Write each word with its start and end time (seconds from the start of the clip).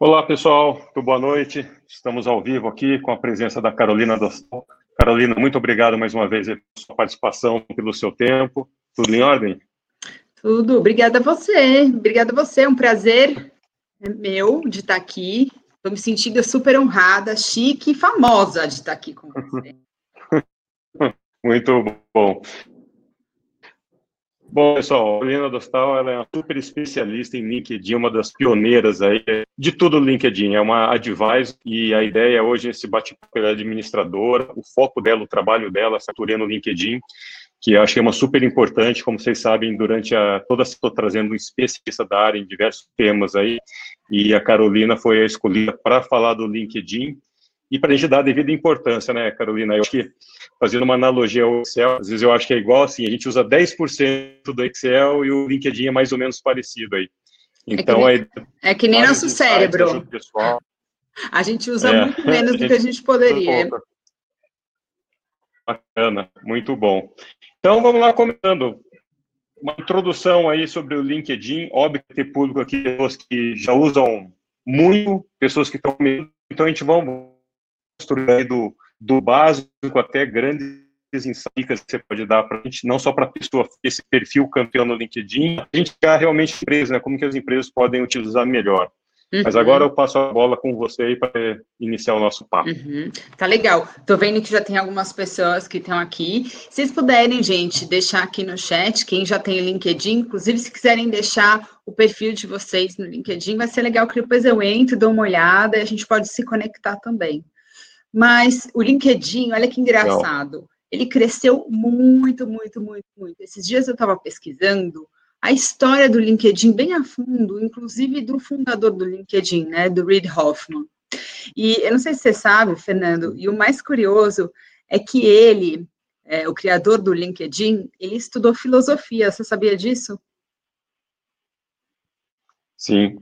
Olá, 0.00 0.24
pessoal. 0.24 0.74
Muito 0.74 1.02
boa 1.02 1.20
noite. 1.20 1.64
Estamos 1.88 2.26
ao 2.26 2.42
vivo 2.42 2.66
aqui 2.66 2.98
com 2.98 3.12
a 3.12 3.16
presença 3.16 3.62
da 3.62 3.70
Carolina 3.70 4.18
Dostal. 4.18 4.66
Carolina, 4.98 5.36
muito 5.36 5.56
obrigado 5.56 5.96
mais 5.96 6.12
uma 6.12 6.28
vez 6.28 6.48
pela 6.48 6.60
sua 6.76 6.96
participação, 6.96 7.60
pelo 7.60 7.94
seu 7.94 8.10
tempo. 8.10 8.68
Tudo 8.96 9.14
em 9.14 9.22
ordem? 9.22 9.60
Tudo. 10.42 10.78
Obrigada 10.78 11.20
a 11.20 11.22
você. 11.22 11.82
Obrigada 11.82 12.32
a 12.32 12.44
você. 12.44 12.62
É 12.62 12.68
um 12.68 12.74
prazer 12.74 13.52
meu 14.16 14.62
de 14.62 14.80
estar 14.80 14.96
aqui. 14.96 15.52
Estou 15.76 15.92
me 15.92 15.96
sentindo 15.96 16.42
super 16.42 16.78
honrada, 16.78 17.36
chique 17.36 17.92
e 17.92 17.94
famosa 17.94 18.66
de 18.66 18.74
estar 18.74 18.92
aqui 18.92 19.14
com 19.14 19.30
você. 19.30 19.76
muito 21.44 21.84
bom. 22.12 22.42
Bom, 24.54 24.76
pessoal, 24.76 25.20
a 25.20 25.26
Helena 25.26 25.50
Dostal 25.50 25.98
ela 25.98 26.12
é 26.12 26.16
uma 26.16 26.28
super 26.32 26.56
especialista 26.56 27.36
em 27.36 27.42
LinkedIn, 27.42 27.96
uma 27.96 28.08
das 28.08 28.32
pioneiras 28.32 29.02
aí 29.02 29.20
de 29.58 29.72
tudo 29.72 29.98
LinkedIn. 29.98 30.54
É 30.54 30.60
uma 30.60 30.94
advisor 30.94 31.56
e 31.66 31.92
a 31.92 32.04
ideia 32.04 32.40
hoje 32.40 32.68
é 32.68 32.70
esse 32.70 32.86
bate-papo 32.86 33.36
é 33.36 33.50
administradora, 33.50 34.48
o 34.54 34.62
foco 34.62 35.00
dela, 35.00 35.24
o 35.24 35.26
trabalho 35.26 35.72
dela, 35.72 35.96
essa 35.96 36.12
no 36.16 36.46
LinkedIn, 36.46 37.00
que 37.60 37.72
eu 37.72 37.82
acho 37.82 37.94
que 37.94 37.98
é 37.98 38.02
uma 38.02 38.12
super 38.12 38.44
importante, 38.44 39.02
como 39.02 39.18
vocês 39.18 39.40
sabem, 39.40 39.76
durante 39.76 40.14
a 40.14 40.38
toda 40.46 40.62
estou 40.62 40.92
trazendo 40.92 41.32
um 41.32 41.34
especialista 41.34 42.06
da 42.08 42.20
área 42.20 42.38
em 42.38 42.46
diversos 42.46 42.86
temas 42.96 43.34
aí, 43.34 43.58
e 44.08 44.32
a 44.32 44.40
Carolina 44.40 44.96
foi 44.96 45.20
a 45.20 45.26
escolhida 45.26 45.76
para 45.82 46.00
falar 46.00 46.34
do 46.34 46.46
LinkedIn 46.46 47.18
e 47.74 47.78
para 47.80 47.92
a 47.92 47.96
gente 47.96 48.08
dar 48.08 48.20
a 48.20 48.22
devida 48.22 48.52
importância, 48.52 49.12
né, 49.12 49.32
Carolina? 49.32 49.74
Eu 49.74 49.80
acho 49.80 49.90
que, 49.90 50.08
fazendo 50.60 50.84
uma 50.84 50.94
analogia 50.94 51.42
ao 51.42 51.62
Excel, 51.62 51.96
às 51.96 52.06
vezes 52.06 52.22
eu 52.22 52.30
acho 52.30 52.46
que 52.46 52.54
é 52.54 52.56
igual 52.56 52.84
assim, 52.84 53.04
a 53.04 53.10
gente 53.10 53.28
usa 53.28 53.42
10% 53.42 54.44
do 54.54 54.64
Excel 54.64 55.24
e 55.24 55.32
o 55.32 55.48
LinkedIn 55.48 55.88
é 55.88 55.90
mais 55.90 56.12
ou 56.12 56.18
menos 56.18 56.40
parecido 56.40 56.94
aí. 56.94 57.10
Então, 57.66 58.08
é 58.08 58.18
que 58.18 58.36
nem, 58.36 58.46
é, 58.62 58.70
é 58.70 58.74
que 58.76 58.86
nem 58.86 59.04
nosso 59.04 59.28
cérebro. 59.28 60.06
A 61.32 61.42
gente 61.42 61.68
usa 61.68 61.90
é, 61.90 62.04
muito 62.04 62.24
menos 62.24 62.52
do 62.52 62.64
que 62.64 62.72
a 62.72 62.78
gente 62.78 63.02
poderia. 63.02 63.68
Bacana, 65.66 66.30
muito 66.44 66.76
bom. 66.76 67.12
Então, 67.58 67.82
vamos 67.82 68.00
lá 68.00 68.12
começando. 68.12 68.80
Uma 69.60 69.74
introdução 69.76 70.48
aí 70.48 70.68
sobre 70.68 70.94
o 70.94 71.02
LinkedIn. 71.02 71.70
Óbvio 71.72 72.04
que 72.08 72.14
tem 72.14 72.32
público 72.32 72.60
aqui, 72.60 72.84
pessoas 72.84 73.16
que 73.16 73.56
já 73.56 73.72
usam 73.72 74.32
muito, 74.64 75.26
pessoas 75.40 75.68
que 75.68 75.76
estão... 75.76 75.96
Então, 76.48 76.66
a 76.66 76.68
gente 76.68 76.84
vai 76.84 76.96
construir 77.98 78.44
do, 78.44 78.74
do 79.00 79.20
básico 79.20 79.98
até 79.98 80.26
grandes 80.26 80.84
insights 81.14 81.84
que 81.84 81.92
você 81.92 81.98
pode 81.98 82.26
dar 82.26 82.42
para 82.44 82.58
a 82.58 82.62
gente, 82.64 82.86
não 82.86 82.98
só 82.98 83.12
para 83.12 83.24
a 83.26 83.30
pessoa, 83.30 83.68
esse 83.82 84.02
perfil 84.10 84.48
campeão 84.48 84.84
no 84.84 84.96
LinkedIn, 84.96 85.58
a 85.60 85.76
gente 85.76 85.92
quer 86.00 86.18
realmente 86.18 86.56
empresa, 86.60 86.94
né, 86.94 87.00
como 87.00 87.16
que 87.16 87.24
as 87.24 87.34
empresas 87.34 87.70
podem 87.70 88.02
utilizar 88.02 88.44
melhor. 88.44 88.90
Uhum. 89.32 89.42
Mas 89.44 89.56
agora 89.56 89.84
eu 89.84 89.90
passo 89.90 90.16
a 90.18 90.32
bola 90.32 90.56
com 90.56 90.76
você 90.76 91.02
aí 91.02 91.16
para 91.16 91.58
iniciar 91.80 92.14
o 92.14 92.20
nosso 92.20 92.46
papo. 92.48 92.68
Uhum. 92.68 93.10
Tá 93.36 93.46
legal. 93.46 93.88
Tô 94.06 94.16
vendo 94.16 94.40
que 94.40 94.50
já 94.50 94.60
tem 94.60 94.76
algumas 94.76 95.12
pessoas 95.12 95.66
que 95.66 95.78
estão 95.78 95.98
aqui. 95.98 96.44
Se 96.44 96.68
vocês 96.70 96.92
puderem, 96.92 97.42
gente, 97.42 97.84
deixar 97.84 98.22
aqui 98.22 98.44
no 98.44 98.56
chat, 98.56 99.04
quem 99.04 99.26
já 99.26 99.38
tem 99.38 99.60
o 99.60 99.64
LinkedIn, 99.64 100.20
inclusive 100.20 100.58
se 100.58 100.70
quiserem 100.70 101.08
deixar 101.08 101.68
o 101.84 101.92
perfil 101.92 102.32
de 102.32 102.46
vocês 102.46 102.96
no 102.96 103.06
LinkedIn, 103.06 103.56
vai 103.56 103.66
ser 103.66 103.82
legal 103.82 104.06
que 104.06 104.20
depois 104.20 104.44
eu 104.44 104.62
entro, 104.62 104.98
dou 104.98 105.10
uma 105.10 105.22
olhada 105.22 105.76
e 105.76 105.80
a 105.80 105.86
gente 105.86 106.06
pode 106.06 106.28
se 106.28 106.44
conectar 106.44 106.96
também. 106.96 107.44
Mas 108.14 108.68
o 108.72 108.80
LinkedIn, 108.80 109.50
olha 109.50 109.66
que 109.66 109.80
engraçado, 109.80 110.58
Não. 110.60 110.68
ele 110.88 111.06
cresceu 111.06 111.66
muito, 111.68 112.46
muito, 112.46 112.80
muito, 112.80 113.04
muito. 113.18 113.40
Esses 113.40 113.66
dias 113.66 113.88
eu 113.88 113.92
estava 113.94 114.16
pesquisando 114.16 115.08
a 115.42 115.50
história 115.50 116.08
do 116.08 116.20
LinkedIn 116.20 116.70
bem 116.70 116.94
a 116.94 117.02
fundo, 117.02 117.60
inclusive 117.60 118.20
do 118.20 118.38
fundador 118.38 118.92
do 118.92 119.04
LinkedIn, 119.04 119.66
né, 119.66 119.90
do 119.90 120.06
Reid 120.06 120.30
Hoffman. 120.30 120.86
E 121.56 121.82
eu 121.82 121.90
não 121.90 121.98
sei 121.98 122.14
se 122.14 122.20
você 122.20 122.32
sabe, 122.32 122.76
Fernando, 122.76 123.34
e 123.36 123.48
o 123.48 123.56
mais 123.56 123.82
curioso 123.82 124.48
é 124.88 124.96
que 124.96 125.26
ele, 125.26 125.84
é, 126.24 126.48
o 126.48 126.54
criador 126.54 127.02
do 127.02 127.12
LinkedIn, 127.12 127.90
ele 127.98 128.14
estudou 128.14 128.54
filosofia. 128.54 129.32
Você 129.32 129.42
sabia 129.42 129.76
disso? 129.76 130.18
Sim. 132.84 133.16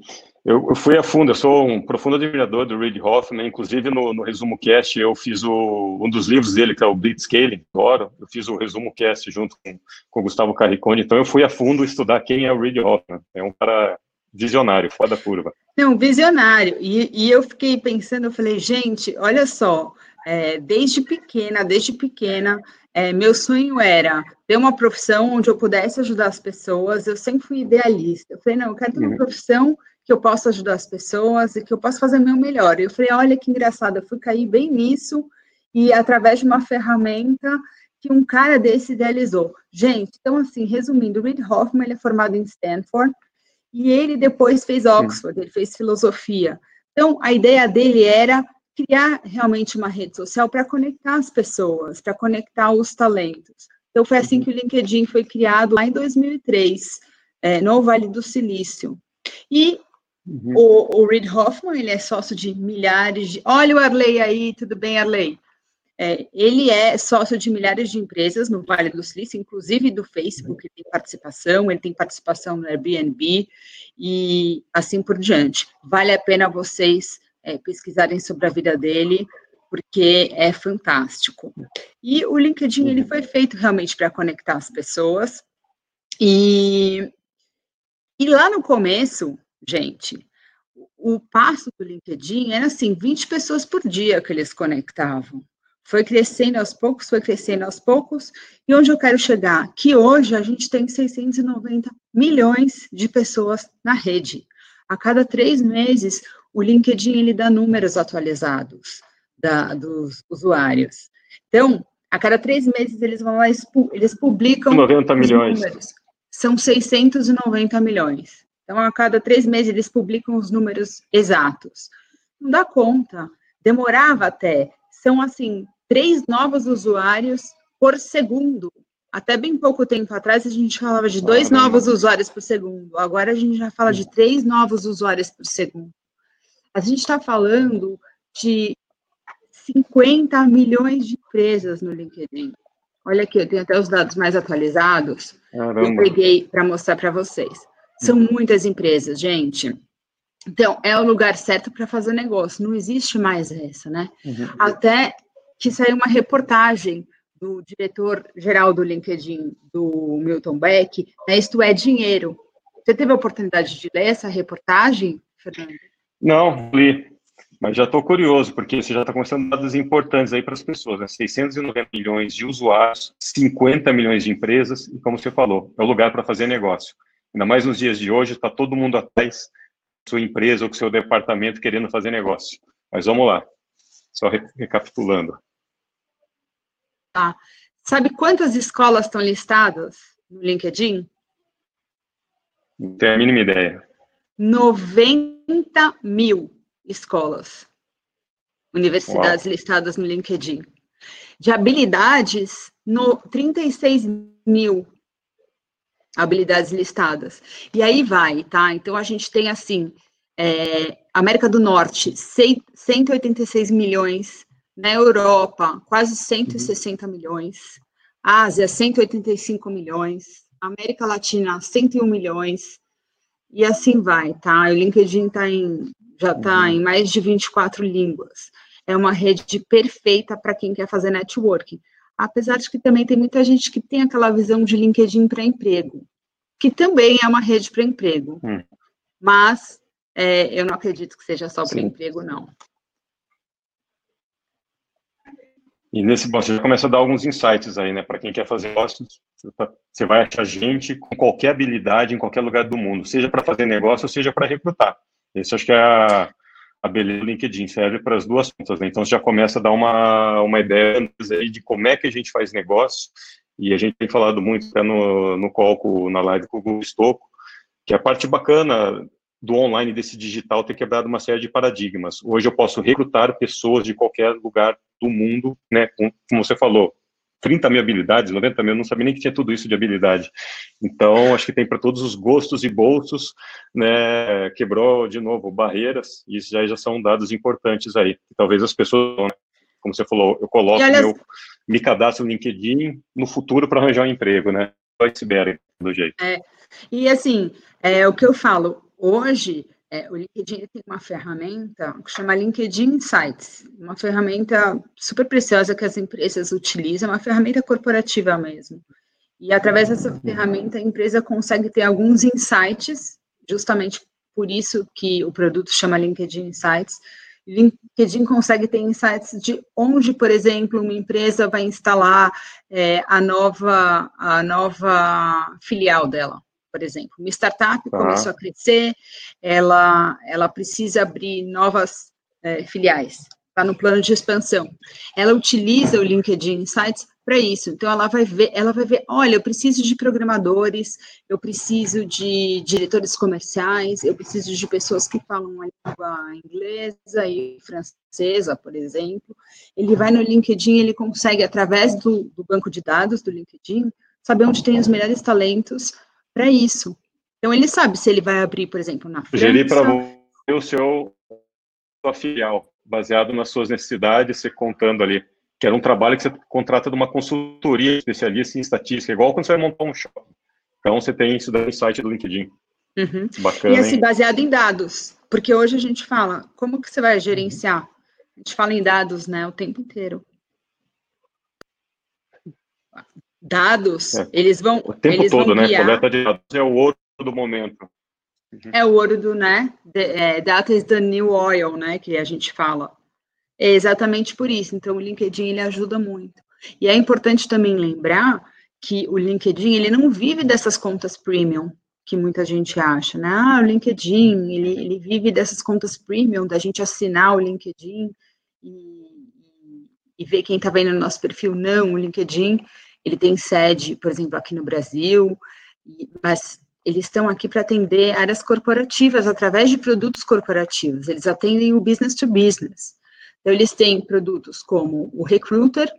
Eu, 0.45 0.67
eu, 0.71 0.75
fui 0.75 0.99
a 0.99 1.05
fundo, 1.05 1.31
eu 1.31 1.37
sou 1.37 1.69
um 1.69 1.81
profundo 1.81 2.17
admirador 2.17 2.67
do 2.67 2.77
Reid 2.77 3.01
Hoffman, 3.01 3.47
inclusive 3.47 3.91
no, 3.91 4.13
no 4.13 4.25
resumo 4.25 4.59
cast 4.59 4.99
eu 4.99 5.15
fiz 5.15 5.45
o, 5.45 6.01
um 6.03 6.11
dos 6.11 6.27
livros 6.27 6.55
dele, 6.55 6.75
que 6.75 6.83
é 6.83 6.87
o 6.87 6.97
Blitzscaling, 6.97 7.65
adoro, 7.73 8.11
eu 8.19 8.27
fiz 8.27 8.49
o 8.49 8.57
resumo 8.57 8.93
cast 8.93 9.31
junto 9.31 9.57
com, 9.65 9.79
com 10.11 10.19
o 10.19 10.23
Gustavo 10.25 10.53
Carricone, 10.53 11.03
então 11.03 11.17
eu 11.17 11.25
fui 11.25 11.45
a 11.45 11.49
fundo 11.49 11.85
estudar 11.85 12.23
quem 12.23 12.45
é 12.45 12.53
o 12.53 12.59
Reid 12.59 12.81
Hoffman, 12.81 13.21
é 13.33 13.41
um 13.41 13.53
cara 13.53 13.97
visionário, 14.35 14.91
foda 14.91 15.17
curva. 15.17 15.55
Não, 15.79 15.97
visionário, 15.97 16.77
e, 16.81 17.09
e 17.13 17.31
eu 17.31 17.45
fiquei 17.45 17.77
pensando, 17.77 18.25
eu 18.25 18.33
falei, 18.33 18.59
gente, 18.59 19.15
olha 19.19 19.47
só, 19.47 19.95
é, 20.27 20.59
desde 20.59 21.01
pequena, 21.01 21.65
desde 21.65 21.93
pequena, 21.93 22.61
é, 22.95 23.13
meu 23.13 23.35
sonho 23.35 23.81
era 23.81 24.23
ter 24.47 24.57
uma 24.57 24.77
profissão 24.77 25.33
onde 25.33 25.49
eu 25.49 25.57
pudesse 25.57 26.01
ajudar 26.01 26.27
as 26.27 26.39
pessoas, 26.39 27.07
eu 27.07 27.17
sempre 27.17 27.47
fui 27.47 27.61
idealista, 27.61 28.35
eu 28.35 28.39
falei, 28.41 28.59
não, 28.59 28.69
eu 28.69 28.75
quero 28.75 28.93
ter 28.93 28.99
uma 28.99 29.11
uhum. 29.11 29.17
profissão 29.17 29.79
que 30.05 30.13
eu 30.13 30.21
posso 30.21 30.49
ajudar 30.49 30.75
as 30.75 30.87
pessoas 30.87 31.57
e 31.57 31.65
que 31.65 31.73
eu 31.73 31.79
posso 31.79 31.99
fazer 31.99 32.19
o 32.19 32.25
meu 32.25 32.37
melhor. 32.37 32.79
E 32.79 32.85
eu 32.85 32.91
falei, 32.91 33.13
olha 33.13 33.37
que 33.37 33.51
engraçado, 33.51 33.99
eu 33.99 34.03
fui 34.03 34.19
cair 34.19 34.47
bem 34.47 34.71
nisso 34.71 35.25
e 35.75 35.93
através 35.93 36.41
de 36.41 36.45
uma 36.45 36.61
ferramenta 36.61 37.59
que 38.01 38.13
um 38.13 38.25
cara 38.25 38.59
desse 38.59 38.93
idealizou. 38.93 39.55
Gente, 39.71 40.19
então 40.21 40.37
assim, 40.37 40.65
resumindo, 40.65 41.23
Reid 41.23 41.41
Hoffman, 41.43 41.85
ele 41.85 41.95
é 41.95 41.97
formado 41.97 42.35
em 42.35 42.43
Stanford 42.43 43.15
e 43.73 43.91
ele 43.91 44.17
depois 44.17 44.65
fez 44.65 44.85
Oxford, 44.85 45.41
ele 45.41 45.51
fez 45.51 45.75
filosofia. 45.75 46.61
Então, 46.93 47.19
a 47.23 47.33
ideia 47.33 47.67
dele 47.67 48.05
era 48.05 48.45
criar 48.77 49.21
realmente 49.25 49.77
uma 49.77 49.89
rede 49.89 50.17
social 50.17 50.49
para 50.49 50.65
conectar 50.65 51.17
as 51.17 51.31
pessoas, 51.31 52.01
para 52.01 52.15
conectar 52.15 52.73
os 52.73 52.95
talentos. 52.95 53.69
Então, 53.91 54.05
foi 54.05 54.19
assim 54.19 54.39
uhum. 54.39 54.45
que 54.45 54.51
o 54.51 54.55
LinkedIn 54.55 55.07
foi 55.07 55.25
criado 55.25 55.75
lá 55.75 55.85
em 55.85 55.91
2003, 55.91 57.01
é, 57.43 57.61
no 57.61 57.83
Vale 57.83 58.09
do 58.09 58.23
Silício. 58.23 58.99
E 59.51 59.79
Uhum. 60.27 60.55
O, 60.57 61.01
o 61.01 61.07
Reid 61.07 61.29
Hoffman, 61.29 61.79
ele 61.79 61.91
é 61.91 61.99
sócio 61.99 62.35
de 62.35 62.55
milhares 62.55 63.31
de... 63.31 63.43
Olha 63.45 63.75
o 63.75 63.79
Arley 63.79 64.21
aí, 64.21 64.55
tudo 64.55 64.77
bem, 64.77 64.99
Arley? 64.99 65.39
É, 65.99 66.27
ele 66.33 66.71
é 66.71 66.97
sócio 66.97 67.37
de 67.37 67.51
milhares 67.51 67.91
de 67.91 67.99
empresas 67.99 68.49
no 68.49 68.63
Vale 68.63 68.91
do 68.91 69.03
Silício, 69.03 69.39
inclusive 69.39 69.91
do 69.91 70.03
Facebook, 70.03 70.67
ele 70.67 70.73
tem 70.75 70.91
participação, 70.91 71.71
ele 71.71 71.81
tem 71.81 71.93
participação 71.93 72.57
no 72.57 72.67
Airbnb 72.67 73.49
e 73.99 74.65
assim 74.73 75.03
por 75.03 75.19
diante. 75.19 75.67
Vale 75.85 76.13
a 76.13 76.19
pena 76.19 76.49
vocês 76.49 77.21
é, 77.43 77.59
pesquisarem 77.59 78.21
sobre 78.21 78.47
a 78.47 78.51
vida 78.51 78.77
dele, 78.77 79.27
porque 79.71 80.31
é 80.35 80.53
fantástico. 80.53 81.55
E 82.03 82.25
o 82.27 82.39
LinkedIn, 82.39 82.89
ele 82.89 83.05
foi 83.05 83.23
feito 83.23 83.57
realmente 83.57 83.97
para 83.97 84.11
conectar 84.11 84.55
as 84.57 84.71
pessoas, 84.71 85.43
e, 86.21 87.13
e 88.19 88.29
lá 88.29 88.51
no 88.51 88.63
começo, 88.63 89.39
gente, 89.67 90.25
o 90.97 91.19
passo 91.19 91.71
do 91.79 91.85
LinkedIn 91.85 92.53
era 92.53 92.67
assim, 92.67 92.95
20 92.95 93.27
pessoas 93.27 93.65
por 93.65 93.81
dia 93.89 94.21
que 94.21 94.33
eles 94.33 94.53
conectavam. 94.53 95.43
Foi 95.85 96.05
crescendo 96.05 96.59
aos 96.59 96.73
poucos, 96.73 97.09
foi 97.09 97.21
crescendo 97.21 97.65
aos 97.65 97.81
poucos, 97.81 98.31
e 98.69 98.75
onde 98.75 98.91
eu 98.91 98.97
quero 98.97 99.19
chegar? 99.19 99.73
Que 99.75 99.97
hoje 99.97 100.37
a 100.37 100.41
gente 100.41 100.71
tem 100.71 100.87
690 100.87 101.91
milhões 102.15 102.89
de 102.93 103.09
pessoas 103.09 103.69
na 103.83 103.95
rede. 103.95 104.47
A 104.93 104.97
cada 104.99 105.25
três 105.25 105.63
meses, 105.63 106.21
o 106.53 106.61
LinkedIn 106.61 107.19
ele 107.19 107.33
dá 107.33 107.49
números 107.49 107.97
atualizados 107.97 109.01
da, 109.39 109.73
dos 109.73 110.23
usuários. 110.29 111.09
Então, 111.49 111.83
a 112.11 112.19
cada 112.19 112.39
três 112.39 112.67
meses 112.67 113.01
eles 113.01 113.23
vão 113.23 113.39
lá, 113.39 113.47
eles 113.49 114.15
publicam 114.15 114.75
90 114.75 115.15
milhões. 115.15 115.61
Números. 115.61 115.95
São 116.31 116.59
690 116.59 117.81
milhões. 117.81 118.45
Então, 118.65 118.79
a 118.79 118.93
cada 118.93 119.19
três 119.19 119.47
meses 119.47 119.71
eles 119.71 119.89
publicam 119.89 120.37
os 120.37 120.51
números 120.51 121.01
exatos. 121.11 121.89
Não 122.39 122.51
dá 122.51 122.63
conta. 122.63 123.31
Demorava 123.63 124.27
até. 124.27 124.75
São, 124.91 125.23
assim, 125.23 125.67
três 125.89 126.27
novos 126.29 126.67
usuários 126.67 127.41
por 127.81 127.99
segundo. 127.99 128.71
Até 129.13 129.37
bem 129.37 129.59
pouco 129.59 129.85
tempo 129.85 130.15
atrás, 130.15 130.47
a 130.47 130.51
gente 130.51 130.79
falava 130.79 131.07
de 131.07 131.21
dois 131.21 131.51
novos 131.51 131.87
usuários 131.87 132.31
por 132.31 132.41
segundo. 132.41 132.97
Agora, 132.99 133.33
a 133.33 133.35
gente 133.35 133.59
já 133.59 133.71
fala 133.71 133.93
de 133.93 134.11
três 134.11 134.43
novos 134.43 134.87
usuários 134.87 135.29
por 135.29 135.45
segundo. 135.45 135.93
A 136.73 136.81
gente 136.81 137.01
está 137.01 137.21
falando 137.21 138.01
de 138.41 138.75
50 139.51 140.47
milhões 140.47 141.07
de 141.07 141.15
empresas 141.15 141.83
no 141.83 141.93
LinkedIn. 141.93 142.55
Olha 143.05 143.25
aqui, 143.25 143.39
eu 143.39 143.47
tenho 143.47 143.63
até 143.63 143.79
os 143.79 143.89
dados 143.89 144.17
mais 144.17 144.35
atualizados. 144.35 145.35
Caramba. 145.53 145.83
Eu 145.83 145.97
peguei 145.97 146.49
para 146.49 146.65
mostrar 146.65 146.97
para 146.97 147.11
vocês. 147.11 147.67
São 148.01 148.17
muitas 148.17 148.65
empresas, 148.65 149.21
gente. 149.21 149.79
Então, 150.49 150.81
é 150.83 150.99
o 150.99 151.05
lugar 151.05 151.37
certo 151.37 151.71
para 151.71 151.87
fazer 151.87 152.15
negócio. 152.15 152.65
Não 152.65 152.75
existe 152.75 153.19
mais 153.19 153.53
essa, 153.53 153.91
né? 153.91 154.09
Uhum. 154.25 154.49
Até 154.59 155.15
que 155.59 155.71
saiu 155.71 155.97
uma 155.97 156.07
reportagem 156.07 157.07
do 157.43 157.61
diretor-geral 157.61 158.73
do 158.73 158.85
LinkedIn, 158.85 159.57
do 159.75 160.17
Milton 160.23 160.57
Beck, 160.61 161.13
né, 161.29 161.37
Isto 161.37 161.61
é 161.61 161.75
Dinheiro. 161.75 162.39
Você 162.85 162.95
teve 162.95 163.11
a 163.11 163.17
oportunidade 163.17 163.81
de 163.81 163.91
ler 163.93 164.05
essa 164.05 164.29
reportagem, 164.29 165.21
Fernando? 165.37 165.73
Não, 166.21 166.71
li. 166.73 167.11
Mas 167.61 167.77
já 167.77 167.83
estou 167.83 168.01
curioso, 168.03 168.55
porque 168.55 168.81
você 168.81 168.95
já 168.95 169.01
está 169.01 169.13
começando 169.13 169.51
dados 169.51 169.75
importantes 169.75 170.33
aí 170.33 170.41
para 170.41 170.55
as 170.55 170.63
pessoas, 170.63 171.01
né? 171.01 171.09
690 171.09 171.89
milhões 171.93 172.33
de 172.33 172.47
usuários, 172.47 173.13
50 173.21 173.93
milhões 173.93 174.23
de 174.23 174.31
empresas, 174.31 174.87
e 174.87 175.01
como 175.01 175.19
você 175.19 175.31
falou, 175.31 175.75
é 175.77 175.83
o 175.83 175.87
lugar 175.87 176.13
para 176.13 176.25
fazer 176.25 176.47
negócio. 176.47 176.95
Ainda 177.35 177.47
mais 177.47 177.65
nos 177.65 177.79
dias 177.79 177.99
de 177.99 178.11
hoje, 178.11 178.35
está 178.35 178.49
todo 178.51 178.77
mundo 178.77 178.97
atrás 178.97 179.49
sua 180.09 180.21
empresa 180.21 180.65
ou 180.65 180.73
seu 180.73 180.91
departamento 180.91 181.61
querendo 181.61 181.91
fazer 181.91 182.13
negócio. 182.13 182.59
Mas 182.93 183.07
vamos 183.07 183.27
lá, 183.27 183.45
só 184.13 184.29
recapitulando. 184.57 185.37
Tá. 187.13 187.37
Sabe 187.83 188.11
quantas 188.11 188.55
escolas 188.55 189.07
estão 189.07 189.21
listadas 189.21 189.99
no 190.31 190.41
LinkedIn? 190.41 191.09
Não 192.79 192.97
tenho 192.97 193.15
a 193.15 193.19
mínima 193.19 193.41
ideia. 193.41 193.87
90 194.39 195.99
mil 196.03 196.51
escolas, 196.85 197.67
universidades 198.73 199.45
Uau. 199.45 199.53
listadas 199.53 199.97
no 199.97 200.07
LinkedIn. 200.07 200.63
De 201.39 201.51
habilidades, 201.51 202.73
no 202.87 203.17
36 203.17 204.07
mil 204.47 204.87
habilidades 206.17 206.73
listadas. 206.73 207.43
E 207.75 207.83
aí 207.83 208.03
vai, 208.03 208.45
tá? 208.45 208.73
Então 208.73 208.97
a 208.97 209.03
gente 209.03 209.31
tem 209.31 209.49
assim, 209.49 209.93
é, 210.39 210.99
América 211.13 211.49
do 211.49 211.61
Norte, 211.61 212.17
186 212.17 213.71
milhões, 213.71 214.47
na 214.77 214.93
Europa, 214.93 215.81
quase 215.87 216.17
160 216.17 217.07
uhum. 217.07 217.13
milhões, 217.13 217.59
Ásia, 218.23 218.69
185 218.69 219.69
milhões, 219.71 220.45
América 220.61 221.07
Latina, 221.07 221.61
101 221.61 222.07
milhões, 222.07 222.79
e 223.51 223.65
assim 223.65 224.01
vai, 224.01 224.33
tá? 224.35 224.63
O 224.63 224.75
LinkedIn 224.75 225.29
tá 225.29 225.49
em 225.49 225.93
já 226.21 226.33
está 226.33 226.61
uhum. 226.61 226.67
em 226.69 226.81
mais 226.81 227.11
de 227.11 227.21
24 227.21 227.85
línguas. 227.85 228.51
É 228.87 228.97
uma 228.97 229.13
rede 229.13 229.59
perfeita 229.69 230.37
para 230.37 230.55
quem 230.55 230.73
quer 230.73 230.89
fazer 230.89 231.11
networking. 231.11 231.81
Apesar 232.17 232.59
de 232.59 232.71
que 232.71 232.79
também 232.79 233.05
tem 233.05 233.17
muita 233.17 233.43
gente 233.43 233.71
que 233.71 233.81
tem 233.81 234.03
aquela 234.03 234.31
visão 234.31 234.65
de 234.65 234.77
LinkedIn 234.77 235.27
para 235.27 235.43
emprego, 235.43 236.07
que 236.61 236.71
também 236.71 237.19
é 237.23 237.27
uma 237.27 237.41
rede 237.41 237.71
para 237.71 237.83
emprego. 237.83 238.39
Uhum. 238.43 238.63
Mas 239.21 239.81
é, 240.15 240.53
eu 240.59 240.65
não 240.65 240.75
acredito 240.75 241.17
que 241.17 241.25
seja 241.25 241.49
só 241.49 241.65
para 241.65 241.81
emprego, 241.81 242.23
não. 242.23 242.49
E 245.93 246.03
nesse 246.03 246.31
você 246.31 246.57
já 246.57 246.63
começa 246.63 246.87
a 246.87 246.91
dar 246.91 246.99
alguns 246.99 247.25
insights 247.27 247.77
aí, 247.77 247.93
né? 247.93 248.03
Para 248.03 248.19
quem 248.19 248.33
quer 248.33 248.47
fazer 248.47 248.69
negócios, 248.69 249.21
você 249.93 250.07
vai 250.07 250.23
achar 250.23 250.45
gente 250.45 250.97
com 250.97 251.15
qualquer 251.15 251.51
habilidade 251.51 252.15
em 252.15 252.19
qualquer 252.19 252.41
lugar 252.41 252.65
do 252.65 252.79
mundo, 252.79 253.07
seja 253.07 253.29
para 253.29 253.45
fazer 253.45 253.67
negócio, 253.67 254.09
seja 254.09 254.33
para 254.33 254.47
recrutar. 254.47 254.97
Esse 255.35 255.55
acho 255.55 255.67
que 255.67 255.73
é 255.73 255.77
a, 255.77 256.33
a 256.83 256.89
beleza 256.89 257.21
do 257.21 257.27
LinkedIn, 257.27 257.69
serve 257.69 257.99
para 257.99 258.17
as 258.17 258.27
duas 258.27 258.51
pontas, 258.51 258.81
né? 258.81 258.87
Então, 258.87 259.05
você 259.05 259.11
já 259.11 259.21
começa 259.21 259.59
a 259.59 259.63
dar 259.63 259.71
uma, 259.71 260.41
uma 260.41 260.61
ideia 260.61 261.11
aí 261.33 261.51
de 261.51 261.63
como 261.63 261.87
é 261.87 261.97
que 261.97 262.07
a 262.07 262.11
gente 262.11 262.31
faz 262.31 262.53
negócio, 262.53 263.11
e 263.59 263.75
a 263.75 263.77
gente 263.77 263.95
tem 263.97 264.09
falado 264.09 264.41
muito 264.41 264.69
até 264.69 264.83
no, 264.83 265.37
no 265.37 265.51
call, 265.51 266.11
na 266.11 266.23
live 266.23 266.49
com 266.49 266.59
o 266.59 266.63
Google 266.63 266.83
Stocco, 266.83 267.27
que 267.87 267.93
a 267.93 267.99
parte 267.99 268.27
bacana 268.27 269.07
do 269.43 269.55
online, 269.55 269.93
desse 269.93 270.17
digital, 270.17 270.65
ter 270.65 270.75
quebrado 270.75 271.09
uma 271.09 271.19
série 271.19 271.41
de 271.41 271.49
paradigmas. 271.49 272.23
Hoje 272.25 272.47
eu 272.47 272.53
posso 272.53 272.81
recrutar 272.81 273.37
pessoas 273.39 273.85
de 273.85 273.93
qualquer 273.93 274.31
lugar 274.37 274.79
do 275.03 275.11
mundo, 275.11 275.59
né, 275.71 275.89
como 275.97 276.45
você 276.45 276.57
falou, 276.57 276.95
30 277.41 277.69
mil 277.69 277.81
habilidades, 277.81 278.31
90 278.31 278.63
mil, 278.63 278.75
não 278.75 278.85
sabia 278.85 279.05
nem 279.05 279.15
que 279.15 279.21
tinha 279.21 279.35
tudo 279.35 279.53
isso 279.53 279.69
de 279.69 279.75
habilidade. 279.75 280.31
Então, 280.81 281.35
acho 281.35 281.45
que 281.45 281.53
tem 281.53 281.67
para 281.67 281.79
todos 281.79 282.01
os 282.01 282.15
gostos 282.15 282.63
e 282.63 282.69
bolsos, 282.69 283.35
né, 283.75 284.49
quebrou 284.51 285.09
de 285.09 285.21
novo 285.21 285.51
barreiras, 285.51 286.25
e 286.29 286.37
isso 286.37 286.51
já, 286.51 286.65
já 286.67 286.77
são 286.77 287.03
dados 287.03 287.33
importantes 287.33 287.97
aí. 287.97 288.17
Talvez 288.37 288.63
as 288.63 288.73
pessoas, 288.73 289.17
né, 289.17 289.29
como 289.81 289.93
você 289.93 290.05
falou, 290.05 290.39
eu 290.41 290.49
coloco 290.49 290.83
olha... 290.83 291.03
meu, 291.03 291.15
me 291.67 291.81
cadastro 291.81 292.25
no 292.25 292.31
LinkedIn 292.31 293.03
no 293.15 293.27
futuro 293.27 293.69
para 293.69 293.81
arranjar 293.81 294.07
um 294.07 294.11
emprego, 294.11 294.53
né, 294.53 294.73
iceberg 295.03 295.59
do 295.81 295.93
jeito. 295.93 296.15
É, 296.23 296.41
e 296.93 297.09
assim, 297.09 297.51
é 297.83 298.07
o 298.07 298.15
que 298.15 298.25
eu 298.25 298.33
falo, 298.33 298.85
hoje, 298.97 299.67
é, 299.93 300.11
o 300.11 300.17
LinkedIn 300.17 300.67
tem 300.73 300.83
uma 300.87 300.99
ferramenta 300.99 301.93
que 302.03 302.11
chama 302.11 302.35
LinkedIn 302.35 302.95
Insights, 302.95 303.63
uma 303.79 303.95
ferramenta 303.95 304.83
super 304.97 305.27
preciosa 305.27 305.75
que 305.75 305.85
as 305.85 305.99
empresas 305.99 306.51
utilizam, 306.51 307.11
uma 307.11 307.19
ferramenta 307.19 307.63
corporativa 307.63 308.39
mesmo. 308.39 308.83
E 309.39 309.53
através 309.53 309.91
dessa 309.91 310.19
ferramenta, 310.21 310.79
a 310.79 310.81
empresa 310.81 311.21
consegue 311.21 311.69
ter 311.69 311.83
alguns 311.83 312.25
insights, 312.25 313.19
justamente 313.47 314.01
por 314.35 314.51
isso 314.51 314.89
que 314.95 315.23
o 315.27 315.31
produto 315.31 315.71
chama 315.71 315.99
LinkedIn 315.99 316.47
Insights. 316.47 316.99
LinkedIn 317.47 318.25
consegue 318.25 318.67
ter 318.67 318.79
insights 318.79 319.39
de 319.43 319.63
onde, 319.77 320.15
por 320.15 320.31
exemplo, 320.31 320.81
uma 320.81 320.95
empresa 320.95 321.49
vai 321.49 321.65
instalar 321.65 322.33
é, 322.71 323.05
a, 323.07 323.21
nova, 323.21 324.11
a 324.17 324.43
nova 324.43 325.55
filial 325.61 326.09
dela 326.09 326.43
por 326.73 326.83
exemplo. 326.83 327.11
Uma 327.19 327.29
startup 327.29 327.89
tá. 327.89 327.99
começou 327.99 328.31
a 328.31 328.35
crescer, 328.35 328.95
ela, 329.43 330.19
ela 330.27 330.49
precisa 330.49 331.03
abrir 331.03 331.45
novas 331.45 332.11
é, 332.43 332.65
filiais, 332.65 333.19
está 333.49 333.63
no 333.63 333.77
plano 333.77 334.01
de 334.01 334.13
expansão. 334.13 334.75
Ela 335.17 335.35
utiliza 335.35 336.01
o 336.01 336.03
LinkedIn 336.03 336.63
Insights 336.63 337.07
para 337.25 337.39
isso. 337.39 337.71
Então 337.71 337.91
ela 337.91 338.09
vai 338.09 338.25
ver, 338.25 338.51
ela 338.53 338.73
vai 338.73 338.85
ver, 338.85 339.05
olha, 339.09 339.37
eu 339.37 339.43
preciso 339.43 339.83
de 339.83 339.95
programadores, 339.95 340.97
eu 341.29 341.39
preciso 341.39 342.05
de 342.05 342.61
diretores 342.63 343.15
comerciais, 343.15 344.03
eu 344.03 344.15
preciso 344.15 344.53
de 344.55 344.67
pessoas 344.67 345.07
que 345.07 345.21
falam 345.21 345.61
a 345.61 345.67
língua 345.67 346.35
inglesa 346.45 347.27
e 347.27 347.59
francesa, 347.61 348.57
por 348.57 348.75
exemplo. 348.75 349.37
Ele 349.77 349.95
vai 349.95 350.11
no 350.11 350.23
LinkedIn, 350.23 350.81
ele 350.81 350.95
consegue 350.95 351.43
através 351.43 351.95
do, 351.95 352.25
do 352.37 352.45
banco 352.45 352.69
de 352.69 352.81
dados 352.81 353.23
do 353.23 353.31
LinkedIn 353.31 353.93
saber 354.23 354.47
onde 354.47 354.63
tem 354.63 354.79
os 354.79 354.89
melhores 354.89 355.21
talentos 355.21 355.93
para 356.35 356.51
isso. 356.51 356.97
Então, 357.39 357.53
ele 357.53 357.67
sabe 357.67 357.99
se 357.99 358.09
ele 358.09 358.21
vai 358.21 358.41
abrir, 358.41 358.67
por 358.67 358.79
exemplo, 358.79 359.11
na 359.11 359.23
França... 359.23 359.37
Sugerir 359.37 359.67
para 359.67 359.83
você 359.83 360.53
o 360.53 360.61
seu 360.61 361.15
sua 362.05 362.15
filial, 362.15 362.73
baseado 362.85 363.33
nas 363.33 363.49
suas 363.49 363.69
necessidades, 363.69 364.39
você 364.39 364.51
contando 364.51 365.05
ali, 365.05 365.25
que 365.59 365.67
era 365.67 365.75
um 365.75 365.81
trabalho 365.81 366.17
que 366.17 366.23
você 366.25 366.33
contrata 366.49 366.91
de 366.91 366.97
uma 366.97 367.11
consultoria 367.11 367.97
especialista 367.97 368.59
em 368.59 368.61
estatística, 368.61 369.13
igual 369.13 369.33
quando 369.33 369.47
você 369.47 369.53
vai 369.53 369.63
montar 369.63 369.85
um 369.85 369.95
shopping. 369.95 370.35
Então, 370.81 371.01
você 371.01 371.13
tem 371.13 371.37
isso 371.37 371.53
no 371.53 371.73
site 371.73 372.03
do 372.03 372.11
LinkedIn. 372.11 372.51
Uhum. 372.99 373.29
Bacana, 373.39 373.75
e 373.75 373.79
assim, 373.79 373.95
hein? 373.95 374.01
baseado 374.01 374.39
em 374.39 374.51
dados, 374.51 375.17
porque 375.31 375.55
hoje 375.55 375.77
a 375.77 375.81
gente 375.81 376.05
fala, 376.05 376.45
como 376.57 376.81
que 376.81 376.91
você 376.91 377.01
vai 377.01 377.19
gerenciar? 377.21 377.85
A 377.85 378.41
gente 378.41 378.55
fala 378.55 378.75
em 378.75 378.83
dados, 378.83 379.27
né, 379.27 379.47
o 379.47 379.53
tempo 379.53 379.81
inteiro 379.81 380.25
dados, 383.43 384.15
é. 384.15 384.29
eles 384.33 384.61
vão. 384.61 384.83
O 384.85 384.95
tempo 384.95 385.29
todo, 385.29 385.55
né? 385.55 385.69
Coleta 385.77 386.09
de 386.09 386.25
dados 386.25 386.43
é 386.55 386.63
o 386.63 386.73
ouro 386.73 386.97
do 387.19 387.33
momento. 387.33 387.89
Uhum. 388.53 388.71
É 388.73 388.85
o 388.85 388.93
ouro 388.93 389.21
do, 389.21 389.35
né? 389.35 389.73
The, 389.93 390.37
é, 390.37 390.41
data 390.41 390.73
is 390.73 390.85
the 390.85 391.01
new 391.01 391.31
oil, 391.31 391.77
né? 391.77 391.99
Que 391.99 392.17
a 392.17 392.25
gente 392.25 392.53
fala. 392.53 392.93
É 393.59 393.71
exatamente 393.71 394.37
por 394.37 394.51
isso. 394.51 394.77
Então, 394.77 394.97
o 394.97 395.01
LinkedIn 395.01 395.49
ele 395.49 395.61
ajuda 395.61 395.99
muito. 395.99 396.43
E 396.81 396.89
é 396.89 396.95
importante 396.95 397.49
também 397.49 397.77
lembrar 397.77 398.43
que 398.81 399.07
o 399.09 399.19
LinkedIn 399.19 399.75
ele 399.75 399.91
não 399.91 400.11
vive 400.11 400.45
dessas 400.45 400.77
contas 400.77 401.17
premium 401.17 401.71
que 402.05 402.17
muita 402.17 402.45
gente 402.45 402.79
acha, 402.81 403.17
né? 403.17 403.29
Ah, 403.29 403.61
o 403.63 403.67
LinkedIn 403.67 404.53
ele, 404.53 404.71
ele 404.71 404.99
vive 404.99 405.31
dessas 405.31 405.63
contas 405.63 405.97
premium 405.97 406.47
da 406.47 406.59
gente 406.59 406.83
assinar 406.83 407.37
o 407.37 407.41
LinkedIn 407.41 408.11
e, 408.63 409.29
e 410.19 410.25
ver 410.25 410.43
quem 410.43 410.57
está 410.57 410.69
vendo 410.69 410.93
no 410.93 410.99
nosso 410.99 411.21
perfil. 411.21 411.55
Não, 411.55 411.93
o 411.93 411.99
LinkedIn 411.99 412.59
ele 413.05 413.17
tem 413.17 413.37
sede, 413.37 413.97
por 413.97 414.11
exemplo, 414.11 414.39
aqui 414.39 414.55
no 414.55 414.65
Brasil, 414.65 415.37
mas 416.23 416.61
eles 416.85 417.05
estão 417.05 417.29
aqui 417.29 417.49
para 417.49 417.61
atender 417.61 418.17
áreas 418.17 418.43
corporativas 418.43 419.27
através 419.27 419.71
de 419.71 419.79
produtos 419.79 420.25
corporativos. 420.25 421.09
Eles 421.09 421.27
atendem 421.27 421.75
o 421.75 421.81
business 421.81 422.15
to 422.15 422.27
business. 422.27 422.95
Então, 423.41 423.53
eles 423.53 423.73
têm 423.73 424.01
produtos 424.01 424.63
como 424.63 425.11
o 425.13 425.25
Recruiter, 425.25 425.93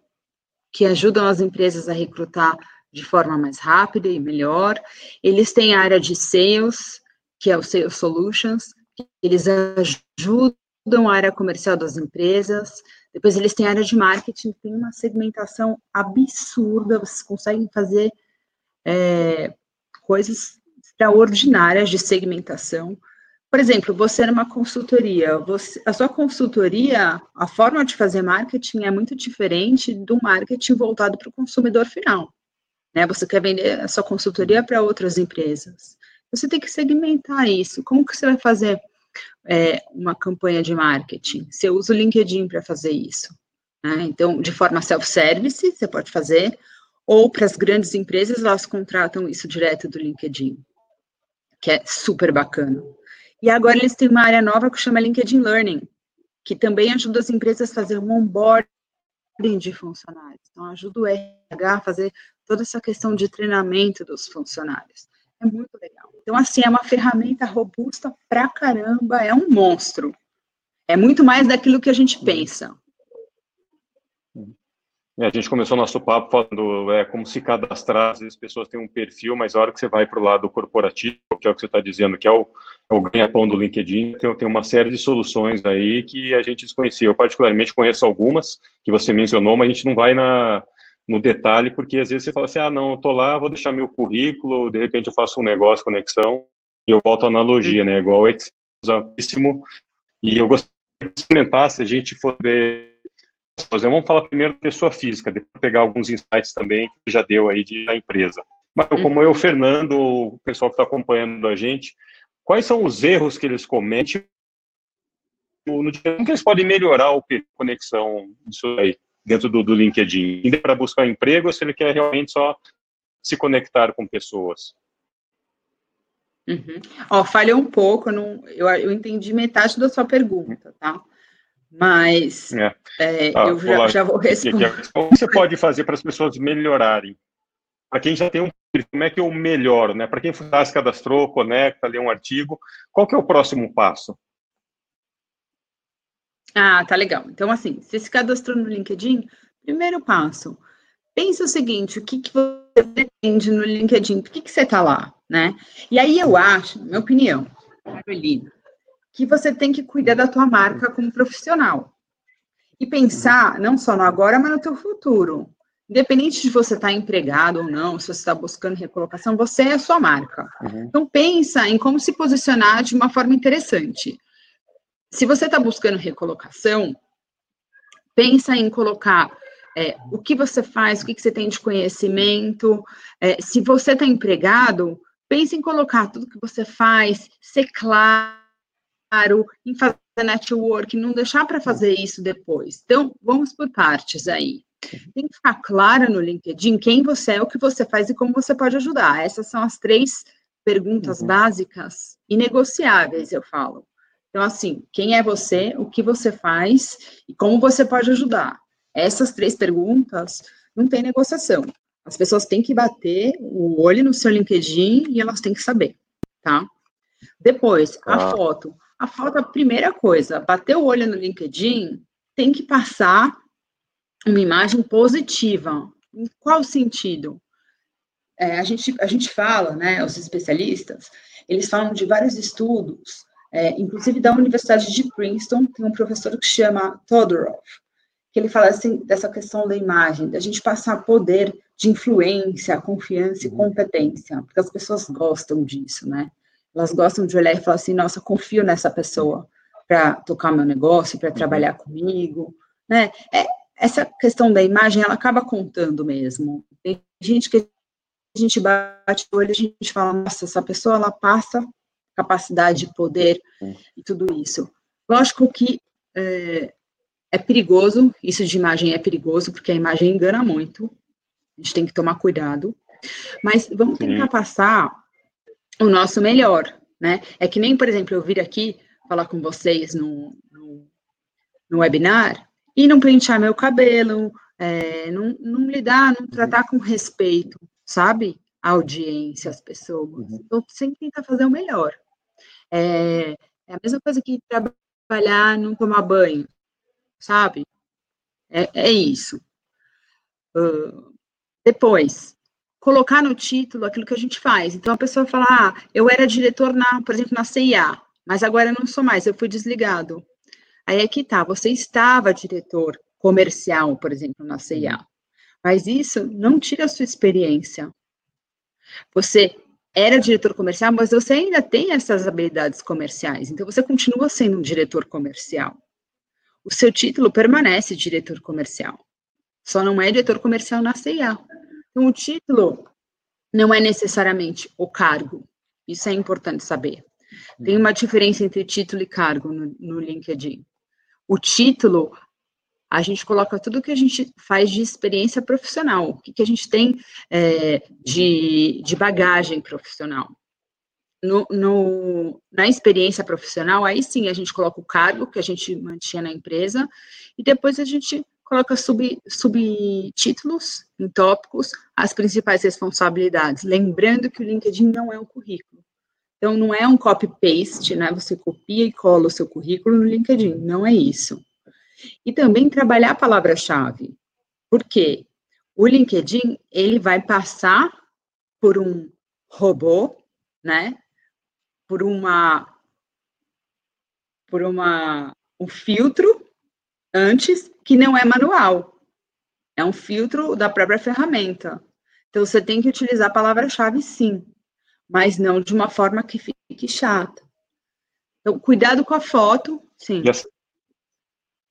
que 0.71 0.85
ajudam 0.85 1.27
as 1.27 1.39
empresas 1.39 1.87
a 1.87 1.93
recrutar 1.93 2.57
de 2.91 3.03
forma 3.03 3.37
mais 3.37 3.59
rápida 3.59 4.07
e 4.07 4.19
melhor. 4.19 4.79
Eles 5.21 5.53
têm 5.53 5.73
a 5.73 5.81
área 5.81 5.99
de 5.99 6.15
sales, 6.15 7.01
que 7.39 7.51
é 7.51 7.57
o 7.57 7.63
Sales 7.63 7.95
Solutions, 7.95 8.73
eles 9.21 9.45
ajudam 9.47 11.09
a 11.09 11.15
área 11.15 11.31
comercial 11.31 11.75
das 11.75 11.97
empresas. 11.97 12.81
Depois 13.13 13.37
eles 13.37 13.53
têm 13.53 13.67
área 13.67 13.83
de 13.83 13.95
marketing, 13.95 14.53
tem 14.63 14.73
uma 14.73 14.91
segmentação 14.91 15.79
absurda, 15.93 16.99
vocês 16.99 17.21
conseguem 17.21 17.69
fazer 17.71 18.11
é, 18.85 19.53
coisas 20.01 20.59
extraordinárias 20.83 21.89
de 21.89 21.99
segmentação. 21.99 22.97
Por 23.51 23.59
exemplo, 23.59 23.93
você 23.93 24.25
numa 24.25 24.49
consultoria, 24.49 25.37
você, 25.37 25.79
a 25.85 25.93
sua 25.93 26.09
consultoria, 26.09 27.21
a 27.35 27.47
forma 27.47 27.85
de 27.85 27.95
fazer 27.95 28.23
marketing 28.23 28.83
é 28.83 28.89
muito 28.89 29.15
diferente 29.15 29.93
do 29.93 30.17
marketing 30.21 30.73
voltado 30.73 31.17
para 31.17 31.29
o 31.29 31.33
consumidor 31.33 31.85
final. 31.85 32.33
Né? 32.95 33.05
Você 33.05 33.27
quer 33.27 33.41
vender 33.41 33.79
a 33.79 33.87
sua 33.87 34.03
consultoria 34.03 34.63
para 34.63 34.81
outras 34.81 35.19
empresas. 35.19 35.95
Você 36.31 36.47
tem 36.47 36.59
que 36.59 36.67
segmentar 36.67 37.47
isso. 37.47 37.83
Como 37.83 38.03
que 38.03 38.17
você 38.17 38.25
vai 38.25 38.37
fazer 38.39 38.81
é, 39.45 39.83
uma 39.91 40.15
campanha 40.15 40.61
de 40.61 40.73
marketing? 40.73 41.47
Você 41.49 41.69
usa 41.69 41.93
o 41.93 41.95
LinkedIn 41.95 42.47
para 42.47 42.61
fazer 42.61 42.91
isso. 42.91 43.33
Né? 43.83 44.03
Então, 44.03 44.41
de 44.41 44.51
forma 44.51 44.81
self-service, 44.81 45.71
você 45.71 45.87
pode 45.87 46.09
fazer, 46.11 46.57
ou 47.05 47.29
para 47.29 47.45
as 47.45 47.55
grandes 47.55 47.93
empresas, 47.93 48.43
elas 48.43 48.65
contratam 48.65 49.27
isso 49.27 49.47
direto 49.47 49.89
do 49.89 49.99
LinkedIn, 49.99 50.57
que 51.59 51.71
é 51.71 51.83
super 51.85 52.31
bacana. 52.31 52.81
E 53.41 53.49
agora 53.49 53.77
eles 53.77 53.95
têm 53.95 54.07
uma 54.07 54.23
área 54.23 54.41
nova 54.41 54.71
que 54.71 54.79
chama 54.79 55.01
LinkedIn 55.01 55.41
Learning, 55.41 55.81
que 56.45 56.55
também 56.55 56.93
ajuda 56.93 57.19
as 57.19 57.29
empresas 57.29 57.71
a 57.71 57.73
fazer 57.73 57.97
um 57.97 58.11
onboarding 58.11 59.57
de 59.57 59.73
funcionários. 59.73 60.41
Então, 60.51 60.65
ajuda 60.65 60.99
o 61.01 61.05
RH 61.05 61.73
a 61.73 61.81
fazer 61.81 62.13
toda 62.45 62.61
essa 62.61 62.79
questão 62.79 63.15
de 63.15 63.27
treinamento 63.27 64.05
dos 64.05 64.27
funcionários. 64.27 65.09
É 65.41 65.45
muito. 65.45 65.69
Então, 66.23 66.35
assim, 66.37 66.61
é 66.65 66.69
uma 66.69 66.83
ferramenta 66.83 67.45
robusta 67.45 68.13
pra 68.29 68.47
caramba, 68.47 69.17
é 69.17 69.33
um 69.33 69.49
monstro. 69.49 70.15
É 70.87 70.95
muito 70.95 71.23
mais 71.23 71.47
daquilo 71.47 71.81
que 71.81 71.89
a 71.89 71.93
gente 71.93 72.23
pensa. 72.23 72.75
É, 75.19 75.27
a 75.27 75.29
gente 75.29 75.47
começou 75.47 75.77
nosso 75.77 76.01
papo 76.01 76.31
falando 76.31 76.91
é, 76.91 77.05
como 77.05 77.23
se 77.23 77.39
cadastrar, 77.39 78.13
às 78.13 78.19
vezes 78.19 78.33
as 78.33 78.39
pessoas 78.39 78.67
têm 78.67 78.79
um 78.79 78.87
perfil, 78.87 79.35
mas 79.35 79.55
a 79.55 79.61
hora 79.61 79.71
que 79.71 79.79
você 79.79 79.87
vai 79.87 80.07
para 80.07 80.19
o 80.19 80.23
lado 80.23 80.49
corporativo, 80.49 81.19
que 81.39 81.47
é 81.47 81.51
o 81.51 81.53
que 81.53 81.59
você 81.59 81.67
está 81.67 81.79
dizendo, 81.79 82.17
que 82.17 82.27
é 82.27 82.31
o, 82.31 82.47
é 82.89 82.95
o 82.95 83.01
ganha-pão 83.01 83.47
do 83.47 83.55
LinkedIn, 83.55 84.13
tem, 84.13 84.35
tem 84.35 84.47
uma 84.47 84.63
série 84.63 84.89
de 84.89 84.97
soluções 84.97 85.63
aí 85.65 86.01
que 86.01 86.33
a 86.33 86.41
gente 86.41 86.65
desconhecia. 86.65 87.07
Eu, 87.07 87.13
particularmente, 87.13 87.75
conheço 87.75 88.05
algumas 88.05 88.59
que 88.83 88.91
você 88.91 89.13
mencionou, 89.13 89.55
mas 89.55 89.69
a 89.69 89.73
gente 89.73 89.85
não 89.85 89.93
vai 89.93 90.15
na, 90.15 90.63
no 91.07 91.21
detalhe, 91.21 91.71
porque 91.71 91.99
às 91.99 92.09
vezes 92.09 92.23
você 92.23 92.31
fala 92.31 92.45
assim, 92.45 92.59
ah, 92.59 92.69
não, 92.69 92.91
eu 92.91 92.95
estou 92.95 93.11
lá, 93.11 93.37
vou 93.37 93.49
deixar 93.49 93.71
meu 93.71 93.87
currículo, 93.87 94.69
de 94.69 94.79
repente 94.79 95.07
eu 95.07 95.13
faço 95.13 95.39
um 95.39 95.43
negócio, 95.43 95.83
conexão, 95.83 96.45
e 96.87 96.91
eu 96.91 97.01
volto 97.03 97.25
à 97.25 97.27
analogia, 97.27 97.83
né, 97.83 97.99
igual 97.99 98.21
o 98.21 98.27
Excel, 98.27 99.13
e 100.23 100.37
eu 100.37 100.47
gostaria 100.47 101.13
de 101.15 101.27
comentar, 101.27 101.69
se 101.69 101.81
a 101.81 101.85
gente 101.85 102.15
for 102.15 102.37
ver 102.41 102.93
Vamos 103.69 104.05
falar 104.05 104.27
primeiro 104.27 104.55
pessoa 104.55 104.91
física, 104.91 105.31
depois 105.31 105.61
pegar 105.61 105.81
alguns 105.81 106.09
insights 106.09 106.53
também 106.53 106.89
que 107.05 107.11
já 107.11 107.21
deu 107.21 107.49
aí 107.49 107.63
de, 107.63 107.85
da 107.85 107.95
empresa. 107.95 108.43
Mas 108.75 108.87
como 108.87 109.21
eu, 109.21 109.33
Fernando, 109.33 109.99
o 109.99 110.39
pessoal 110.39 110.71
que 110.71 110.73
está 110.73 110.83
acompanhando 110.83 111.47
a 111.47 111.55
gente, 111.55 111.95
quais 112.43 112.65
são 112.65 112.83
os 112.83 113.03
erros 113.03 113.37
que 113.37 113.45
eles 113.45 113.65
cometem 113.65 114.25
no 115.67 115.91
dia? 115.91 116.01
Como 116.01 116.25
que 116.25 116.31
eles 116.31 116.43
podem 116.43 116.65
melhorar 116.65 117.11
o 117.11 117.23
conexão 117.53 118.27
disso 118.47 118.67
aí 118.79 118.97
dentro 119.25 119.49
do, 119.49 119.63
do 119.63 119.73
LinkedIn? 119.73 120.49
Para 120.61 120.75
buscar 120.75 121.07
emprego 121.07 121.47
ou 121.47 121.53
se 121.53 121.63
ele 121.63 121.73
quer 121.73 121.93
realmente 121.93 122.31
só 122.31 122.55
se 123.21 123.37
conectar 123.37 123.93
com 123.93 124.07
pessoas? 124.07 124.73
Uhum. 126.47 126.81
Ó, 127.09 127.23
falhou 127.23 127.59
um 127.59 127.65
pouco, 127.65 128.11
não, 128.11 128.43
eu, 128.49 128.67
eu 128.67 128.91
entendi 128.91 129.33
metade 129.33 129.79
da 129.79 129.87
sua 129.87 130.03
pergunta, 130.03 130.75
tá? 130.79 131.01
Mas 131.71 132.53
é. 132.53 132.75
É, 132.99 133.31
ah, 133.35 133.47
eu 133.47 133.59
já, 133.59 133.87
já, 133.87 134.03
vou 134.03 134.17
responder. 134.17 134.71
O 134.95 135.09
que 135.09 135.17
você 135.17 135.27
pode 135.31 135.57
fazer 135.57 135.83
para 135.83 135.95
as 135.95 136.03
pessoas 136.03 136.37
melhorarem? 136.37 137.17
Para 137.89 137.99
quem 137.99 138.15
já 138.15 138.29
tem 138.29 138.41
um 138.41 138.49
como 138.91 139.03
é 139.03 139.09
que 139.09 139.19
eu 139.19 139.31
melhoro, 139.31 139.93
né? 139.93 140.07
Para 140.07 140.19
quem 140.19 140.33
se 140.33 140.73
cadastrou, 140.73 141.31
conecta, 141.31 141.87
lê 141.87 141.99
um 141.99 142.09
artigo, 142.09 142.59
qual 142.91 143.05
que 143.05 143.13
é 143.13 143.17
o 143.17 143.23
próximo 143.23 143.71
passo? 143.71 144.17
Ah, 146.55 146.85
tá 146.85 146.95
legal. 146.95 147.25
Então, 147.29 147.49
assim, 147.49 147.79
você 147.81 147.99
se 147.99 148.09
cadastrou 148.09 148.55
no 148.55 148.69
LinkedIn, 148.69 149.27
primeiro 149.63 149.99
passo, 149.99 150.57
pensa 151.15 151.43
o 151.43 151.47
seguinte, 151.47 151.99
o 151.99 152.03
que, 152.03 152.19
que 152.19 152.31
você 152.33 152.83
pretende 152.83 153.51
no 153.51 153.63
LinkedIn, 153.63 154.21
por 154.21 154.31
que, 154.31 154.41
que 154.41 154.51
você 154.51 154.61
está 154.61 154.81
lá, 154.81 155.13
né? 155.29 155.55
E 155.89 155.97
aí 155.97 156.19
eu 156.19 156.37
acho, 156.37 156.79
na 156.79 156.85
minha 156.85 156.99
opinião, 156.99 157.47
Carolina, 157.83 158.51
que 159.11 159.25
você 159.25 159.53
tem 159.53 159.71
que 159.71 159.83
cuidar 159.83 160.15
da 160.15 160.27
tua 160.27 160.45
marca 160.45 160.91
como 160.91 161.11
profissional. 161.11 161.93
E 162.79 162.85
pensar 162.85 163.59
não 163.59 163.77
só 163.77 163.95
no 163.95 164.03
agora, 164.03 164.39
mas 164.39 164.51
no 164.51 164.59
teu 164.59 164.75
futuro. 164.75 165.49
Independente 165.89 166.41
de 166.41 166.49
você 166.49 166.73
estar 166.73 166.87
tá 166.87 166.93
empregado 166.93 167.59
ou 167.59 167.69
não, 167.69 167.99
se 167.99 168.07
você 168.07 168.19
está 168.19 168.33
buscando 168.33 168.75
recolocação, 168.75 169.37
você 169.37 169.63
é 169.63 169.73
a 169.73 169.79
sua 169.79 169.99
marca. 169.99 170.49
Uhum. 170.63 170.85
Então 170.85 171.05
pensa 171.05 171.67
em 171.67 171.77
como 171.77 171.99
se 171.99 172.13
posicionar 172.13 172.83
de 172.83 172.95
uma 172.95 173.09
forma 173.09 173.33
interessante. 173.33 174.17
Se 175.13 175.27
você 175.27 175.45
está 175.45 175.59
buscando 175.59 175.95
recolocação, 175.95 176.95
pensa 178.15 178.55
em 178.55 178.67
colocar 178.67 179.29
é, 179.77 179.95
o 180.11 180.17
que 180.17 180.33
você 180.33 180.63
faz, 180.63 181.01
o 181.01 181.05
que, 181.05 181.13
que 181.13 181.21
você 181.21 181.31
tem 181.31 181.47
de 181.47 181.59
conhecimento. 181.59 182.83
É, 183.21 183.39
se 183.39 183.61
você 183.61 183.91
está 183.91 184.05
empregado, 184.05 184.99
pense 185.29 185.55
em 185.55 185.61
colocar 185.61 186.07
tudo 186.07 186.27
que 186.27 186.39
você 186.41 186.65
faz, 186.65 187.29
ser 187.39 187.69
claro 187.71 188.35
em 189.63 189.75
fazer 189.75 189.97
network, 190.17 190.97
não 190.97 191.13
deixar 191.13 191.45
para 191.45 191.61
fazer 191.61 191.93
isso 191.93 192.23
depois. 192.23 192.81
Então, 192.83 193.13
vamos 193.21 193.53
por 193.53 193.69
partes 193.69 194.27
aí. 194.27 194.63
Tem 195.13 195.27
que 195.27 195.35
ficar 195.35 195.61
claro 195.61 196.11
no 196.11 196.19
LinkedIn 196.19 196.79
quem 196.79 197.03
você 197.03 197.33
é, 197.33 197.41
o 197.41 197.45
que 197.45 197.59
você 197.59 197.85
faz 197.85 198.09
e 198.09 198.15
como 198.15 198.33
você 198.33 198.55
pode 198.55 198.77
ajudar. 198.77 199.23
Essas 199.23 199.47
são 199.47 199.61
as 199.61 199.77
três 199.77 200.23
perguntas 200.65 201.21
uhum. 201.21 201.27
básicas 201.27 202.17
e 202.27 202.35
negociáveis, 202.35 203.31
eu 203.31 203.43
falo. 203.43 203.85
Então, 204.33 204.41
assim, 204.41 204.83
quem 204.91 205.15
é 205.15 205.21
você, 205.21 205.75
o 205.77 205.87
que 205.87 206.01
você 206.01 206.31
faz 206.31 207.21
e 207.29 207.35
como 207.35 207.59
você 207.59 207.85
pode 207.85 208.09
ajudar. 208.09 208.59
Essas 208.91 209.31
três 209.31 209.53
perguntas 209.53 210.41
não 210.75 210.87
tem 210.87 211.03
negociação. 211.03 211.63
As 212.03 212.17
pessoas 212.17 212.43
têm 212.43 212.63
que 212.63 212.73
bater 212.73 213.35
o 213.39 213.79
olho 213.79 214.03
no 214.03 214.11
seu 214.11 214.31
LinkedIn 214.31 215.05
e 215.09 215.21
elas 215.21 215.39
têm 215.39 215.53
que 215.53 215.61
saber, 215.61 215.95
tá? 216.41 216.67
Depois, 217.39 217.99
a 218.07 218.15
ah. 218.15 218.31
foto. 218.31 218.75
A 218.97 219.05
falta, 219.05 219.39
a 219.39 219.43
primeira 219.43 219.93
coisa, 219.93 220.39
bater 220.39 220.77
o 220.77 220.85
olho 220.85 221.05
no 221.05 221.15
LinkedIn, 221.15 222.03
tem 222.35 222.51
que 222.51 222.63
passar 222.63 223.37
uma 224.25 224.39
imagem 224.39 224.81
positiva. 224.81 225.91
Em 226.11 226.25
qual 226.39 226.63
sentido? 226.63 227.39
É, 228.39 228.59
a, 228.59 228.63
gente, 228.63 228.95
a 228.99 229.05
gente 229.05 229.29
fala, 229.29 229.75
né, 229.75 230.03
os 230.03 230.17
especialistas, 230.17 231.11
eles 231.47 231.69
falam 231.69 231.93
de 231.93 232.05
vários 232.05 232.35
estudos, 232.35 233.25
é, 233.53 233.69
inclusive 233.79 234.19
da 234.19 234.33
Universidade 234.33 234.91
de 234.91 235.07
Princeton, 235.15 235.67
tem 235.67 235.85
um 235.85 235.91
professor 235.91 236.35
que 236.39 236.45
chama 236.45 236.99
Todorov, 237.05 237.61
que 238.31 238.39
ele 238.39 238.49
fala 238.49 238.67
assim, 238.67 238.97
dessa 239.05 239.29
questão 239.29 239.67
da 239.67 239.77
imagem, 239.77 240.27
da 240.27 240.39
gente 240.39 240.59
passar 240.59 241.05
poder 241.05 241.55
de 241.77 241.87
influência, 241.87 242.81
confiança 242.81 243.45
e 243.45 243.51
uhum. 243.51 243.57
competência, 243.57 244.41
porque 244.41 244.59
as 244.59 244.71
pessoas 244.71 245.07
gostam 245.07 245.63
disso, 245.63 246.09
né? 246.09 246.31
Elas 246.75 246.91
gostam 246.91 247.27
de 247.27 247.37
olhar 247.37 247.53
e 247.53 247.61
falar 247.61 247.75
assim, 247.75 247.93
nossa, 247.93 248.19
confio 248.19 248.63
nessa 248.63 248.89
pessoa 248.89 249.47
para 249.87 250.15
tocar 250.15 250.51
meu 250.51 250.65
negócio, 250.65 251.19
para 251.19 251.29
trabalhar 251.29 251.73
comigo, 251.75 252.55
né? 252.89 253.11
É, 253.31 253.45
essa 253.77 254.03
questão 254.19 254.51
da 254.51 254.63
imagem, 254.63 255.03
ela 255.03 255.13
acaba 255.13 255.45
contando 255.45 256.03
mesmo. 256.03 256.65
Tem 256.81 256.99
gente 257.21 257.51
que 257.51 257.69
a 258.35 258.39
gente 258.39 258.59
bate 258.59 259.27
o 259.31 259.37
olho, 259.37 259.51
a 259.51 259.53
gente 259.53 259.93
fala, 259.93 260.11
nossa, 260.11 260.45
essa 260.45 260.61
pessoa, 260.61 260.95
ela 260.95 261.11
passa 261.11 261.63
capacidade, 262.15 262.93
poder 262.95 263.41
e 263.95 264.03
tudo 264.03 264.33
isso. 264.41 264.69
Lógico 265.09 265.51
que 265.51 265.79
é, 266.15 266.73
é 267.31 267.37
perigoso, 267.37 268.13
isso 268.23 268.45
de 268.45 268.57
imagem 268.57 268.93
é 268.93 268.97
perigoso, 268.97 269.51
porque 269.51 269.71
a 269.71 269.75
imagem 269.75 270.15
engana 270.15 270.43
muito, 270.43 270.85
a 271.57 271.61
gente 271.61 271.73
tem 271.73 271.85
que 271.85 271.93
tomar 271.93 272.15
cuidado, 272.15 272.75
mas 273.43 273.69
vamos 273.73 273.97
tentar 273.97 274.27
passar 274.27 274.91
o 275.79 275.85
nosso 275.85 276.21
melhor, 276.21 276.63
né? 276.99 277.21
É 277.39 277.47
que 277.47 277.59
nem, 277.59 277.75
por 277.75 277.89
exemplo, 277.89 278.15
eu 278.15 278.21
vir 278.21 278.39
aqui 278.39 278.79
falar 279.07 279.25
com 279.25 279.41
vocês 279.41 279.93
no, 279.93 280.37
no, 280.51 280.87
no 281.69 281.79
webinar 281.79 282.49
e 282.75 282.87
não 282.87 282.99
pentear 282.99 283.39
meu 283.39 283.53
cabelo, 283.53 284.31
é, 284.57 285.11
não, 285.11 285.35
não 285.39 285.67
lidar, 285.67 286.15
não 286.19 286.27
tratar 286.27 286.65
com 286.67 286.77
respeito, 286.77 287.59
sabe? 287.85 288.39
A 288.61 288.71
audiência, 288.71 289.51
as 289.51 289.61
pessoas. 289.61 290.29
Uhum. 290.29 290.39
Então, 290.45 290.63
sempre 290.69 290.99
tentar 290.99 291.23
fazer 291.23 291.45
o 291.45 291.49
melhor. 291.49 291.93
É, 292.75 293.33
é 293.67 293.73
a 293.75 293.79
mesma 293.83 293.99
coisa 294.01 294.19
que 294.19 294.39
trabalhar, 294.49 295.57
não 295.59 295.75
tomar 295.75 296.01
banho, 296.01 296.47
sabe? 297.19 297.63
É, 298.49 298.69
é 298.89 298.91
isso. 298.91 299.39
Uh, 300.55 301.13
depois, 301.65 302.35
colocar 302.79 303.21
no 303.23 303.35
título 303.35 303.85
aquilo 303.85 304.05
que 304.05 304.13
a 304.13 304.17
gente 304.17 304.39
faz. 304.39 304.75
Então 304.75 304.93
a 304.93 304.97
pessoa 304.97 305.25
fala: 305.25 305.45
"Ah, 305.49 305.73
eu 305.93 306.09
era 306.09 306.27
diretor 306.27 306.73
na, 306.73 307.01
por 307.05 307.15
exemplo, 307.15 307.33
na 307.35 307.43
CIA, 307.43 308.01
mas 308.25 308.43
agora 308.43 308.69
eu 308.69 308.75
não 308.79 308.87
sou 308.87 309.03
mais, 309.03 309.25
eu 309.27 309.33
fui 309.33 309.47
desligado". 309.47 310.23
Aí 310.87 310.99
é 311.01 311.07
que 311.07 311.23
tá, 311.23 311.43
você 311.43 311.69
estava 311.71 312.33
diretor 312.33 312.99
comercial, 313.19 313.97
por 313.97 314.11
exemplo, 314.11 314.45
na 314.45 314.59
CIA. 314.59 314.99
Mas 315.63 315.87
isso 315.87 316.25
não 316.27 316.59
tira 316.59 316.85
a 316.85 316.89
sua 316.89 317.05
experiência. 317.05 317.91
Você 319.13 319.55
era 319.95 320.19
diretor 320.19 320.53
comercial, 320.53 320.91
mas 320.91 321.11
você 321.11 321.33
ainda 321.33 321.61
tem 321.61 321.91
essas 321.91 322.27
habilidades 322.27 322.81
comerciais. 322.81 323.51
Então 323.51 323.65
você 323.65 323.83
continua 323.83 324.27
sendo 324.27 324.57
um 324.57 324.61
diretor 324.61 325.05
comercial. 325.05 325.77
O 326.65 326.73
seu 326.73 326.91
título 326.91 327.31
permanece 327.31 327.95
diretor 327.95 328.39
comercial. 328.39 328.97
Só 329.63 329.83
não 329.83 330.01
é 330.01 330.11
diretor 330.11 330.39
comercial 330.39 330.81
na 330.81 330.95
CIA. 330.95 331.37
Então, 331.91 332.07
o 332.07 332.11
título 332.11 332.89
não 333.53 333.73
é 333.73 333.79
necessariamente 333.79 334.73
o 334.77 334.87
cargo. 334.87 335.47
Isso 335.87 336.09
é 336.09 336.13
importante 336.13 336.63
saber. 336.63 337.05
Tem 337.63 337.77
uma 337.77 337.91
diferença 337.91 338.43
entre 338.43 338.63
título 338.63 339.01
e 339.01 339.05
cargo 339.05 339.51
no, 339.51 339.75
no 339.79 339.99
LinkedIn. 339.99 340.65
O 341.27 341.37
título, 341.37 342.17
a 342.93 343.01
gente 343.01 343.25
coloca 343.25 343.57
tudo 343.57 343.81
que 343.81 343.91
a 343.91 343.95
gente 343.95 344.31
faz 344.37 344.69
de 344.69 344.79
experiência 344.79 345.41
profissional, 345.41 346.11
o 346.11 346.21
que, 346.21 346.31
que 346.31 346.43
a 346.43 346.45
gente 346.45 346.69
tem 346.69 346.99
é, 347.27 347.81
de, 348.05 348.83
de 348.85 348.95
bagagem 348.95 349.59
profissional. 349.59 350.29
No, 351.23 351.47
no, 351.49 352.39
na 352.51 352.67
experiência 352.67 353.23
profissional, 353.23 353.83
aí 353.83 354.03
sim 354.03 354.27
a 354.27 354.33
gente 354.33 354.53
coloca 354.53 354.79
o 354.79 354.85
cargo 354.85 355.25
que 355.25 355.39
a 355.39 355.41
gente 355.41 355.75
mantinha 355.75 356.21
na 356.21 356.31
empresa 356.31 356.87
e 357.35 357.41
depois 357.41 357.79
a 357.79 357.85
gente 357.85 358.23
coloca 358.43 358.75
sub, 358.75 359.19
subtítulos 359.27 360.85
em 360.99 361.09
tópicos, 361.09 361.71
as 361.95 362.13
principais 362.13 362.61
responsabilidades. 362.61 363.63
Lembrando 363.63 364.29
que 364.29 364.43
o 364.43 364.45
LinkedIn 364.45 364.91
não 364.91 365.11
é 365.11 365.19
um 365.19 365.25
currículo. 365.25 365.83
Então, 366.37 366.55
não 366.55 366.75
é 366.75 366.87
um 366.87 366.97
copy-paste, 366.97 367.95
né? 367.95 368.11
Você 368.11 368.35
copia 368.35 368.85
e 368.85 368.91
cola 368.91 369.27
o 369.27 369.31
seu 369.31 369.47
currículo 369.47 369.97
no 369.97 370.03
LinkedIn. 370.03 370.55
Não 370.55 370.85
é 370.85 370.93
isso. 370.93 371.43
E 372.25 372.33
também 372.33 372.69
trabalhar 372.69 373.11
a 373.11 373.15
palavra-chave. 373.15 374.17
Por 374.69 374.83
quê? 374.83 375.25
O 375.75 375.87
LinkedIn, 375.87 376.57
ele 376.71 376.99
vai 376.99 377.21
passar 377.21 377.91
por 378.59 378.77
um 378.77 379.11
robô, 379.49 380.17
né? 380.63 380.97
Por 381.87 382.03
uma 382.03 382.69
por 384.47 384.61
uma 384.61 385.35
um 385.59 385.67
filtro 385.67 386.45
antes 387.13 387.71
que 387.83 387.95
não 387.95 388.17
é 388.17 388.23
manual. 388.23 389.01
É 389.75 389.83
um 389.83 389.93
filtro 389.93 390.55
da 390.55 390.69
própria 390.69 390.99
ferramenta. 390.99 391.83
Então 392.29 392.45
você 392.45 392.61
tem 392.61 392.81
que 392.81 392.89
utilizar 392.89 393.29
a 393.29 393.33
palavra-chave 393.33 394.01
sim, 394.01 394.45
mas 395.09 395.37
não 395.37 395.59
de 395.59 395.73
uma 395.73 395.89
forma 395.89 396.23
que 396.23 396.39
fique 396.39 396.87
chata. 396.87 397.41
Então, 398.41 398.59
cuidado 398.59 399.05
com 399.05 399.13
a 399.13 399.21
foto, 399.21 399.81
sim. 399.97 400.21
Yes 400.25 400.45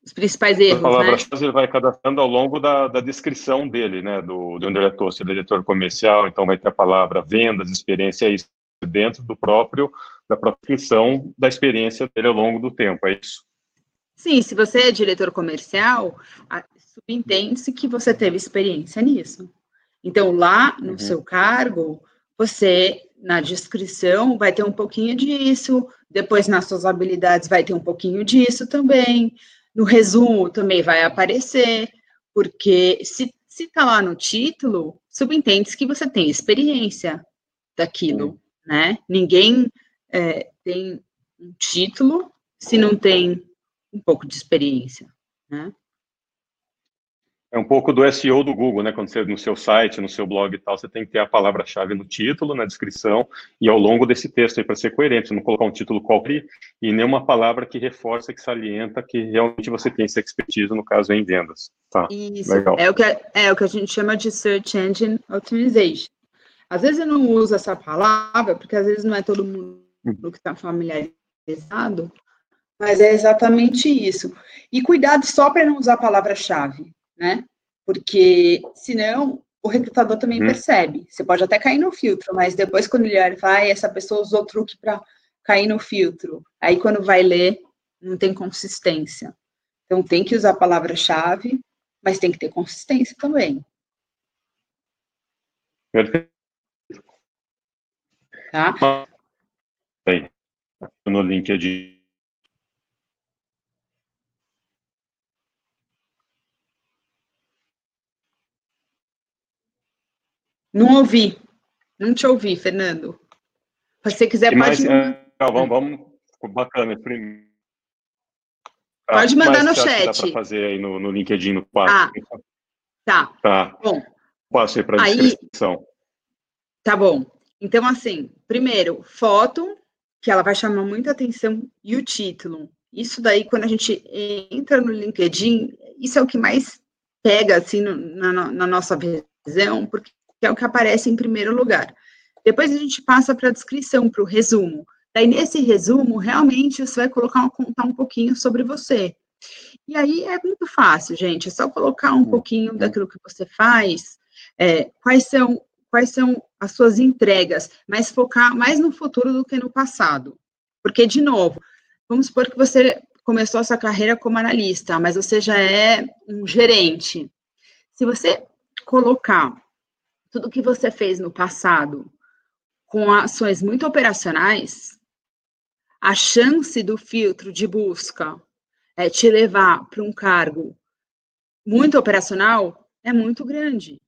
os 0.05 0.13
principais 0.13 0.59
erros, 0.59 0.85
a 0.85 0.89
palavra-chave 0.89 1.41
né? 1.41 1.47
ele 1.47 1.53
vai 1.53 1.69
cadastrando 1.69 2.21
ao 2.21 2.27
longo 2.27 2.59
da, 2.59 2.89
da 2.89 3.01
descrição 3.01 3.69
dele, 3.69 4.03
né, 4.03 4.21
do, 4.21 4.59
do 4.59 4.73
diretor, 4.73 5.13
se 5.13 5.23
é 5.23 5.27
diretor 5.27 5.63
comercial, 5.63 6.27
então 6.27 6.45
vai 6.45 6.59
ter 6.59 6.69
a 6.69 6.73
palavra 6.73 7.23
vendas, 7.23 7.71
experiência, 7.71 8.29
isso, 8.29 8.49
dentro 8.85 9.23
do 9.23 9.37
próprio, 9.37 9.93
da 10.29 10.37
própria 10.37 10.59
descrição 10.63 11.33
da 11.39 11.47
experiência 11.47 12.11
dele 12.13 12.29
ao 12.29 12.35
longo 12.35 12.59
do 12.59 12.71
tempo, 12.71 13.07
é 13.07 13.19
isso? 13.23 13.45
Sim, 14.17 14.43
se 14.43 14.55
você 14.55 14.89
é 14.89 14.93
diretor 14.93 15.31
comercial, 15.31 16.19
subentende-se 16.77 17.73
que 17.73 17.89
você 17.89 18.13
teve 18.13 18.37
experiência 18.37 19.01
nisso. 19.01 19.49
Então, 20.03 20.33
lá 20.33 20.77
no 20.81 20.93
uhum. 20.93 20.99
seu 20.99 21.23
cargo, 21.23 22.03
você, 22.37 23.03
na 23.21 23.41
descrição, 23.41 24.37
vai 24.37 24.53
ter 24.53 24.65
um 24.65 24.73
pouquinho 24.73 25.15
disso, 25.15 25.89
depois 26.11 26.49
nas 26.49 26.67
suas 26.67 26.85
habilidades 26.85 27.49
vai 27.49 27.63
ter 27.63 27.73
um 27.73 27.81
pouquinho 27.81 28.25
disso 28.25 28.67
também, 28.67 29.35
no 29.75 29.85
resumo 29.85 30.51
também 30.51 30.83
vai 30.83 31.03
aparecer, 31.03 31.91
porque 32.35 33.01
se 33.05 33.33
está 33.59 33.85
lá 33.85 34.03
no 34.03 34.15
título, 34.15 35.01
subentende 35.09 35.77
que 35.77 35.87
você 35.87 36.09
tem 36.09 36.29
experiência 36.29 37.25
daquilo, 37.77 38.41
né? 38.67 38.99
Ninguém 39.09 39.71
é, 40.11 40.51
tem 40.65 41.03
um 41.39 41.53
título 41.59 42.33
se 42.59 42.79
não 42.79 42.97
tem 42.97 43.43
um 43.93 44.01
pouco 44.01 44.27
de 44.27 44.35
experiência, 44.35 45.09
né? 45.49 45.73
É 47.53 47.59
um 47.59 47.65
pouco 47.65 47.93
do 47.93 48.11
SEO 48.11 48.43
do 48.43 48.55
Google, 48.55 48.83
né? 48.83 48.93
Quando 48.93 49.11
você 49.11 49.23
no 49.27 49.37
seu 49.37 49.55
site, 49.55 50.01
no 50.01 50.09
seu 50.09 50.27
blog 50.27 50.55
e 50.55 50.59
tal, 50.59 50.79
você 50.79 50.89
tem 50.89 51.05
que 51.05 51.13
ter 51.13 51.19
a 51.19 51.27
palavra-chave 51.27 51.93
no 51.93 52.03
título, 52.03 52.55
na 52.55 52.65
descrição 52.65 53.29
e 53.61 53.69
ao 53.69 53.77
longo 53.77 54.07
desse 54.07 54.27
texto 54.27 54.57
aí 54.57 54.65
para 54.65 54.75
ser 54.75 54.93
coerente, 54.93 55.29
você 55.29 55.35
não 55.35 55.43
colocar 55.43 55.67
um 55.67 55.71
título 55.71 56.01
qualquer 56.01 56.47
e 56.81 56.91
nenhuma 56.91 57.27
palavra 57.27 57.67
que 57.67 57.79
reforça, 57.79 58.33
que 58.33 58.41
salienta 58.41 59.03
que 59.03 59.25
realmente 59.25 59.69
você 59.69 59.91
tem 59.91 60.07
essa 60.07 60.19
expertise, 60.19 60.71
no 60.71 60.83
caso 60.83 61.13
em 61.13 61.23
vendas. 61.23 61.71
Tá. 61.91 62.09
Isso. 62.11 62.51
Legal. 62.51 62.75
É 62.79 62.89
o 62.89 62.95
que 62.95 63.03
é 63.03 63.53
o 63.53 63.57
que 63.57 63.65
a 63.65 63.69
gente 63.69 63.93
chama 63.93 64.17
de 64.17 64.31
search 64.31 64.79
engine 64.79 65.21
optimization. 65.29 66.09
Às 66.71 66.81
vezes 66.81 67.01
eu 67.01 67.07
não 67.07 67.29
uso 67.29 67.55
essa 67.55 67.77
palavra 67.77 68.55
porque 68.55 68.77
às 68.77 68.87
vezes 68.87 69.05
não 69.05 69.15
é 69.15 69.21
todo 69.21 69.45
mundo 69.45 69.83
que 70.33 70.39
está 70.39 70.55
familiarizado, 70.55 72.11
mas 72.81 72.99
é 72.99 73.13
exatamente 73.13 73.91
isso. 73.91 74.35
E 74.73 74.81
cuidado 74.81 75.27
só 75.27 75.51
para 75.51 75.67
não 75.67 75.77
usar 75.77 75.95
a 75.95 75.99
palavra-chave 75.99 76.91
né? 77.23 77.45
Porque 77.85 78.63
senão 78.75 79.43
o 79.63 79.69
recrutador 79.69 80.19
também 80.19 80.43
hum. 80.43 80.47
percebe. 80.47 81.07
Você 81.09 81.25
pode 81.25 81.43
até 81.43 81.59
cair 81.59 81.79
no 81.79 81.93
filtro, 81.93 82.35
mas 82.35 82.55
depois 82.55 82.87
quando 82.87 83.07
ele 83.07 83.19
olha, 83.19 83.37
vai, 83.37 83.71
essa 83.71 83.89
pessoa 83.89 84.21
usou 84.21 84.45
truque 84.45 84.77
para 84.79 85.01
cair 85.45 85.67
no 85.67 85.79
filtro. 85.79 86.45
Aí 86.61 86.81
quando 86.81 87.03
vai 87.03 87.23
ler, 87.23 87.61
não 88.01 88.17
tem 88.17 88.35
consistência. 88.35 89.37
Então 89.87 90.03
tem 90.03 90.25
que 90.25 90.35
usar 90.35 90.51
a 90.51 90.57
palavra-chave, 90.57 91.61
mas 92.03 92.19
tem 92.19 92.33
que 92.33 92.39
ter 92.39 92.49
consistência 92.49 93.15
também. 93.19 93.65
Perfeito. 95.93 96.31
Tá? 98.51 99.07
Bem, 100.05 100.31
no 101.07 101.23
LinkedIn 101.23 101.92
Não 110.73 110.97
ouvi. 110.97 111.39
Não 111.99 112.15
te 112.15 112.27
ouvi, 112.27 112.57
Fernando. 112.57 113.19
Se 114.05 114.11
você 114.11 114.27
quiser, 114.27 114.57
mais, 114.57 114.81
pode. 114.81 114.93
É, 114.93 115.25
vamos, 115.39 115.69
vamos. 115.69 116.01
Bacana. 116.53 116.99
Ah, 119.09 119.21
pode 119.21 119.37
mandar 119.37 119.63
no 119.63 119.75
chat. 119.75 120.07
Dá 120.07 120.13
para 120.13 120.33
fazer 120.33 120.65
aí 120.65 120.79
no, 120.79 120.99
no 120.99 121.11
LinkedIn 121.11 121.53
no 121.53 121.67
quadro. 121.67 121.95
Ah, 121.95 122.11
tá. 123.05 123.33
Tá. 123.43 123.79
Bom. 123.83 124.03
Passo 124.51 124.79
aí 124.79 124.85
para 124.85 125.03
a 125.03 125.15
descrição. 125.15 125.87
Tá 126.83 126.97
bom. 126.97 127.25
Então, 127.61 127.87
assim, 127.87 128.33
primeiro, 128.49 129.03
foto, 129.05 129.79
que 130.21 130.31
ela 130.31 130.43
vai 130.43 130.55
chamar 130.55 130.85
muita 130.85 131.13
atenção, 131.13 131.63
e 131.85 131.95
o 131.95 132.05
título. 132.05 132.69
Isso 132.93 133.23
daí, 133.23 133.45
quando 133.45 133.65
a 133.65 133.69
gente 133.69 134.03
entra 134.51 134.81
no 134.81 134.93
LinkedIn, 134.93 135.77
isso 135.99 136.19
é 136.19 136.23
o 136.23 136.27
que 136.27 136.37
mais 136.37 136.83
pega, 137.23 137.59
assim, 137.59 137.81
no, 137.81 137.95
na, 137.95 138.51
na 138.51 138.67
nossa 138.67 138.99
visão, 138.99 139.87
porque 139.87 140.11
que 140.43 140.47
é 140.47 140.51
o 140.51 140.57
que 140.57 140.65
aparece 140.65 141.09
em 141.09 141.15
primeiro 141.15 141.55
lugar. 141.55 141.95
Depois 142.45 142.73
a 142.73 142.77
gente 142.77 143.01
passa 143.01 143.33
para 143.33 143.51
a 143.51 143.53
descrição, 143.53 144.11
para 144.11 144.25
o 144.25 144.27
resumo. 144.27 144.85
Daí, 145.15 145.25
nesse 145.25 145.61
resumo, 145.61 146.17
realmente 146.17 146.85
você 146.85 147.03
vai 147.03 147.09
colocar, 147.09 147.49
contar 147.51 147.87
um 147.87 147.95
pouquinho 147.95 148.35
sobre 148.35 148.65
você. 148.65 149.15
E 149.87 149.97
aí 149.97 150.25
é 150.25 150.37
muito 150.43 150.67
fácil, 150.67 151.17
gente, 151.17 151.47
é 151.47 151.51
só 151.53 151.69
colocar 151.69 152.13
um 152.13 152.25
pouquinho 152.25 152.77
daquilo 152.77 153.07
que 153.07 153.19
você 153.23 153.47
faz, 153.57 154.19
é, 154.59 154.91
quais 155.01 155.29
são 155.29 155.63
quais 155.89 156.11
são 156.11 156.43
as 156.59 156.73
suas 156.73 156.99
entregas, 156.99 157.71
mas 157.87 158.11
focar 158.11 158.57
mais 158.57 158.81
no 158.81 158.91
futuro 158.91 159.33
do 159.33 159.45
que 159.45 159.59
no 159.59 159.71
passado. 159.71 160.37
Porque, 160.83 161.07
de 161.07 161.21
novo, 161.21 161.61
vamos 162.09 162.27
supor 162.27 162.51
que 162.51 162.57
você 162.57 163.01
começou 163.23 163.61
a 163.61 163.65
sua 163.65 163.77
carreira 163.77 164.17
como 164.17 164.39
analista, 164.39 164.99
mas 164.99 165.15
você 165.15 165.41
já 165.41 165.57
é 165.57 166.05
um 166.27 166.47
gerente. 166.47 167.31
Se 167.93 168.05
você 168.05 168.43
colocar 168.87 169.63
tudo 170.33 170.51
que 170.51 170.63
você 170.63 170.91
fez 170.91 171.21
no 171.21 171.31
passado 171.31 172.11
com 172.87 173.13
ações 173.13 173.63
muito 173.63 173.87
operacionais, 173.87 174.99
a 176.01 176.15
chance 176.15 176.83
do 176.83 176.97
filtro 176.97 177.53
de 177.53 177.67
busca 177.67 178.41
é, 178.97 179.09
te 179.09 179.31
levar 179.31 179.89
para 179.89 180.03
um 180.03 180.13
cargo 180.13 180.77
muito 181.65 181.99
operacional 181.99 182.91
é 183.05 183.13
muito 183.13 183.45
grande, 183.45 184.01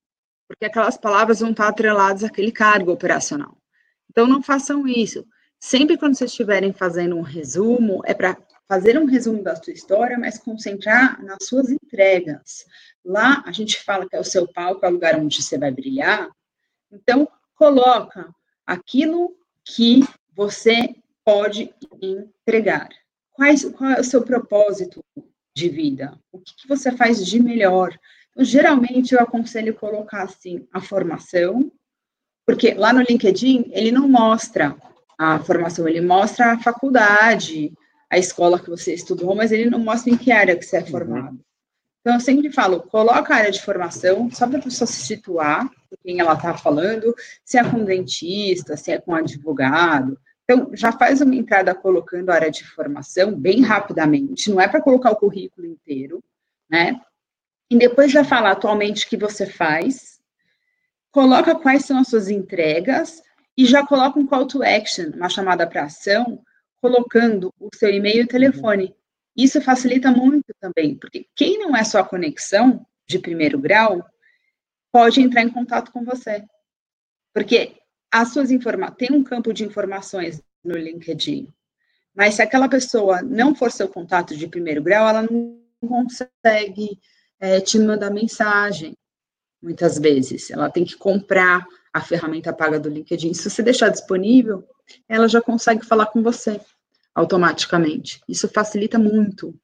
porque 0.49 0.65
aquelas 0.65 0.97
palavras 0.97 1.41
vão 1.41 1.51
estar 1.51 1.69
atreladas 1.69 2.25
àquele 2.25 2.51
cargo 2.51 2.91
operacional. 2.91 3.57
Então, 4.11 4.27
não 4.27 4.43
façam 4.43 4.87
isso. 4.89 5.27
Sempre 5.61 5.97
quando 5.97 6.15
vocês 6.15 6.31
estiverem 6.31 6.73
fazendo 6.73 7.17
um 7.17 7.23
resumo, 7.23 8.03
é 8.05 8.15
para 8.15 8.37
fazer 8.69 8.99
um 8.99 9.07
resumo 9.07 9.43
da 9.43 9.57
sua 9.57 9.73
história, 9.73 10.19
mas 10.19 10.39
concentrar 10.39 11.23
nas 11.23 11.45
suas 11.47 11.71
entregas. 11.71 12.65
Lá 13.05 13.43
a 13.47 13.53
gente 13.53 13.83
fala 13.83 14.09
que 14.09 14.17
é 14.17 14.21
o 14.21 14.25
seu 14.25 14.49
palco, 14.49 14.85
é 14.85 14.88
o 14.88 14.93
lugar 14.93 15.19
onde 15.19 15.43
você 15.43 15.59
vai 15.59 15.71
brilhar. 15.71 16.31
Então, 16.90 17.29
coloca 17.55 18.35
aquilo 18.67 19.37
que 19.64 20.03
você 20.35 20.95
pode 21.25 21.75
entregar. 22.01 22.88
Quais, 23.33 23.64
qual 23.64 23.90
é 23.90 24.01
o 24.01 24.05
seu 24.05 24.23
propósito 24.23 25.05
de 25.55 25.69
vida? 25.69 26.19
O 26.33 26.38
que, 26.38 26.55
que 26.57 26.69
você 26.69 26.93
faz 26.93 27.25
de 27.25 27.43
melhor? 27.43 27.97
Então, 28.31 28.45
geralmente 28.45 29.14
eu 29.14 29.21
aconselho 29.21 29.75
colocar 29.75 30.23
assim 30.23 30.67
a 30.73 30.81
formação, 30.81 31.71
porque 32.47 32.75
lá 32.75 32.93
no 32.93 33.03
LinkedIn 33.03 33.71
ele 33.73 33.90
não 33.90 34.09
mostra 34.09 34.77
a 35.19 35.38
formação, 35.38 35.88
ele 35.88 36.01
mostra 36.01 36.53
a 36.53 36.59
faculdade, 36.59 37.73
a 38.11 38.19
escola 38.19 38.59
que 38.59 38.71
você 38.71 38.95
estudou, 38.95 39.35
mas 39.35 39.53
ele 39.53 39.71
não 39.71 39.79
mostra 39.79 40.12
em 40.12 40.17
que 40.17 40.33
área 40.33 40.57
que 40.57 40.64
você 40.64 40.77
é 40.77 40.81
uhum. 40.81 40.87
formado. 40.87 41.45
Então, 42.05 42.17
eu 42.17 42.21
sempre 42.21 42.53
falo, 42.53 42.83
coloca 42.83 43.33
a 43.33 43.38
área 43.38 43.51
de 43.51 43.62
formação, 43.62 44.31
só 44.31 44.47
para 44.47 44.59
a 44.59 44.62
pessoa 44.62 44.87
se 44.87 45.07
situar, 45.07 45.71
com 45.88 45.97
quem 46.03 46.21
ela 46.21 46.35
está 46.35 46.53
falando, 46.53 47.14
se 47.43 47.57
é 47.57 47.64
com 47.64 47.83
dentista, 47.83 48.77
se 48.77 48.93
é 48.93 49.01
com 49.01 49.14
advogado, 49.14 50.19
Então, 50.45 50.71
já 50.75 50.93
faz 50.93 51.23
uma 51.23 51.35
entrada 51.35 51.75
colocando 51.75 52.29
a 52.29 52.35
área 52.35 52.51
de 52.51 52.62
formação 52.62 53.35
bem 53.35 53.62
rapidamente, 53.62 54.51
não 54.51 54.61
é 54.61 54.69
para 54.69 54.83
colocar 54.83 55.12
o 55.12 55.17
currículo 55.17 55.67
inteiro, 55.67 56.23
né? 56.69 57.01
E 57.71 57.79
depois 57.79 58.12
já 58.12 58.23
fala 58.23 58.51
atualmente 58.51 59.07
o 59.07 59.09
que 59.09 59.17
você 59.17 59.47
faz, 59.47 60.21
coloca 61.11 61.55
quais 61.55 61.87
são 61.87 61.99
as 61.99 62.09
suas 62.09 62.29
entregas 62.29 63.23
e 63.57 63.64
já 63.64 63.87
coloca 63.87 64.21
um 64.21 64.27
call 64.27 64.47
to 64.47 64.62
action, 64.62 65.11
uma 65.14 65.31
chamada 65.31 65.67
para 65.67 65.85
ação, 65.85 66.43
colocando 66.83 67.51
o 67.59 67.71
seu 67.75 67.88
e-mail 67.88 68.25
e 68.25 68.27
telefone. 68.27 68.95
Isso 69.37 69.61
facilita 69.61 70.11
muito 70.11 70.55
também, 70.61 70.97
porque 70.97 71.27
quem 71.35 71.59
não 71.59 71.77
é 71.77 71.83
só 71.83 72.05
conexão 72.05 72.87
de 73.07 73.18
primeiro 73.18 73.59
grau 73.59 74.05
pode 74.92 75.20
entrar 75.20 75.42
em 75.42 75.51
contato 75.51 75.90
com 75.90 76.05
você. 76.05 76.44
Porque 77.33 77.77
as 78.12 78.33
suas 78.33 78.51
informações, 78.51 78.97
tem 78.97 79.12
um 79.12 79.25
campo 79.25 79.53
de 79.53 79.64
informações 79.64 80.40
no 80.62 80.77
LinkedIn, 80.77 81.53
mas 82.14 82.35
se 82.35 82.42
aquela 82.42 82.68
pessoa 82.68 83.23
não 83.23 83.55
for 83.55 83.73
seu 83.73 83.88
contato 83.88 84.37
de 84.37 84.47
primeiro 84.47 84.83
grau, 84.83 85.09
ela 85.09 85.23
não 85.23 85.59
consegue 85.81 87.01
é, 87.40 87.61
te 87.61 87.77
mandar 87.79 88.11
mensagem, 88.11 88.97
muitas 89.61 89.99
vezes. 89.99 90.51
Ela 90.51 90.70
tem 90.70 90.85
que 90.85 90.97
comprar 90.97 91.66
a 91.92 92.01
ferramenta 92.01 92.53
paga 92.53 92.79
do 92.79 92.88
LinkedIn. 92.88 93.35
Se 93.35 93.51
você 93.51 93.62
deixar 93.62 93.88
disponível, 93.88 94.64
ela 95.09 95.27
já 95.27 95.40
consegue 95.40 95.85
falar 95.85 96.07
com 96.07 96.23
você 96.23 96.61
automaticamente. 97.14 98.20
Isso 98.29 98.48
facilita 98.48 98.98
muito. 98.98 99.55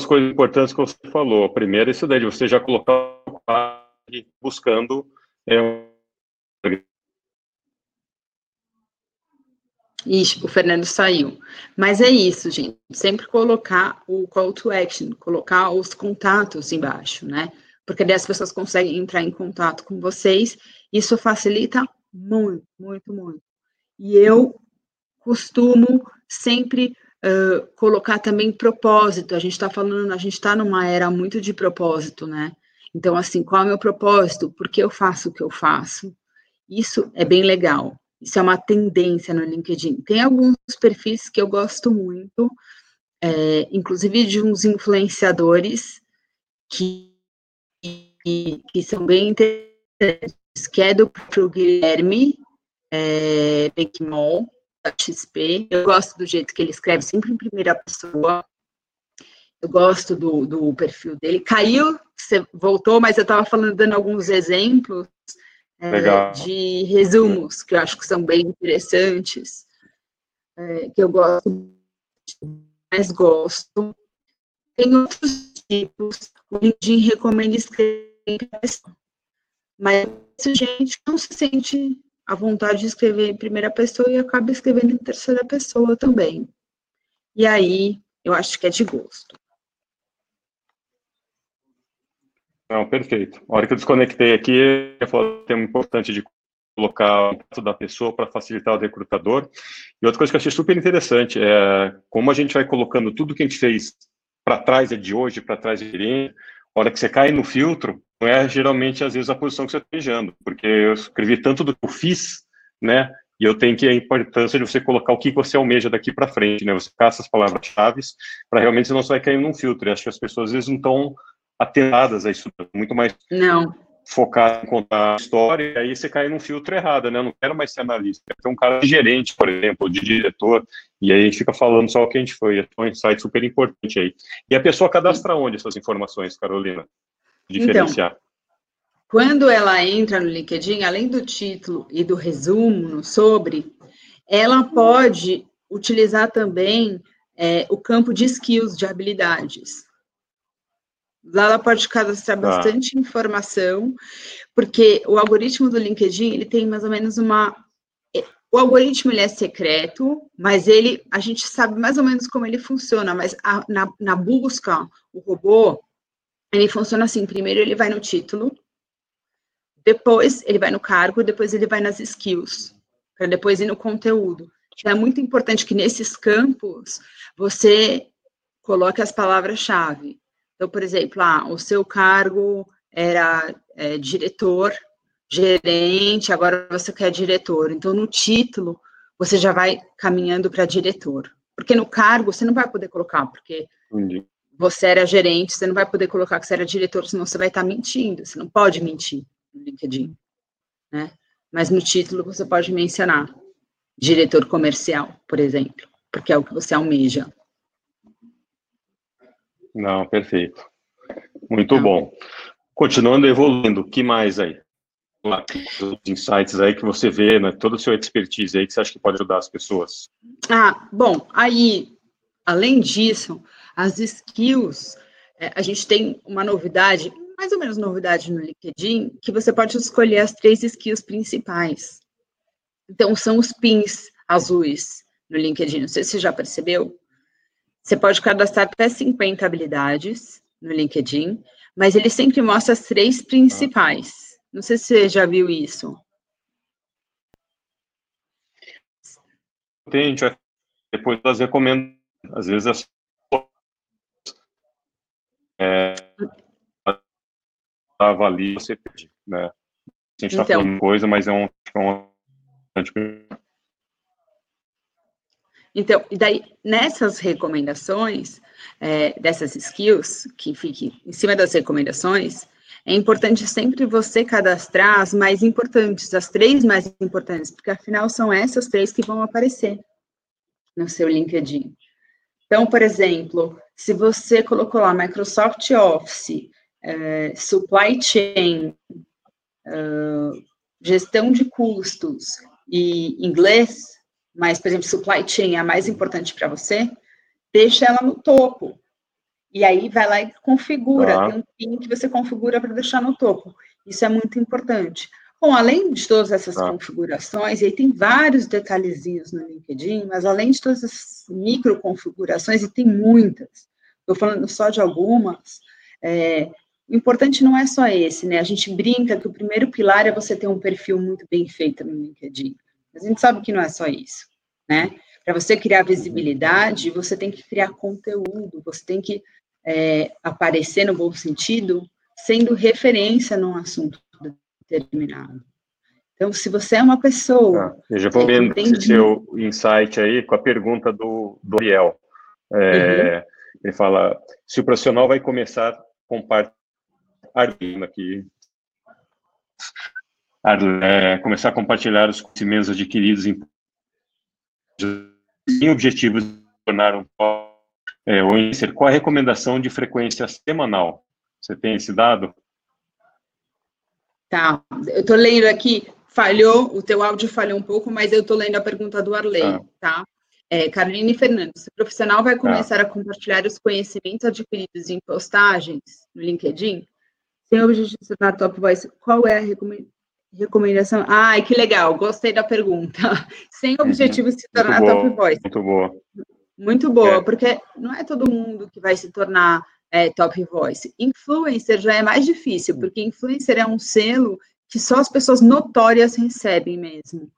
As 0.00 0.06
coisas 0.06 0.30
importantes 0.30 0.72
que 0.72 0.80
você 0.80 0.96
falou. 1.10 1.52
Primeiro, 1.52 1.90
isso 1.90 2.06
daí 2.06 2.20
de 2.20 2.26
você 2.26 2.48
já 2.48 2.58
colocar 2.60 3.22
buscando 4.40 5.06
é, 5.48 5.84
Ixi, 10.06 10.44
o 10.44 10.48
Fernando 10.48 10.84
saiu. 10.84 11.38
Mas 11.76 12.00
é 12.00 12.08
isso, 12.08 12.50
gente. 12.50 12.78
Sempre 12.92 13.26
colocar 13.26 14.02
o 14.06 14.28
call 14.28 14.52
to 14.52 14.70
action, 14.70 15.10
colocar 15.18 15.70
os 15.70 15.94
contatos 15.94 16.72
embaixo, 16.72 17.26
né? 17.26 17.50
Porque 17.86 18.04
daí 18.04 18.16
as 18.16 18.26
pessoas 18.26 18.52
conseguem 18.52 18.98
entrar 18.98 19.22
em 19.22 19.30
contato 19.30 19.84
com 19.84 20.00
vocês. 20.00 20.56
Isso 20.92 21.16
facilita 21.16 21.82
muito, 22.12 22.66
muito, 22.78 23.12
muito. 23.12 23.42
E 23.98 24.16
eu 24.16 24.60
costumo 25.20 26.04
sempre 26.28 26.96
uh, 27.24 27.66
colocar 27.76 28.18
também 28.18 28.52
propósito. 28.52 29.34
A 29.34 29.38
gente 29.38 29.52
está 29.52 29.70
falando, 29.70 30.12
a 30.12 30.16
gente 30.16 30.34
está 30.34 30.54
numa 30.54 30.86
era 30.86 31.10
muito 31.10 31.40
de 31.40 31.52
propósito, 31.52 32.26
né? 32.26 32.52
Então, 32.94 33.16
assim, 33.16 33.42
qual 33.42 33.62
é 33.62 33.64
o 33.64 33.68
meu 33.68 33.78
propósito? 33.78 34.50
Por 34.52 34.68
que 34.68 34.82
eu 34.82 34.90
faço 34.90 35.28
o 35.28 35.32
que 35.32 35.42
eu 35.42 35.50
faço? 35.50 36.14
Isso 36.68 37.10
é 37.14 37.24
bem 37.24 37.42
legal. 37.42 37.98
Isso 38.20 38.38
é 38.38 38.42
uma 38.42 38.56
tendência 38.56 39.34
no 39.34 39.44
LinkedIn. 39.44 40.00
Tem 40.02 40.22
alguns 40.22 40.56
perfis 40.80 41.28
que 41.28 41.40
eu 41.40 41.46
gosto 41.46 41.90
muito, 41.90 42.50
é, 43.22 43.68
inclusive 43.70 44.24
de 44.24 44.40
uns 44.40 44.64
influenciadores 44.64 46.00
que, 46.70 47.12
que, 47.82 48.62
que, 48.72 48.82
são 48.82 49.04
bem 49.04 49.28
interessantes, 49.28 50.68
que 50.72 50.80
é 50.80 50.94
do 50.94 51.10
Guilherme 51.50 52.38
é, 52.94 53.72
da 54.84 54.94
XP. 55.00 55.66
Eu 55.70 55.84
gosto 55.84 56.16
do 56.16 56.26
jeito 56.26 56.54
que 56.54 56.62
ele 56.62 56.70
escreve, 56.70 57.02
sempre 57.02 57.32
em 57.32 57.36
primeira 57.36 57.74
pessoa. 57.74 58.44
Eu 59.60 59.68
gosto 59.68 60.14
do, 60.14 60.46
do 60.46 60.74
perfil 60.74 61.16
dele. 61.16 61.40
Caiu, 61.40 61.98
você 62.16 62.46
voltou, 62.52 63.00
mas 63.00 63.16
eu 63.16 63.22
estava 63.22 63.44
falando, 63.44 63.74
dando 63.74 63.94
alguns 63.94 64.28
exemplos 64.28 65.08
é, 65.80 66.30
de 66.32 66.84
resumos, 66.84 67.62
que 67.62 67.74
eu 67.74 67.80
acho 67.80 67.98
que 67.98 68.06
são 68.06 68.22
bem 68.22 68.42
interessantes, 68.42 69.66
é, 70.56 70.90
que 70.90 71.02
eu 71.02 71.08
gosto, 71.08 71.74
mais 72.92 73.10
gosto. 73.10 73.96
Tem 74.76 74.94
outros 74.94 75.52
tipos, 75.68 76.32
o 76.50 76.58
LinkedIn 76.58 76.98
recomenda 76.98 77.56
escrever 77.56 78.10
mas 79.78 80.08
gente 80.46 81.00
não 81.06 81.18
se 81.18 81.28
sente 81.32 81.98
à 82.26 82.34
vontade 82.34 82.80
de 82.80 82.86
escrever 82.86 83.28
em 83.28 83.36
primeira 83.36 83.70
pessoa 83.70 84.10
e 84.10 84.18
acaba 84.18 84.50
escrevendo 84.50 84.92
em 84.92 84.98
terceira 84.98 85.44
pessoa 85.44 85.96
também. 85.96 86.48
E 87.36 87.46
aí, 87.46 88.00
eu 88.24 88.32
acho 88.32 88.58
que 88.58 88.66
é 88.66 88.70
de 88.70 88.84
gosto. 88.84 89.38
Não, 92.70 92.88
perfeito. 92.88 93.42
A 93.48 93.56
hora 93.56 93.66
que 93.66 93.72
eu 93.72 93.76
desconectei 93.76 94.32
aqui, 94.32 94.96
eu 94.98 95.06
falei 95.06 95.44
que 95.46 95.52
é 95.52 95.56
importante 95.56 96.12
de 96.12 96.24
colocar 96.76 97.30
o 97.30 97.36
contato 97.36 97.62
da 97.62 97.74
pessoa 97.74 98.12
para 98.12 98.26
facilitar 98.26 98.74
o 98.74 98.78
recrutador. 98.78 99.48
E 100.02 100.06
outra 100.06 100.18
coisa 100.18 100.32
que 100.32 100.36
eu 100.36 100.40
achei 100.40 100.50
super 100.50 100.76
interessante 100.76 101.38
é 101.40 101.94
como 102.08 102.30
a 102.30 102.34
gente 102.34 102.54
vai 102.54 102.66
colocando 102.66 103.14
tudo 103.14 103.34
que 103.34 103.42
a 103.42 103.46
gente 103.46 103.58
fez 103.58 103.94
para 104.44 104.58
trás 104.58 104.92
é 104.92 104.96
de 104.96 105.14
hoje, 105.14 105.40
para 105.40 105.56
trás 105.56 105.80
é 105.80 105.84
de 105.84 106.34
a 106.74 106.80
hora 106.80 106.90
que 106.90 106.98
você 106.98 107.08
cai 107.08 107.30
no 107.30 107.44
filtro, 107.44 108.02
não 108.24 108.28
é 108.28 108.48
geralmente, 108.48 109.04
às 109.04 109.12
vezes, 109.12 109.28
a 109.28 109.34
posição 109.34 109.66
que 109.66 109.72
você 109.72 109.76
está 109.76 109.88
beijando, 109.92 110.34
porque 110.42 110.66
eu 110.66 110.94
escrevi 110.94 111.36
tanto 111.36 111.62
do 111.62 111.74
que 111.74 111.84
eu 111.84 111.90
fiz, 111.90 112.42
né, 112.80 113.12
e 113.38 113.44
eu 113.44 113.54
tenho 113.54 113.76
que 113.76 113.86
a 113.86 113.92
importância 113.92 114.58
de 114.58 114.66
você 114.66 114.80
colocar 114.80 115.12
o 115.12 115.18
que 115.18 115.30
você 115.30 115.56
almeja 115.56 115.90
daqui 115.90 116.12
para 116.12 116.28
frente, 116.28 116.64
né, 116.64 116.72
você 116.72 116.90
caça 116.96 117.20
as 117.20 117.28
palavras-chave 117.28 118.00
para 118.48 118.60
realmente 118.60 118.88
você 118.88 118.94
não 118.94 119.02
vai 119.02 119.20
cair 119.20 119.38
num 119.38 119.52
filtro, 119.52 119.92
acho 119.92 120.04
que 120.04 120.08
as 120.08 120.18
pessoas, 120.18 120.50
às 120.50 120.52
vezes, 120.54 120.68
não 120.68 120.76
estão 120.76 121.14
atenadas 121.58 122.24
a 122.24 122.30
isso, 122.30 122.50
muito 122.74 122.94
mais 122.94 123.14
não. 123.30 123.74
focado 124.08 124.64
em 124.64 124.68
contar 124.68 125.12
a 125.12 125.16
história, 125.16 125.72
e 125.74 125.78
aí 125.78 125.96
você 125.96 126.08
cai 126.08 126.28
num 126.28 126.40
filtro 126.40 126.74
errado, 126.74 127.10
né? 127.10 127.18
Eu 127.18 127.24
não 127.24 127.34
quero 127.40 127.54
mais 127.54 127.72
ser 127.72 127.82
analista, 127.82 128.24
quero 128.26 128.42
ter 128.42 128.48
um 128.48 128.56
cara 128.56 128.78
de 128.78 128.86
gerente, 128.86 129.34
por 129.36 129.48
exemplo, 129.48 129.88
de 129.88 130.00
diretor, 130.00 130.66
e 131.00 131.12
aí 131.12 131.20
a 131.20 131.24
gente 131.24 131.38
fica 131.38 131.52
falando 131.52 131.90
só 131.90 132.02
o 132.02 132.08
que 132.08 132.16
a 132.16 132.20
gente 132.20 132.34
foi. 132.34 132.60
É 132.60 132.66
um 132.78 132.86
insight 132.86 133.20
super 133.20 133.44
importante 133.44 134.00
aí. 134.00 134.14
E 134.50 134.56
a 134.56 134.60
pessoa 134.60 134.90
cadastra 134.90 135.36
onde 135.36 135.56
essas 135.56 135.76
informações, 135.76 136.36
Carolina? 136.36 136.86
Diferenciar. 137.48 138.12
Então, 138.12 138.24
quando 139.08 139.48
ela 139.48 139.84
entra 139.84 140.18
no 140.18 140.28
LinkedIn, 140.28 140.82
além 140.82 141.06
do 141.08 141.24
título 141.24 141.86
e 141.90 142.02
do 142.02 142.14
resumo 142.14 143.04
sobre, 143.04 143.72
ela 144.28 144.64
pode 144.64 145.46
utilizar 145.70 146.30
também 146.30 147.00
é, 147.36 147.66
o 147.70 147.76
campo 147.76 148.12
de 148.12 148.24
skills, 148.24 148.76
de 148.76 148.86
habilidades. 148.86 149.84
Lá 151.24 151.44
ela 151.44 151.58
pode 151.58 151.88
cadastrar 151.88 152.40
tá. 152.40 152.48
bastante 152.48 152.98
informação, 152.98 153.94
porque 154.54 155.02
o 155.06 155.18
algoritmo 155.18 155.70
do 155.70 155.78
LinkedIn, 155.78 156.32
ele 156.32 156.44
tem 156.44 156.66
mais 156.66 156.82
ou 156.82 156.90
menos 156.90 157.18
uma... 157.18 157.54
O 158.50 158.58
algoritmo, 158.58 159.10
ele 159.10 159.20
é 159.20 159.26
secreto, 159.26 160.22
mas 160.38 160.68
ele, 160.68 161.02
a 161.10 161.18
gente 161.18 161.44
sabe 161.44 161.78
mais 161.78 161.98
ou 161.98 162.04
menos 162.04 162.28
como 162.28 162.46
ele 162.46 162.58
funciona, 162.58 163.12
mas 163.12 163.34
a, 163.42 163.64
na, 163.68 163.92
na 163.98 164.14
busca, 164.14 164.88
o 165.12 165.18
robô, 165.18 165.82
ele 166.54 166.68
funciona 166.68 167.04
assim, 167.04 167.26
primeiro 167.26 167.60
ele 167.60 167.74
vai 167.74 167.88
no 167.88 168.00
título, 168.00 168.56
depois 169.84 170.42
ele 170.46 170.58
vai 170.58 170.70
no 170.70 170.80
cargo, 170.80 171.22
depois 171.22 171.52
ele 171.52 171.66
vai 171.66 171.80
nas 171.80 172.00
skills, 172.00 172.74
para 173.16 173.26
depois 173.26 173.60
ir 173.60 173.66
no 173.66 173.76
conteúdo. 173.76 174.50
Então, 174.78 174.92
é 174.92 174.94
muito 174.94 175.20
importante 175.20 175.66
que 175.66 175.74
nesses 175.74 176.16
campos 176.16 177.00
você 177.36 178.08
coloque 178.62 179.02
as 179.02 179.12
palavras-chave. 179.12 180.20
Então, 180.54 180.68
por 180.68 180.82
exemplo, 180.82 181.22
ah, 181.22 181.46
o 181.48 181.58
seu 181.58 181.84
cargo 181.84 182.66
era 182.90 183.54
é, 183.76 183.98
diretor, 183.98 184.72
gerente, 185.30 186.32
agora 186.32 186.66
você 186.70 186.92
quer 186.92 187.10
diretor. 187.10 187.70
Então, 187.70 187.92
no 187.92 188.06
título, 188.06 188.80
você 189.18 189.36
já 189.36 189.52
vai 189.52 189.80
caminhando 189.98 190.50
para 190.50 190.64
diretor. 190.64 191.30
Porque 191.56 191.74
no 191.74 191.86
cargo, 191.86 192.32
você 192.32 192.44
não 192.44 192.54
vai 192.54 192.68
poder 192.68 192.88
colocar, 192.88 193.26
porque. 193.26 193.66
Você 194.58 194.86
era 194.86 195.06
gerente, 195.06 195.52
você 195.52 195.66
não 195.66 195.74
vai 195.74 195.88
poder 195.88 196.06
colocar 196.06 196.38
que 196.40 196.46
você 196.46 196.54
era 196.54 196.64
diretor, 196.64 197.06
senão 197.06 197.26
você 197.26 197.38
vai 197.38 197.48
estar 197.48 197.64
mentindo. 197.64 198.24
Você 198.24 198.38
não 198.38 198.48
pode 198.48 198.82
mentir 198.82 199.24
no 199.52 199.62
LinkedIn, 199.62 200.16
né? 200.92 201.10
Mas 201.52 201.70
no 201.70 201.80
título, 201.80 202.24
você 202.24 202.44
pode 202.44 202.72
mencionar 202.72 203.32
diretor 203.96 204.46
comercial, 204.46 205.14
por 205.28 205.38
exemplo, 205.38 205.88
porque 206.12 206.32
é 206.32 206.38
o 206.38 206.42
que 206.42 206.52
você 206.52 206.74
almeja. 206.74 207.32
Não, 209.74 210.06
perfeito. 210.06 210.64
Muito 211.50 211.80
bom. 211.80 212.12
Continuando 212.74 213.26
evoluindo, 213.26 213.82
o 213.82 213.88
que 213.88 214.02
mais 214.02 214.38
aí? 214.38 214.60
Os 215.80 215.98
insights 216.06 216.60
aí 216.60 216.74
que 216.74 216.84
você 216.84 217.08
vê, 217.08 217.38
né, 217.38 217.50
todo 217.52 217.74
o 217.74 217.78
seu 217.78 217.94
expertise 217.94 218.58
aí 218.58 218.66
que 218.66 218.72
você 218.72 218.80
acha 218.80 218.92
que 218.92 218.98
pode 218.98 219.16
ajudar 219.16 219.38
as 219.38 219.48
pessoas. 219.48 220.10
Ah, 220.50 220.88
bom, 220.92 221.26
aí, 221.32 221.96
além 222.44 222.78
disso, 222.80 223.42
as 223.76 223.98
skills, 223.98 224.96
é, 225.38 225.52
a 225.54 225.62
gente 225.62 225.86
tem 225.86 226.20
uma 226.24 226.44
novidade, 226.44 227.12
mais 227.36 227.52
ou 227.52 227.58
menos 227.58 227.76
novidade 227.76 228.32
no 228.32 228.40
LinkedIn, 228.40 229.18
que 229.20 229.32
você 229.32 229.52
pode 229.52 229.76
escolher 229.76 230.18
as 230.18 230.32
três 230.32 230.62
skills 230.62 231.00
principais. 231.00 232.00
Então, 232.88 233.14
são 233.16 233.38
os 233.38 233.52
pins 233.52 234.08
azuis 234.28 235.04
no 235.28 235.38
LinkedIn, 235.38 235.80
não 235.80 235.88
sei 235.88 236.04
se 236.04 236.10
você 236.10 236.18
já 236.18 236.32
percebeu, 236.32 236.98
você 237.82 237.96
pode 237.96 238.20
cadastrar 238.22 238.66
até 238.66 238.88
50 238.88 239.44
habilidades 239.44 240.42
no 240.60 240.72
LinkedIn, 240.72 241.42
mas 241.76 241.94
ele 241.94 242.08
sempre 242.08 242.40
mostra 242.40 242.72
as 242.72 242.84
três 242.84 243.20
principais. 243.20 244.38
Não 244.52 244.62
sei 244.62 244.78
se 244.78 244.84
você 244.84 245.08
já 245.08 245.26
viu 245.26 245.50
isso. 245.50 245.96
tem, 249.90 250.06
a 250.06 250.08
gente 250.08 250.20
vai 250.20 250.36
depois 250.92 251.22
das 251.22 251.38
recomendações. 251.38 251.98
Às 252.32 252.46
vezes 252.46 252.66
as 252.66 252.88
é, 255.58 255.94
avalia, 257.98 258.54
você 258.54 258.76
pede, 258.76 259.10
né? 259.26 259.46
A 259.46 259.50
gente 260.20 260.32
está 260.32 260.44
então, 260.44 260.62
falando 260.62 260.80
coisa, 260.80 261.06
mas 261.06 261.26
é 261.26 261.32
um, 261.32 261.44
é 261.44 261.78
um 261.78 262.06
então, 265.74 266.04
e 266.08 266.16
daí, 266.16 266.44
nessas 266.62 267.18
recomendações, 267.18 268.40
é, 268.80 269.18
dessas 269.20 269.56
skills, 269.56 270.28
que 270.36 270.54
fiquem 270.54 271.00
em 271.04 271.12
cima 271.12 271.34
das 271.34 271.52
recomendações, 271.52 272.46
é 272.86 272.94
importante 272.94 273.46
sempre 273.46 273.84
você 273.84 274.24
cadastrar 274.24 275.00
as 275.00 275.12
mais 275.12 275.42
importantes, 275.42 276.14
as 276.14 276.28
três 276.28 276.64
mais 276.64 276.94
importantes, 277.00 277.50
porque 277.50 277.70
afinal 277.70 278.08
são 278.08 278.32
essas 278.32 278.68
três 278.68 278.92
que 278.92 279.04
vão 279.04 279.20
aparecer 279.20 279.80
no 280.76 280.88
seu 280.88 281.08
LinkedIn. 281.08 281.74
Então, 282.54 282.66
por 282.66 282.82
exemplo, 282.82 283.60
se 283.74 283.92
você 283.92 284.40
colocou 284.40 284.80
lá 284.80 284.94
Microsoft 284.94 285.68
Office, 285.72 286.48
é, 286.80 287.34
Supply 287.34 288.00
Chain, 288.00 288.76
uh, 289.66 290.44
gestão 290.80 291.32
de 291.32 291.46
custos 291.46 292.26
e 292.68 293.26
inglês, 293.26 293.88
mas, 294.32 294.60
por 294.60 294.68
exemplo, 294.68 294.86
Supply 294.86 295.28
Chain 295.28 295.56
é 295.56 295.58
a 295.58 295.64
mais 295.64 295.88
importante 295.88 296.32
para 296.32 296.46
você, 296.46 296.88
deixa 297.52 297.86
ela 297.86 297.98
no 298.00 298.14
topo. 298.14 298.78
E 299.52 299.64
aí 299.64 299.88
vai 299.88 300.08
lá 300.08 300.22
e 300.22 300.32
configura, 300.40 301.18
ah. 301.18 301.28
tem 301.28 301.38
um 301.40 301.44
pin 301.58 301.76
que 301.76 301.88
você 301.88 302.08
configura 302.08 302.60
para 302.60 302.72
deixar 302.72 303.02
no 303.02 303.16
topo. 303.16 303.52
Isso 303.84 304.04
é 304.04 304.08
muito 304.08 304.38
importante. 304.38 305.10
Bom, 305.44 305.54
além 305.54 305.92
de 305.92 306.08
todas 306.08 306.32
essas 306.32 306.56
ah. 306.56 306.70
configurações, 306.70 307.60
e 307.60 307.66
aí 307.66 307.70
tem 307.70 307.92
vários 307.92 308.46
detalhezinhos 308.46 309.30
no 309.30 309.46
LinkedIn, 309.46 310.06
mas 310.06 310.24
além 310.24 310.50
de 310.50 310.58
todas 310.58 310.82
essas 310.82 311.26
micro 311.28 311.78
configurações, 311.80 312.62
e 312.62 312.70
tem 312.70 312.86
muitas, 312.86 313.68
estou 314.00 314.16
falando 314.16 314.48
só 314.48 314.70
de 314.70 314.80
algumas, 314.80 315.60
é, 316.02 316.50
o 316.88 316.96
importante 316.96 317.44
não 317.44 317.54
é 317.58 317.66
só 317.66 317.86
esse, 317.86 318.26
né? 318.26 318.38
A 318.38 318.42
gente 318.42 318.74
brinca 318.74 319.18
que 319.18 319.28
o 319.28 319.32
primeiro 319.32 319.70
pilar 319.70 320.06
é 320.06 320.12
você 320.12 320.34
ter 320.34 320.46
um 320.46 320.58
perfil 320.58 320.98
muito 320.98 321.26
bem 321.30 321.46
feito 321.46 321.84
no 321.84 321.92
LinkedIn. 321.92 322.56
Mas 322.94 323.04
a 323.04 323.08
gente 323.08 323.20
sabe 323.20 323.42
que 323.42 323.52
não 323.52 323.60
é 323.60 323.68
só 323.68 323.86
isso, 323.86 324.26
né? 324.66 324.92
Para 325.26 325.34
você 325.34 325.58
criar 325.58 325.82
visibilidade, 325.82 326.88
você 326.88 327.18
tem 327.18 327.30
que 327.30 327.42
criar 327.42 327.68
conteúdo, 327.68 328.62
você 328.64 328.82
tem 328.82 328.98
que 328.98 329.22
é, 329.62 330.10
aparecer 330.22 330.86
no 330.86 330.94
bom 330.94 331.12
sentido, 331.12 331.86
sendo 332.16 332.54
referência 332.54 333.36
num 333.36 333.54
assunto 333.54 334.02
determinado. 334.68 335.42
Então, 336.14 336.32
se 336.32 336.48
você 336.48 336.76
é 336.76 336.82
uma 336.82 337.00
pessoa. 337.00 337.76
Ah, 337.76 337.82
eu 337.90 337.98
já 337.98 338.08
vou 338.08 338.26
vendo 338.26 338.56
esse 338.56 338.82
seu 338.82 339.26
insight 339.36 340.00
aí 340.00 340.22
com 340.22 340.34
a 340.34 340.42
pergunta 340.42 340.92
do, 340.92 341.38
do 341.42 341.56
Ariel. 341.56 341.98
É, 342.52 343.16
uhum. 343.16 343.22
Ele 343.64 343.72
fala: 343.72 344.16
se 344.46 344.60
o 344.60 344.64
profissional 344.64 345.08
vai 345.08 345.18
começar 345.18 345.70
a 345.70 345.84
compartilhar 346.06 346.54
aqui, 347.82 348.24
é, 350.82 351.18
começar 351.18 351.48
a 351.48 351.52
compartilhar 351.52 352.08
os 352.08 352.20
conhecimentos 352.20 352.70
adquiridos 352.70 353.26
em, 353.26 353.40
em 355.60 355.70
objetivos 355.70 356.22
de 356.22 356.44
tornar 356.64 356.94
um 356.94 357.04
é, 358.06 358.22
ou 358.22 358.52
ser, 358.52 358.74
qual 358.74 358.88
a 358.88 358.92
recomendação 358.92 359.58
de 359.58 359.70
frequência 359.70 360.26
semanal? 360.28 361.04
Você 361.40 361.56
tem 361.56 361.74
esse 361.74 361.92
dado? 361.92 362.34
Tá, 364.34 364.60
eu 364.88 365.02
estou 365.02 365.14
lendo 365.14 365.44
aqui, 365.44 365.86
falhou, 366.08 366.76
o 366.76 366.82
teu 366.82 367.04
áudio 367.04 367.28
falhou 367.28 367.56
um 367.56 367.62
pouco, 367.62 367.88
mas 367.88 368.12
eu 368.12 368.22
estou 368.22 368.36
lendo 368.36 368.56
a 368.56 368.60
pergunta 368.60 369.00
do 369.00 369.14
Arley, 369.14 369.44
ah. 369.44 369.60
tá? 369.78 370.04
É, 370.50 370.68
Caroline 370.68 371.16
Fernandes, 371.16 371.68
o 371.68 371.74
profissional 371.76 372.20
vai 372.24 372.36
começar 372.36 372.80
ah. 372.80 372.82
a 372.82 372.84
compartilhar 372.84 373.46
os 373.46 373.60
conhecimentos 373.60 374.24
adquiridos 374.24 374.90
em 374.90 374.98
postagens 375.06 375.80
no 376.12 376.20
LinkedIn? 376.20 376.84
Sem 377.44 377.60
o 377.60 377.64
objetivo 377.64 377.96
de 378.00 378.06
se 378.06 378.16
tornar 378.16 378.36
top 378.36 378.60
voice, 378.60 378.90
qual 378.98 379.24
é 379.24 379.38
a 379.38 380.36
recomendação? 380.36 381.04
Ai, 381.06 381.40
que 381.42 381.56
legal, 381.56 381.94
gostei 381.94 382.32
da 382.32 382.42
pergunta. 382.42 382.98
Sem 383.52 383.76
uhum. 383.78 383.86
objetivo 383.86 384.32
de 384.32 384.40
se 384.40 384.48
tornar 384.52 384.80
top 384.80 385.10
voice. 385.10 385.40
Muito 385.44 385.62
boa. 385.62 385.94
Muito 386.58 386.92
boa, 386.92 387.16
é. 387.18 387.22
porque 387.22 387.60
não 387.76 387.94
é 387.94 388.02
todo 388.02 388.28
mundo 388.28 388.68
que 388.68 388.80
vai 388.80 388.96
se 388.96 389.12
tornar 389.12 389.64
é, 389.90 390.10
top 390.10 390.42
voice. 390.44 390.94
Influencer 390.98 391.80
já 391.80 391.94
é 391.94 392.02
mais 392.02 392.24
difícil, 392.24 392.78
porque 392.78 393.02
influencer 393.02 393.58
é 393.58 393.66
um 393.66 393.78
selo 393.78 394.38
que 394.68 394.78
só 394.78 394.96
as 394.96 395.08
pessoas 395.08 395.40
notórias 395.40 396.16
recebem 396.16 396.76
mesmo. 396.76 397.30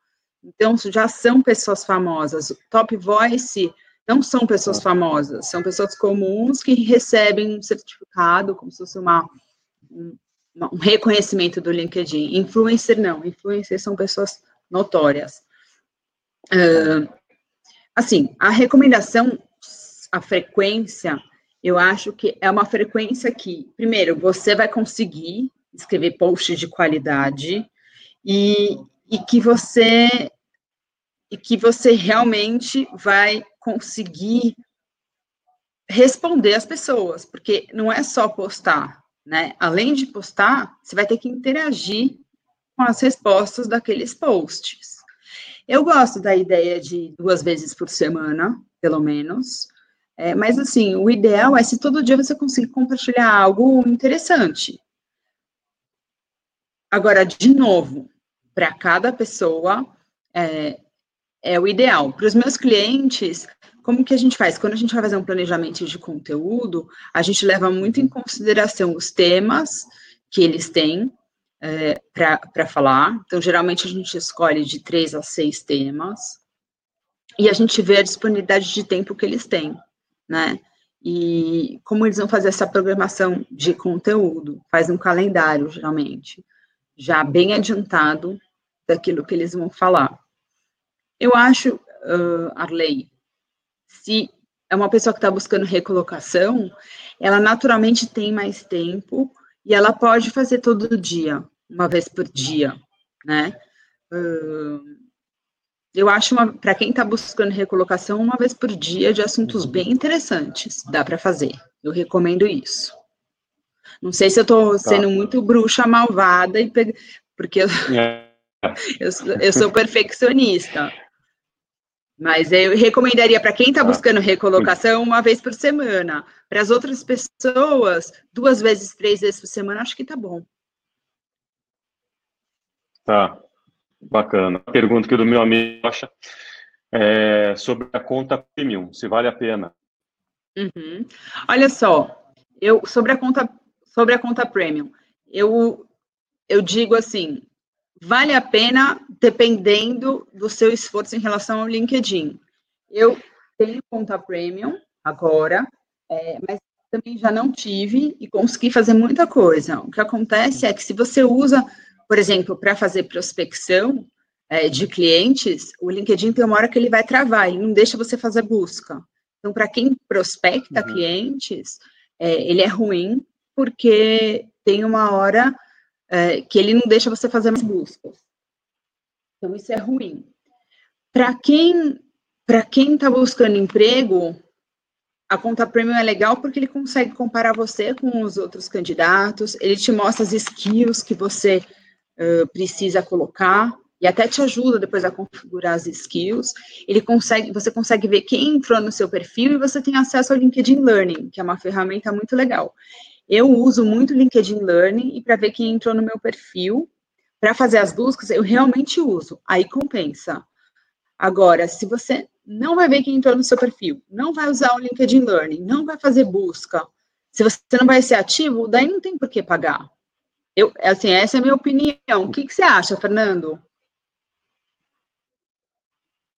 Então, 0.42 0.76
já 0.76 1.08
são 1.08 1.42
pessoas 1.42 1.84
famosas. 1.84 2.52
Top 2.70 2.96
voice 2.96 3.72
não 4.08 4.22
são 4.22 4.46
pessoas 4.46 4.80
famosas, 4.80 5.48
são 5.48 5.62
pessoas 5.62 5.98
comuns 5.98 6.62
que 6.62 6.74
recebem 6.84 7.58
um 7.58 7.62
certificado, 7.62 8.54
como 8.54 8.70
se 8.70 8.78
fosse 8.78 8.98
uma, 8.98 9.28
um, 9.90 10.16
um 10.72 10.76
reconhecimento 10.76 11.60
do 11.60 11.72
LinkedIn. 11.72 12.36
Influencer 12.36 13.00
não, 13.00 13.24
influencer 13.24 13.80
são 13.80 13.96
pessoas 13.96 14.40
notórias. 14.70 15.42
Uh, 16.52 17.12
assim, 17.94 18.34
a 18.38 18.50
recomendação, 18.50 19.36
a 20.12 20.20
frequência, 20.20 21.20
eu 21.66 21.80
acho 21.80 22.12
que 22.12 22.38
é 22.40 22.48
uma 22.48 22.64
frequência 22.64 23.34
que, 23.34 23.68
primeiro, 23.76 24.16
você 24.16 24.54
vai 24.54 24.68
conseguir 24.68 25.50
escrever 25.74 26.12
posts 26.12 26.60
de 26.60 26.68
qualidade 26.68 27.68
e, 28.24 28.78
e 29.10 29.18
que 29.28 29.40
você 29.40 30.30
e 31.28 31.36
que 31.36 31.56
você 31.56 31.90
realmente 31.90 32.86
vai 32.94 33.42
conseguir 33.58 34.54
responder 35.90 36.54
às 36.54 36.64
pessoas, 36.64 37.24
porque 37.24 37.66
não 37.74 37.92
é 37.92 38.00
só 38.04 38.28
postar, 38.28 39.02
né? 39.26 39.56
Além 39.58 39.92
de 39.92 40.06
postar, 40.06 40.72
você 40.80 40.94
vai 40.94 41.04
ter 41.04 41.18
que 41.18 41.28
interagir 41.28 42.16
com 42.76 42.84
as 42.84 43.00
respostas 43.00 43.66
daqueles 43.66 44.14
posts. 44.14 44.98
Eu 45.66 45.82
gosto 45.82 46.20
da 46.20 46.36
ideia 46.36 46.80
de 46.80 47.12
duas 47.18 47.42
vezes 47.42 47.74
por 47.74 47.88
semana, 47.88 48.56
pelo 48.80 49.00
menos, 49.00 49.66
é, 50.16 50.34
mas, 50.34 50.58
assim, 50.58 50.94
o 50.94 51.10
ideal 51.10 51.56
é 51.56 51.62
se 51.62 51.78
todo 51.78 52.02
dia 52.02 52.16
você 52.16 52.34
conseguir 52.34 52.68
compartilhar 52.68 53.30
algo 53.30 53.86
interessante. 53.86 54.80
Agora, 56.90 57.24
de 57.24 57.54
novo, 57.54 58.08
para 58.54 58.72
cada 58.72 59.12
pessoa, 59.12 59.86
é, 60.32 60.80
é 61.42 61.60
o 61.60 61.68
ideal. 61.68 62.12
Para 62.14 62.26
os 62.26 62.34
meus 62.34 62.56
clientes, 62.56 63.46
como 63.82 64.04
que 64.04 64.14
a 64.14 64.16
gente 64.16 64.38
faz? 64.38 64.56
Quando 64.56 64.72
a 64.72 64.76
gente 64.76 64.94
vai 64.94 65.02
fazer 65.02 65.16
um 65.16 65.24
planejamento 65.24 65.84
de 65.84 65.98
conteúdo, 65.98 66.88
a 67.12 67.20
gente 67.20 67.44
leva 67.44 67.70
muito 67.70 68.00
em 68.00 68.08
consideração 68.08 68.96
os 68.96 69.10
temas 69.10 69.84
que 70.30 70.42
eles 70.42 70.70
têm 70.70 71.12
é, 71.60 72.00
para 72.14 72.66
falar. 72.66 73.20
Então, 73.26 73.42
geralmente, 73.42 73.86
a 73.86 73.90
gente 73.90 74.16
escolhe 74.16 74.64
de 74.64 74.80
três 74.80 75.14
a 75.14 75.22
seis 75.22 75.62
temas 75.62 76.38
e 77.38 77.50
a 77.50 77.52
gente 77.52 77.82
vê 77.82 77.98
a 77.98 78.02
disponibilidade 78.02 78.72
de 78.72 78.82
tempo 78.82 79.14
que 79.14 79.26
eles 79.26 79.46
têm 79.46 79.76
né? 80.28 80.58
E 81.02 81.80
como 81.84 82.06
eles 82.06 82.16
vão 82.16 82.28
fazer 82.28 82.48
essa 82.48 82.66
programação 82.66 83.46
de 83.50 83.72
conteúdo? 83.74 84.60
Faz 84.70 84.90
um 84.90 84.98
calendário, 84.98 85.68
geralmente, 85.68 86.44
já 86.96 87.22
bem 87.22 87.54
adiantado 87.54 88.38
daquilo 88.88 89.24
que 89.24 89.34
eles 89.34 89.52
vão 89.52 89.70
falar. 89.70 90.18
Eu 91.20 91.34
acho, 91.34 91.76
uh, 91.76 92.50
Arley, 92.54 93.10
se 93.86 94.28
é 94.68 94.76
uma 94.76 94.90
pessoa 94.90 95.12
que 95.12 95.18
está 95.18 95.30
buscando 95.30 95.64
recolocação, 95.64 96.70
ela 97.20 97.38
naturalmente 97.38 98.08
tem 98.08 98.32
mais 98.32 98.64
tempo 98.64 99.30
e 99.64 99.74
ela 99.74 99.92
pode 99.92 100.30
fazer 100.30 100.60
todo 100.60 100.98
dia, 100.98 101.44
uma 101.68 101.88
vez 101.88 102.08
por 102.08 102.24
dia, 102.24 102.74
né? 103.24 103.58
Uh, 104.12 105.05
eu 105.96 106.10
acho, 106.10 106.36
para 106.58 106.74
quem 106.74 106.90
está 106.90 107.02
buscando 107.02 107.52
recolocação, 107.52 108.20
uma 108.20 108.36
vez 108.38 108.52
por 108.52 108.68
dia 108.68 109.14
de 109.14 109.22
assuntos 109.22 109.64
uhum. 109.64 109.70
bem 109.70 109.90
interessantes. 109.90 110.84
Dá 110.84 111.02
para 111.02 111.16
fazer. 111.16 111.52
Eu 111.82 111.90
recomendo 111.90 112.46
isso. 112.46 112.94
Não 114.02 114.12
sei 114.12 114.28
se 114.28 114.38
eu 114.38 114.42
estou 114.42 114.72
tá. 114.72 114.78
sendo 114.78 115.08
muito 115.08 115.40
bruxa 115.40 115.86
malvada, 115.86 116.60
e 116.60 116.70
pe... 116.70 116.94
porque 117.34 117.62
eu, 117.62 117.68
é. 117.96 118.30
eu, 119.00 119.10
eu, 119.40 119.52
sou 119.54 119.72
perfeccionista. 119.72 120.92
Mas 122.18 122.52
eu 122.52 122.76
recomendaria 122.76 123.40
para 123.40 123.54
quem 123.54 123.70
está 123.70 123.80
tá. 123.80 123.86
buscando 123.86 124.20
recolocação 124.20 125.02
uma 125.02 125.22
vez 125.22 125.40
por 125.40 125.54
semana. 125.54 126.26
Para 126.46 126.60
as 126.60 126.68
outras 126.68 127.02
pessoas, 127.02 128.12
duas 128.30 128.60
vezes, 128.60 128.94
três 128.94 129.20
vezes 129.20 129.40
por 129.40 129.46
semana, 129.46 129.80
acho 129.80 129.96
que 129.96 130.04
tá 130.04 130.14
bom. 130.14 130.44
Tá. 133.02 133.40
Bacana. 134.10 134.60
Pergunta 134.60 135.06
aqui 135.06 135.16
do 135.16 135.24
meu 135.24 135.40
amigo 135.40 135.80
Rocha 135.84 136.10
é, 136.92 137.54
sobre 137.56 137.88
a 137.92 138.00
conta 138.00 138.44
premium, 138.54 138.92
se 138.92 139.08
vale 139.08 139.28
a 139.28 139.32
pena. 139.32 139.72
Uhum. 140.56 141.06
Olha 141.48 141.68
só, 141.68 142.32
eu 142.60 142.82
sobre 142.86 143.12
a 143.12 143.16
conta 143.16 143.48
sobre 143.84 144.14
a 144.14 144.18
conta 144.18 144.46
premium, 144.46 144.90
eu 145.30 145.86
eu 146.48 146.62
digo 146.62 146.94
assim, 146.94 147.42
vale 148.00 148.32
a 148.32 148.40
pena 148.40 149.00
dependendo 149.20 150.26
do 150.32 150.48
seu 150.48 150.72
esforço 150.72 151.16
em 151.16 151.20
relação 151.20 151.60
ao 151.60 151.68
LinkedIn. 151.68 152.38
Eu 152.90 153.20
tenho 153.58 153.80
conta 153.90 154.18
premium 154.18 154.78
agora, 155.02 155.66
é, 156.10 156.38
mas 156.46 156.58
também 156.90 157.18
já 157.18 157.30
não 157.30 157.50
tive 157.50 158.16
e 158.20 158.28
consegui 158.28 158.70
fazer 158.70 158.94
muita 158.94 159.26
coisa. 159.26 159.80
O 159.80 159.90
que 159.90 160.00
acontece 160.00 160.66
é 160.66 160.72
que 160.72 160.82
se 160.82 160.92
você 160.92 161.24
usa, 161.24 161.64
por 162.08 162.18
exemplo, 162.18 162.56
para 162.56 162.76
fazer 162.76 163.04
prospecção 163.04 164.06
é, 164.48 164.68
de 164.68 164.86
clientes, 164.86 165.72
o 165.80 165.90
LinkedIn 165.90 166.32
tem 166.32 166.44
uma 166.44 166.56
hora 166.56 166.68
que 166.68 166.78
ele 166.78 166.88
vai 166.88 167.04
travar, 167.04 167.48
ele 167.48 167.58
não 167.58 167.72
deixa 167.72 167.96
você 167.96 168.16
fazer 168.16 168.42
busca. 168.42 169.02
Então, 169.38 169.52
para 169.52 169.68
quem 169.68 169.96
prospecta 170.08 170.80
uhum. 170.80 170.92
clientes, 170.92 171.78
é, 172.18 172.32
ele 172.48 172.62
é 172.62 172.66
ruim 172.66 173.24
porque 173.54 174.46
tem 174.64 174.84
uma 174.84 175.12
hora 175.12 175.54
é, 176.08 176.42
que 176.42 176.58
ele 176.58 176.74
não 176.74 176.82
deixa 176.86 177.10
você 177.10 177.28
fazer 177.28 177.50
mais 177.50 177.62
buscas. 177.62 178.18
Então, 179.36 179.54
isso 179.54 179.72
é 179.72 179.76
ruim. 179.76 180.24
Para 181.12 181.34
quem 181.34 182.00
para 182.46 182.62
quem 182.62 182.94
está 182.94 183.10
buscando 183.10 183.56
emprego, 183.56 184.40
a 185.28 185.36
conta 185.36 185.66
premium 185.66 185.96
é 185.96 186.02
legal 186.02 186.36
porque 186.36 186.60
ele 186.60 186.68
consegue 186.68 187.12
comparar 187.12 187.52
você 187.52 187.92
com 187.92 188.22
os 188.22 188.36
outros 188.36 188.68
candidatos, 188.68 189.56
ele 189.60 189.76
te 189.76 189.90
mostra 189.90 190.22
as 190.22 190.32
skills 190.32 191.02
que 191.02 191.12
você 191.12 191.60
precisa 192.52 193.02
colocar 193.02 193.72
e 194.00 194.06
até 194.06 194.28
te 194.28 194.42
ajuda 194.42 194.78
depois 194.78 195.04
a 195.04 195.10
configurar 195.10 195.74
as 195.74 195.86
skills. 195.86 196.52
Ele 196.86 197.00
consegue, 197.00 197.52
você 197.52 197.70
consegue 197.70 198.06
ver 198.08 198.22
quem 198.22 198.56
entrou 198.56 198.80
no 198.80 198.92
seu 198.92 199.08
perfil 199.08 199.52
e 199.52 199.58
você 199.58 199.80
tem 199.80 199.96
acesso 199.96 200.32
ao 200.32 200.38
LinkedIn 200.38 200.80
Learning, 200.80 201.30
que 201.30 201.40
é 201.40 201.42
uma 201.42 201.58
ferramenta 201.58 202.12
muito 202.12 202.36
legal. 202.36 202.74
Eu 203.28 203.50
uso 203.50 203.84
muito 203.84 204.12
o 204.12 204.16
LinkedIn 204.16 204.62
Learning 204.62 205.16
e 205.16 205.22
para 205.22 205.36
ver 205.36 205.50
quem 205.50 205.72
entrou 205.72 205.94
no 205.94 206.02
meu 206.02 206.18
perfil, 206.18 206.88
para 207.40 207.54
fazer 207.54 207.78
as 207.78 207.92
buscas, 207.92 208.30
eu 208.30 208.42
realmente 208.42 209.00
uso. 209.00 209.40
Aí 209.46 209.68
compensa. 209.68 210.44
Agora, 211.18 211.66
se 211.66 211.86
você 211.86 212.28
não 212.46 212.76
vai 212.76 212.88
ver 212.88 213.02
quem 213.02 213.16
entrou 213.16 213.34
no 213.34 213.42
seu 213.42 213.58
perfil, 213.58 214.02
não 214.08 214.32
vai 214.32 214.48
usar 214.48 214.74
o 214.74 214.78
LinkedIn 214.78 215.20
Learning, 215.20 215.60
não 215.60 215.84
vai 215.84 215.98
fazer 215.98 216.24
busca, 216.24 216.86
se 217.32 217.42
você 217.42 217.58
não 217.78 217.86
vai 217.86 218.00
ser 218.00 218.14
ativo, 218.14 218.66
daí 218.66 218.88
não 218.88 219.00
tem 219.00 219.18
por 219.18 219.28
que 219.28 219.42
pagar. 219.42 219.90
Eu, 220.56 220.72
assim, 220.80 221.10
essa 221.10 221.36
é 221.36 221.38
a 221.38 221.42
minha 221.42 221.54
opinião. 221.54 222.24
O 222.24 222.30
que, 222.30 222.46
que 222.46 222.54
você 222.54 222.62
acha, 222.62 222.96
Fernando? 222.96 223.60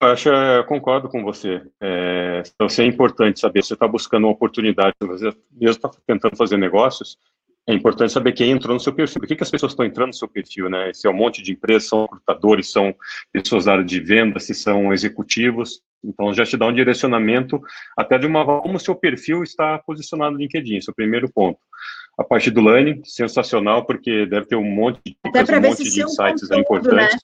Eu 0.02 0.10
acho, 0.10 0.30
eu 0.30 0.64
concordo 0.66 1.08
com 1.08 1.24
você. 1.24 1.62
É, 1.82 2.44
então, 2.46 2.68
é 2.68 2.86
importante 2.86 3.40
saber, 3.40 3.64
você 3.64 3.74
está 3.74 3.88
buscando 3.88 4.26
uma 4.26 4.34
oportunidade, 4.34 4.96
você 5.02 5.26
mesmo 5.52 5.88
está 5.88 5.90
tentando 6.06 6.36
fazer 6.36 6.58
negócios, 6.58 7.18
é 7.68 7.74
importante 7.74 8.14
saber 8.14 8.32
quem 8.32 8.52
entrou 8.52 8.74
no 8.74 8.80
seu 8.80 8.94
perfil. 8.94 9.20
Por 9.20 9.28
que, 9.28 9.36
que 9.36 9.44
as 9.44 9.52
pessoas 9.52 9.74
estão 9.74 9.86
entrando 9.86 10.08
no 10.08 10.14
seu 10.14 10.28
perfil, 10.28 10.70
né? 10.70 10.94
Se 10.94 11.06
é 11.06 11.10
um 11.10 11.16
monte 11.16 11.42
de 11.44 11.52
empresas, 11.52 11.90
são 11.90 12.04
recrutadores, 12.04 12.72
são 12.72 12.96
pessoas 13.32 13.66
da 13.66 13.74
área 13.74 13.84
de 13.84 14.00
venda, 14.00 14.40
se 14.40 14.54
são 14.54 14.94
executivos. 14.94 15.82
Então, 16.04 16.34
já 16.34 16.46
te 16.46 16.56
dá 16.56 16.66
um 16.66 16.74
direcionamento 16.74 17.62
até 17.98 18.18
de 18.18 18.26
uma 18.26 18.46
como 18.62 18.78
o 18.78 18.80
seu 18.80 18.96
perfil 18.96 19.44
está 19.44 19.78
posicionado 19.80 20.32
no 20.34 20.38
LinkedIn, 20.38 20.78
esse 20.78 20.90
é 20.90 20.92
o 20.92 20.96
primeiro 20.96 21.30
ponto. 21.30 21.60
A 22.18 22.24
parte 22.24 22.50
do 22.50 22.62
learning, 22.62 23.02
sensacional, 23.04 23.86
porque 23.86 24.26
deve 24.26 24.48
ter 24.48 24.56
um 24.56 24.64
monte 24.64 25.00
de, 25.06 25.18
um 25.24 25.62
monte 25.62 25.84
de 25.84 26.04
insights 26.04 26.50
importantes. 26.52 27.14
Né? 27.16 27.20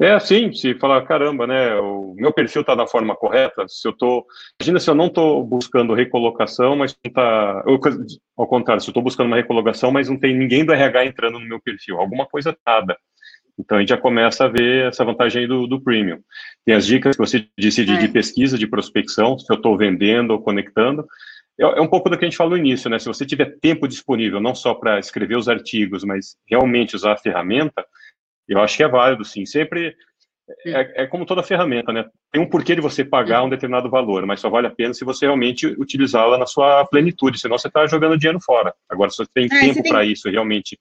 É 0.00 0.10
assim, 0.10 0.52
se 0.52 0.74
falar, 0.74 1.06
caramba, 1.06 1.46
né, 1.46 1.76
o 1.76 2.12
meu 2.16 2.32
perfil 2.32 2.62
está 2.62 2.74
na 2.74 2.88
forma 2.88 3.14
correta, 3.14 3.64
se 3.68 3.86
eu 3.86 3.92
tô, 3.92 4.26
imagina 4.60 4.80
se 4.80 4.90
eu 4.90 4.96
não 4.96 5.06
estou 5.06 5.44
buscando 5.44 5.94
recolocação, 5.94 6.74
mas 6.74 6.96
não 7.04 7.12
tá, 7.12 7.64
ao 8.36 8.46
contrário, 8.48 8.82
se 8.82 8.88
eu 8.88 8.90
estou 8.90 9.02
buscando 9.02 9.28
uma 9.28 9.36
recolocação, 9.36 9.92
mas 9.92 10.08
não 10.08 10.18
tem 10.18 10.36
ninguém 10.36 10.64
do 10.64 10.72
RH 10.72 11.06
entrando 11.06 11.38
no 11.38 11.46
meu 11.46 11.60
perfil, 11.60 12.00
alguma 12.00 12.26
coisa 12.26 12.56
nada. 12.66 12.96
Então 13.56 13.78
a 13.78 13.80
gente 13.80 13.90
já 13.90 13.96
começa 13.96 14.44
a 14.44 14.48
ver 14.48 14.88
essa 14.88 15.04
vantagem 15.04 15.46
do, 15.46 15.68
do 15.68 15.80
premium. 15.80 16.18
Tem 16.64 16.74
as 16.74 16.84
dicas 16.84 17.14
que 17.14 17.22
você 17.22 17.46
disse 17.56 17.84
de, 17.84 17.92
é. 17.92 17.98
de 17.98 18.08
pesquisa, 18.08 18.58
de 18.58 18.66
prospecção, 18.66 19.38
se 19.38 19.52
eu 19.52 19.56
estou 19.56 19.76
vendendo 19.76 20.32
ou 20.32 20.42
conectando. 20.42 21.06
É, 21.58 21.64
é 21.64 21.80
um 21.80 21.88
pouco 21.88 22.08
do 22.08 22.18
que 22.18 22.24
a 22.24 22.28
gente 22.28 22.36
falou 22.36 22.52
no 22.52 22.58
início, 22.58 22.88
né? 22.88 22.98
Se 22.98 23.06
você 23.06 23.26
tiver 23.26 23.58
tempo 23.60 23.86
disponível, 23.86 24.40
não 24.40 24.54
só 24.54 24.74
para 24.74 24.98
escrever 24.98 25.36
os 25.36 25.48
artigos, 25.48 26.04
mas 26.04 26.36
realmente 26.46 26.96
usar 26.96 27.12
a 27.12 27.18
ferramenta, 27.18 27.84
eu 28.48 28.60
acho 28.60 28.76
que 28.76 28.82
é 28.82 28.88
válido, 28.88 29.24
sim. 29.24 29.44
Sempre 29.46 29.94
é, 30.66 31.02
é, 31.02 31.06
como 31.06 31.26
toda 31.26 31.42
ferramenta, 31.42 31.92
né? 31.92 32.08
Tem 32.30 32.40
um 32.40 32.48
porquê 32.48 32.74
de 32.74 32.80
você 32.80 33.04
pagar 33.04 33.42
um 33.42 33.48
determinado 33.48 33.88
valor, 33.90 34.26
mas 34.26 34.40
só 34.40 34.48
vale 34.48 34.66
a 34.66 34.70
pena 34.74 34.94
se 34.94 35.04
você 35.04 35.26
realmente 35.26 35.66
utilizá-la 35.66 36.38
na 36.38 36.46
sua 36.46 36.84
plenitude, 36.86 37.38
senão 37.38 37.58
você 37.58 37.68
está 37.68 37.86
jogando 37.86 38.18
dinheiro 38.18 38.40
fora. 38.40 38.74
Agora, 38.88 39.10
se 39.10 39.18
você 39.18 39.30
tem 39.32 39.46
é, 39.46 39.60
tempo 39.60 39.88
para 39.88 40.04
isso, 40.04 40.28
realmente. 40.30 40.78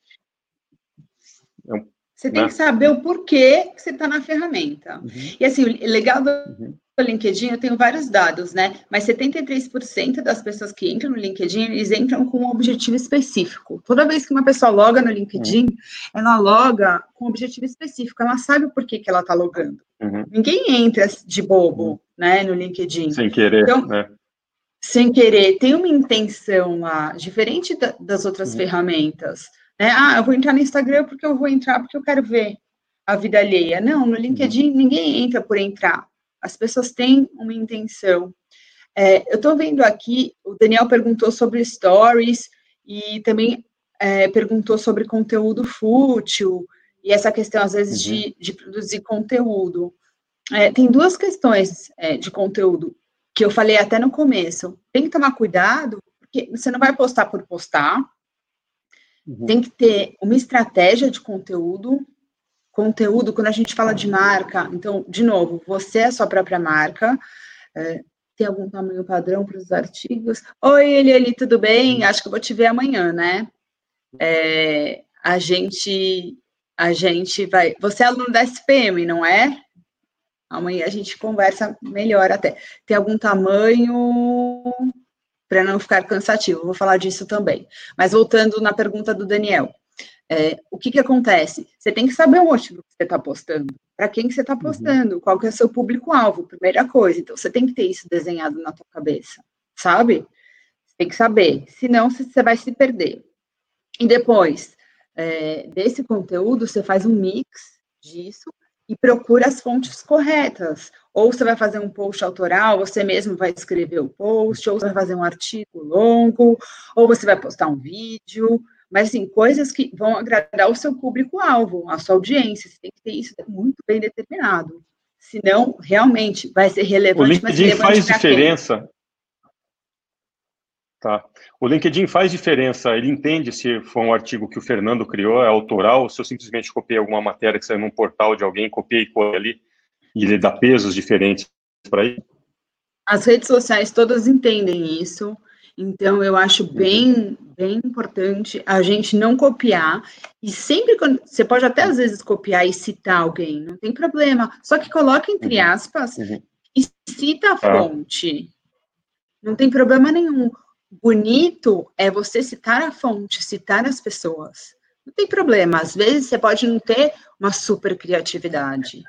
É 1.67 1.73
um, 1.73 1.88
você 2.15 2.29
né? 2.29 2.34
tem 2.34 2.47
que 2.47 2.53
saber 2.53 2.89
o 2.89 3.01
porquê 3.01 3.71
que 3.75 3.81
você 3.81 3.91
está 3.91 4.07
na 4.07 4.21
ferramenta. 4.21 4.99
Uhum. 4.99 5.36
E 5.39 5.45
assim, 5.45 5.63
o 5.63 5.88
legal 5.88 6.23
do, 6.23 6.29
uhum 6.29 6.77
no 6.97 7.06
LinkedIn 7.06 7.49
eu 7.49 7.58
tenho 7.58 7.77
vários 7.77 8.10
dados, 8.10 8.54
né? 8.54 8.75
Mas 8.89 9.06
73% 9.06 10.21
das 10.21 10.41
pessoas 10.41 10.71
que 10.71 10.91
entram 10.91 11.12
no 11.12 11.17
LinkedIn, 11.17 11.63
eles 11.63 11.91
entram 11.91 12.25
com 12.25 12.39
um 12.39 12.49
objetivo 12.49 12.95
específico. 12.95 13.82
Toda 13.86 14.08
vez 14.08 14.25
que 14.25 14.34
uma 14.34 14.43
pessoa 14.43 14.71
loga 14.71 15.01
no 15.01 15.12
LinkedIn, 15.12 15.65
uhum. 15.65 15.77
ela 16.13 16.38
loga 16.38 17.04
com 17.13 17.25
um 17.25 17.30
objetivo 17.30 17.65
específico, 17.65 18.21
ela 18.21 18.38
sabe 18.38 18.65
o 18.65 18.71
porquê 18.71 18.99
que 18.99 19.10
ela 19.10 19.21
está 19.21 19.34
logando. 19.34 19.82
Uhum. 20.01 20.25
Ninguém 20.30 20.84
entra 20.84 21.08
de 21.25 21.41
bobo, 21.41 21.91
uhum. 21.91 21.99
né, 22.17 22.43
no 22.43 22.54
LinkedIn. 22.54 23.12
Sem 23.12 23.30
querer, 23.30 23.63
então, 23.63 23.86
né? 23.86 24.10
Sem 24.84 25.12
querer, 25.12 25.58
tem 25.60 25.75
uma 25.75 25.88
intenção 25.88 26.80
lá, 26.80 27.13
diferente 27.13 27.77
da, 27.77 27.95
das 27.99 28.25
outras 28.25 28.51
uhum. 28.51 28.58
ferramentas. 28.58 29.45
Né? 29.80 29.91
Ah, 29.91 30.17
eu 30.17 30.23
vou 30.23 30.34
entrar 30.34 30.54
no 30.54 30.60
Instagram 30.60 31.06
porque 31.06 31.25
eu 31.25 31.38
vou 31.38 31.47
entrar 31.47 31.80
porque 31.80 31.95
eu 31.95 32.04
quero 32.04 32.23
ver 32.23 32.58
a 33.06 33.15
vida 33.15 33.39
alheia. 33.39 33.80
Não, 33.80 34.06
no 34.06 34.15
LinkedIn 34.15 34.71
uhum. 34.71 34.75
ninguém 34.75 35.23
entra 35.23 35.39
por 35.39 35.58
entrar 35.58 36.11
as 36.41 36.58
pessoas 36.58 36.91
têm 36.91 37.30
uma 37.34 37.54
intenção. 37.54 38.34
É, 38.97 39.32
eu 39.32 39.36
estou 39.36 39.56
vendo 39.56 39.82
aqui, 39.82 40.34
o 40.43 40.56
Daniel 40.60 40.88
perguntou 40.88 41.32
sobre 41.32 41.63
stories 41.63 42.49
e 42.86 43.21
também 43.21 43.63
é, 43.99 44.27
perguntou 44.27 44.77
sobre 44.77 45.06
conteúdo 45.06 45.63
fútil 45.63 46.67
e 47.04 47.12
essa 47.12 47.32
questão, 47.32 47.63
às 47.63 47.73
vezes, 47.73 48.06
uhum. 48.06 48.13
de, 48.13 48.36
de, 48.39 48.54
produzir 48.54 49.01
conteúdo. 49.01 49.93
É, 50.51 50.71
tem 50.71 50.89
duas 50.89 51.17
questões 51.17 51.91
é, 51.97 52.17
de 52.17 52.30
conteúdo 52.30 52.95
que 53.34 53.43
eu 53.43 53.49
falei 53.49 53.77
até 53.77 53.97
no 53.97 54.12
começo. 54.12 54.77
Tem 54.91 55.04
que 55.04 55.10
tomar 55.10 55.36
cuidado, 55.36 55.99
porque 56.19 56.49
você 56.51 56.69
não 56.69 56.80
vai 56.80 56.95
postar 56.95 57.25
por 57.27 57.41
postar. 57.43 58.04
Uhum. 59.25 59.45
Tem 59.45 59.62
que 59.62 59.69
ter 59.69 60.15
uma 60.21 60.36
estratégia 60.36 61.10
de 61.10 61.21
conteúdo 61.21 62.06
conteúdo, 62.82 63.32
quando 63.32 63.46
a 63.46 63.52
gente 63.52 63.76
fala 63.76 63.94
de 63.94 64.08
marca, 64.08 64.67
então, 64.74 65.06
de 65.08 65.24
novo, 65.24 65.62
você 65.67 66.00
é 66.00 66.06
a 66.06 66.12
sua 66.12 66.26
própria 66.26 66.58
marca, 66.58 67.15
é, 67.78 68.02
tem 68.36 68.48
algum 68.48 68.67
tamanho 68.67 69.04
padrão 69.04 69.46
para 69.46 69.60
os 69.60 69.72
artigos? 69.72 70.41
Oi, 70.60 70.91
Eliane, 70.91 71.32
tudo 71.36 71.60
bem? 71.60 72.04
Acho 72.04 72.24
que 72.24 72.28
eu 72.28 72.32
vou 72.32 72.39
te 72.39 72.56
ver 72.56 72.65
amanhã, 72.65 73.13
né? 73.13 73.48
É, 74.20 75.04
a 75.24 75.38
gente, 75.38 76.36
a 76.76 76.91
gente 76.91 77.46
vai, 77.46 77.76
você 77.80 78.02
é 78.02 78.08
aluno 78.08 78.32
da 78.32 78.44
SPM, 78.44 79.06
não 79.06 79.24
é? 79.24 79.62
Amanhã 80.50 80.84
a 80.88 80.89
gente 80.89 81.20
conversa 81.20 81.78
melhor 81.84 82.32
até. 82.32 82.58
Tem 82.88 82.98
algum 82.98 83.15
tamanho 83.15 84.63
para 85.48 85.63
não 85.63 85.78
ficar 85.80 86.04
cansativo? 86.08 86.65
Vou 86.65 86.74
falar 86.74 86.98
disso 86.98 87.28
também. 87.28 87.67
Mas 87.96 88.13
voltando 88.13 88.60
na 88.60 88.74
pergunta 88.74 89.13
do 89.13 89.28
Daniel, 89.28 89.72
é, 90.32 90.58
o 90.72 90.78
que, 90.78 90.89
que 90.89 91.00
acontece? 91.00 91.67
Você 91.78 91.91
tem 91.91 92.08
que 92.08 92.13
saber 92.13 92.39
o 92.39 92.46
motivo 92.46 92.82
que 92.84 92.94
você 92.96 93.04
está 93.04 93.20
postando, 93.20 93.76
para 93.98 94.08
quem 94.08 94.30
que 94.30 94.34
você 94.34 94.39
está 94.39 94.54
uhum. 94.54 94.60
postando, 94.60 95.15
uhum. 95.15 95.20
qual 95.20 95.38
que 95.38 95.46
é 95.46 95.50
o 95.50 95.52
seu 95.52 95.67
público-alvo, 95.67 96.48
primeira 96.48 96.88
coisa. 96.88 97.20
Então, 97.20 97.36
você 97.36 97.50
tem 97.50 97.67
que 97.67 97.74
ter 97.74 97.84
isso 97.84 98.08
desenhado 98.10 98.58
na 98.62 98.72
tua 98.72 98.86
cabeça, 98.89 99.44
sabe? 99.76 100.26
Você 100.86 100.96
tem 100.98 101.10
que 101.10 101.15
saber, 101.17 101.65
senão 101.67 102.10
você 102.10 102.41
vai 102.41 102.56
se 102.56 102.72
perder. 102.72 103.26
E 104.00 104.08
depois 104.08 104.78
é, 105.17 105.67
desse 105.67 106.02
conteúdo, 106.02 106.65
você 106.65 106.82
faz 106.82 107.06
um 107.06 107.13
mix 107.13 107.82
disso 108.02 108.54
e 108.88 108.96
procura 108.96 109.48
as 109.48 109.60
fontes 109.60 110.02
corretas. 110.02 110.94
Ou 111.13 111.32
você 111.32 111.44
vai 111.44 111.58
fazer 111.58 111.79
um 111.79 111.90
post 111.90 112.23
autoral, 112.23 112.79
você 112.79 113.04
mesmo 113.04 113.36
vai 113.36 113.52
escrever 113.52 114.00
o 114.00 114.08
post, 114.08 114.69
ou 114.69 114.79
você 114.79 114.86
vai 114.86 114.94
fazer 114.94 115.15
um 115.15 115.23
artigo 115.25 115.84
longo, 115.84 116.58
ou 116.96 117.06
você 117.06 117.25
vai 117.25 117.38
postar 117.38 117.67
um 117.67 117.75
vídeo, 117.75 118.63
mas 118.92 119.08
assim, 119.08 119.27
coisas 119.27 119.71
que 119.71 119.89
vão 119.96 120.17
agradar 120.17 120.69
o 120.69 120.75
seu 120.75 120.94
público-alvo, 120.96 121.89
a 121.89 121.98
sua 121.98 122.15
audiência, 122.15 122.69
você 122.69 122.77
tem 122.81 122.92
que 122.94 123.02
ter 123.02 123.13
isso 123.13 123.33
muito 123.48 123.77
bem 123.87 124.00
determinado. 124.00 124.83
Senão, 125.17 125.77
realmente, 125.81 126.52
vai 126.54 126.69
ser 126.69 126.83
relevante. 126.83 127.29
O 127.29 127.33
LinkedIn 127.33 127.71
faz 127.77 128.06
diferença. 128.06 128.79
Quem? 128.79 128.89
Tá. 131.00 131.25
O 131.60 131.67
LinkedIn 131.67 132.06
faz 132.06 132.31
diferença, 132.31 132.96
ele 132.96 133.10
entende 133.10 133.52
se 133.52 133.81
foi 133.81 134.04
um 134.04 134.13
artigo 134.13 134.48
que 134.48 134.60
o 134.60 134.62
Fernando 134.62 135.04
criou, 135.04 135.44
é 135.44 135.48
autoral, 135.48 136.08
se 136.08 136.21
eu 136.21 136.25
simplesmente 136.25 136.71
copiei 136.71 137.00
alguma 137.00 137.19
matéria 137.19 137.60
que 137.60 137.65
saiu 137.65 137.79
num 137.79 137.89
portal 137.89 138.35
de 138.35 138.44
alguém, 138.44 138.69
copiei 138.69 139.04
e 139.04 139.35
ali, 139.35 139.62
e 140.15 140.23
ele 140.25 140.37
dá 140.37 140.52
pesos 140.52 140.94
diferentes 140.94 141.50
para 141.89 142.06
ele? 142.06 142.23
As 143.04 143.25
redes 143.25 143.48
sociais 143.48 143.89
todas 143.92 144.27
entendem 144.27 145.02
isso, 145.02 145.35
Então, 145.82 146.23
eu 146.23 146.36
acho 146.38 146.63
bem, 146.63 147.36
bem 147.58 147.82
importante 147.84 148.62
a 148.67 148.84
gente 148.84 149.15
não 149.15 149.36
copiar. 149.36 150.04
E 150.42 150.52
sempre 150.52 150.96
quando. 150.96 151.19
Você 151.25 151.44
pode 151.44 151.65
até 151.65 151.82
às 151.84 151.98
vezes 151.98 152.21
copiar 152.21 152.67
e 152.67 152.71
citar 152.71 153.21
alguém, 153.21 153.62
não 153.62 153.75
tem 153.75 153.92
problema. 153.92 154.54
Só 154.62 154.77
que 154.77 154.92
coloca 154.92 155.32
entre 155.32 155.58
uhum. 155.58 155.65
aspas 155.65 156.17
uhum. 156.17 156.40
e 156.77 156.86
cita 157.10 157.54
a 157.54 157.58
tá. 157.58 157.71
fonte. 157.71 158.48
Não 159.42 159.56
tem 159.56 159.71
problema 159.71 160.12
nenhum. 160.12 160.52
Bonito 161.02 161.92
é 161.98 162.12
você 162.12 162.44
citar 162.44 162.84
a 162.84 162.92
fonte, 162.92 163.44
citar 163.44 163.88
as 163.88 164.00
pessoas. 164.00 164.75
Não 165.04 165.12
tem 165.12 165.25
problema. 165.25 165.82
Às 165.82 165.96
vezes 165.96 166.29
você 166.29 166.38
pode 166.38 166.67
não 166.67 166.79
ter 166.79 167.12
uma 167.40 167.52
super 167.52 167.98
criatividade. 167.98 169.02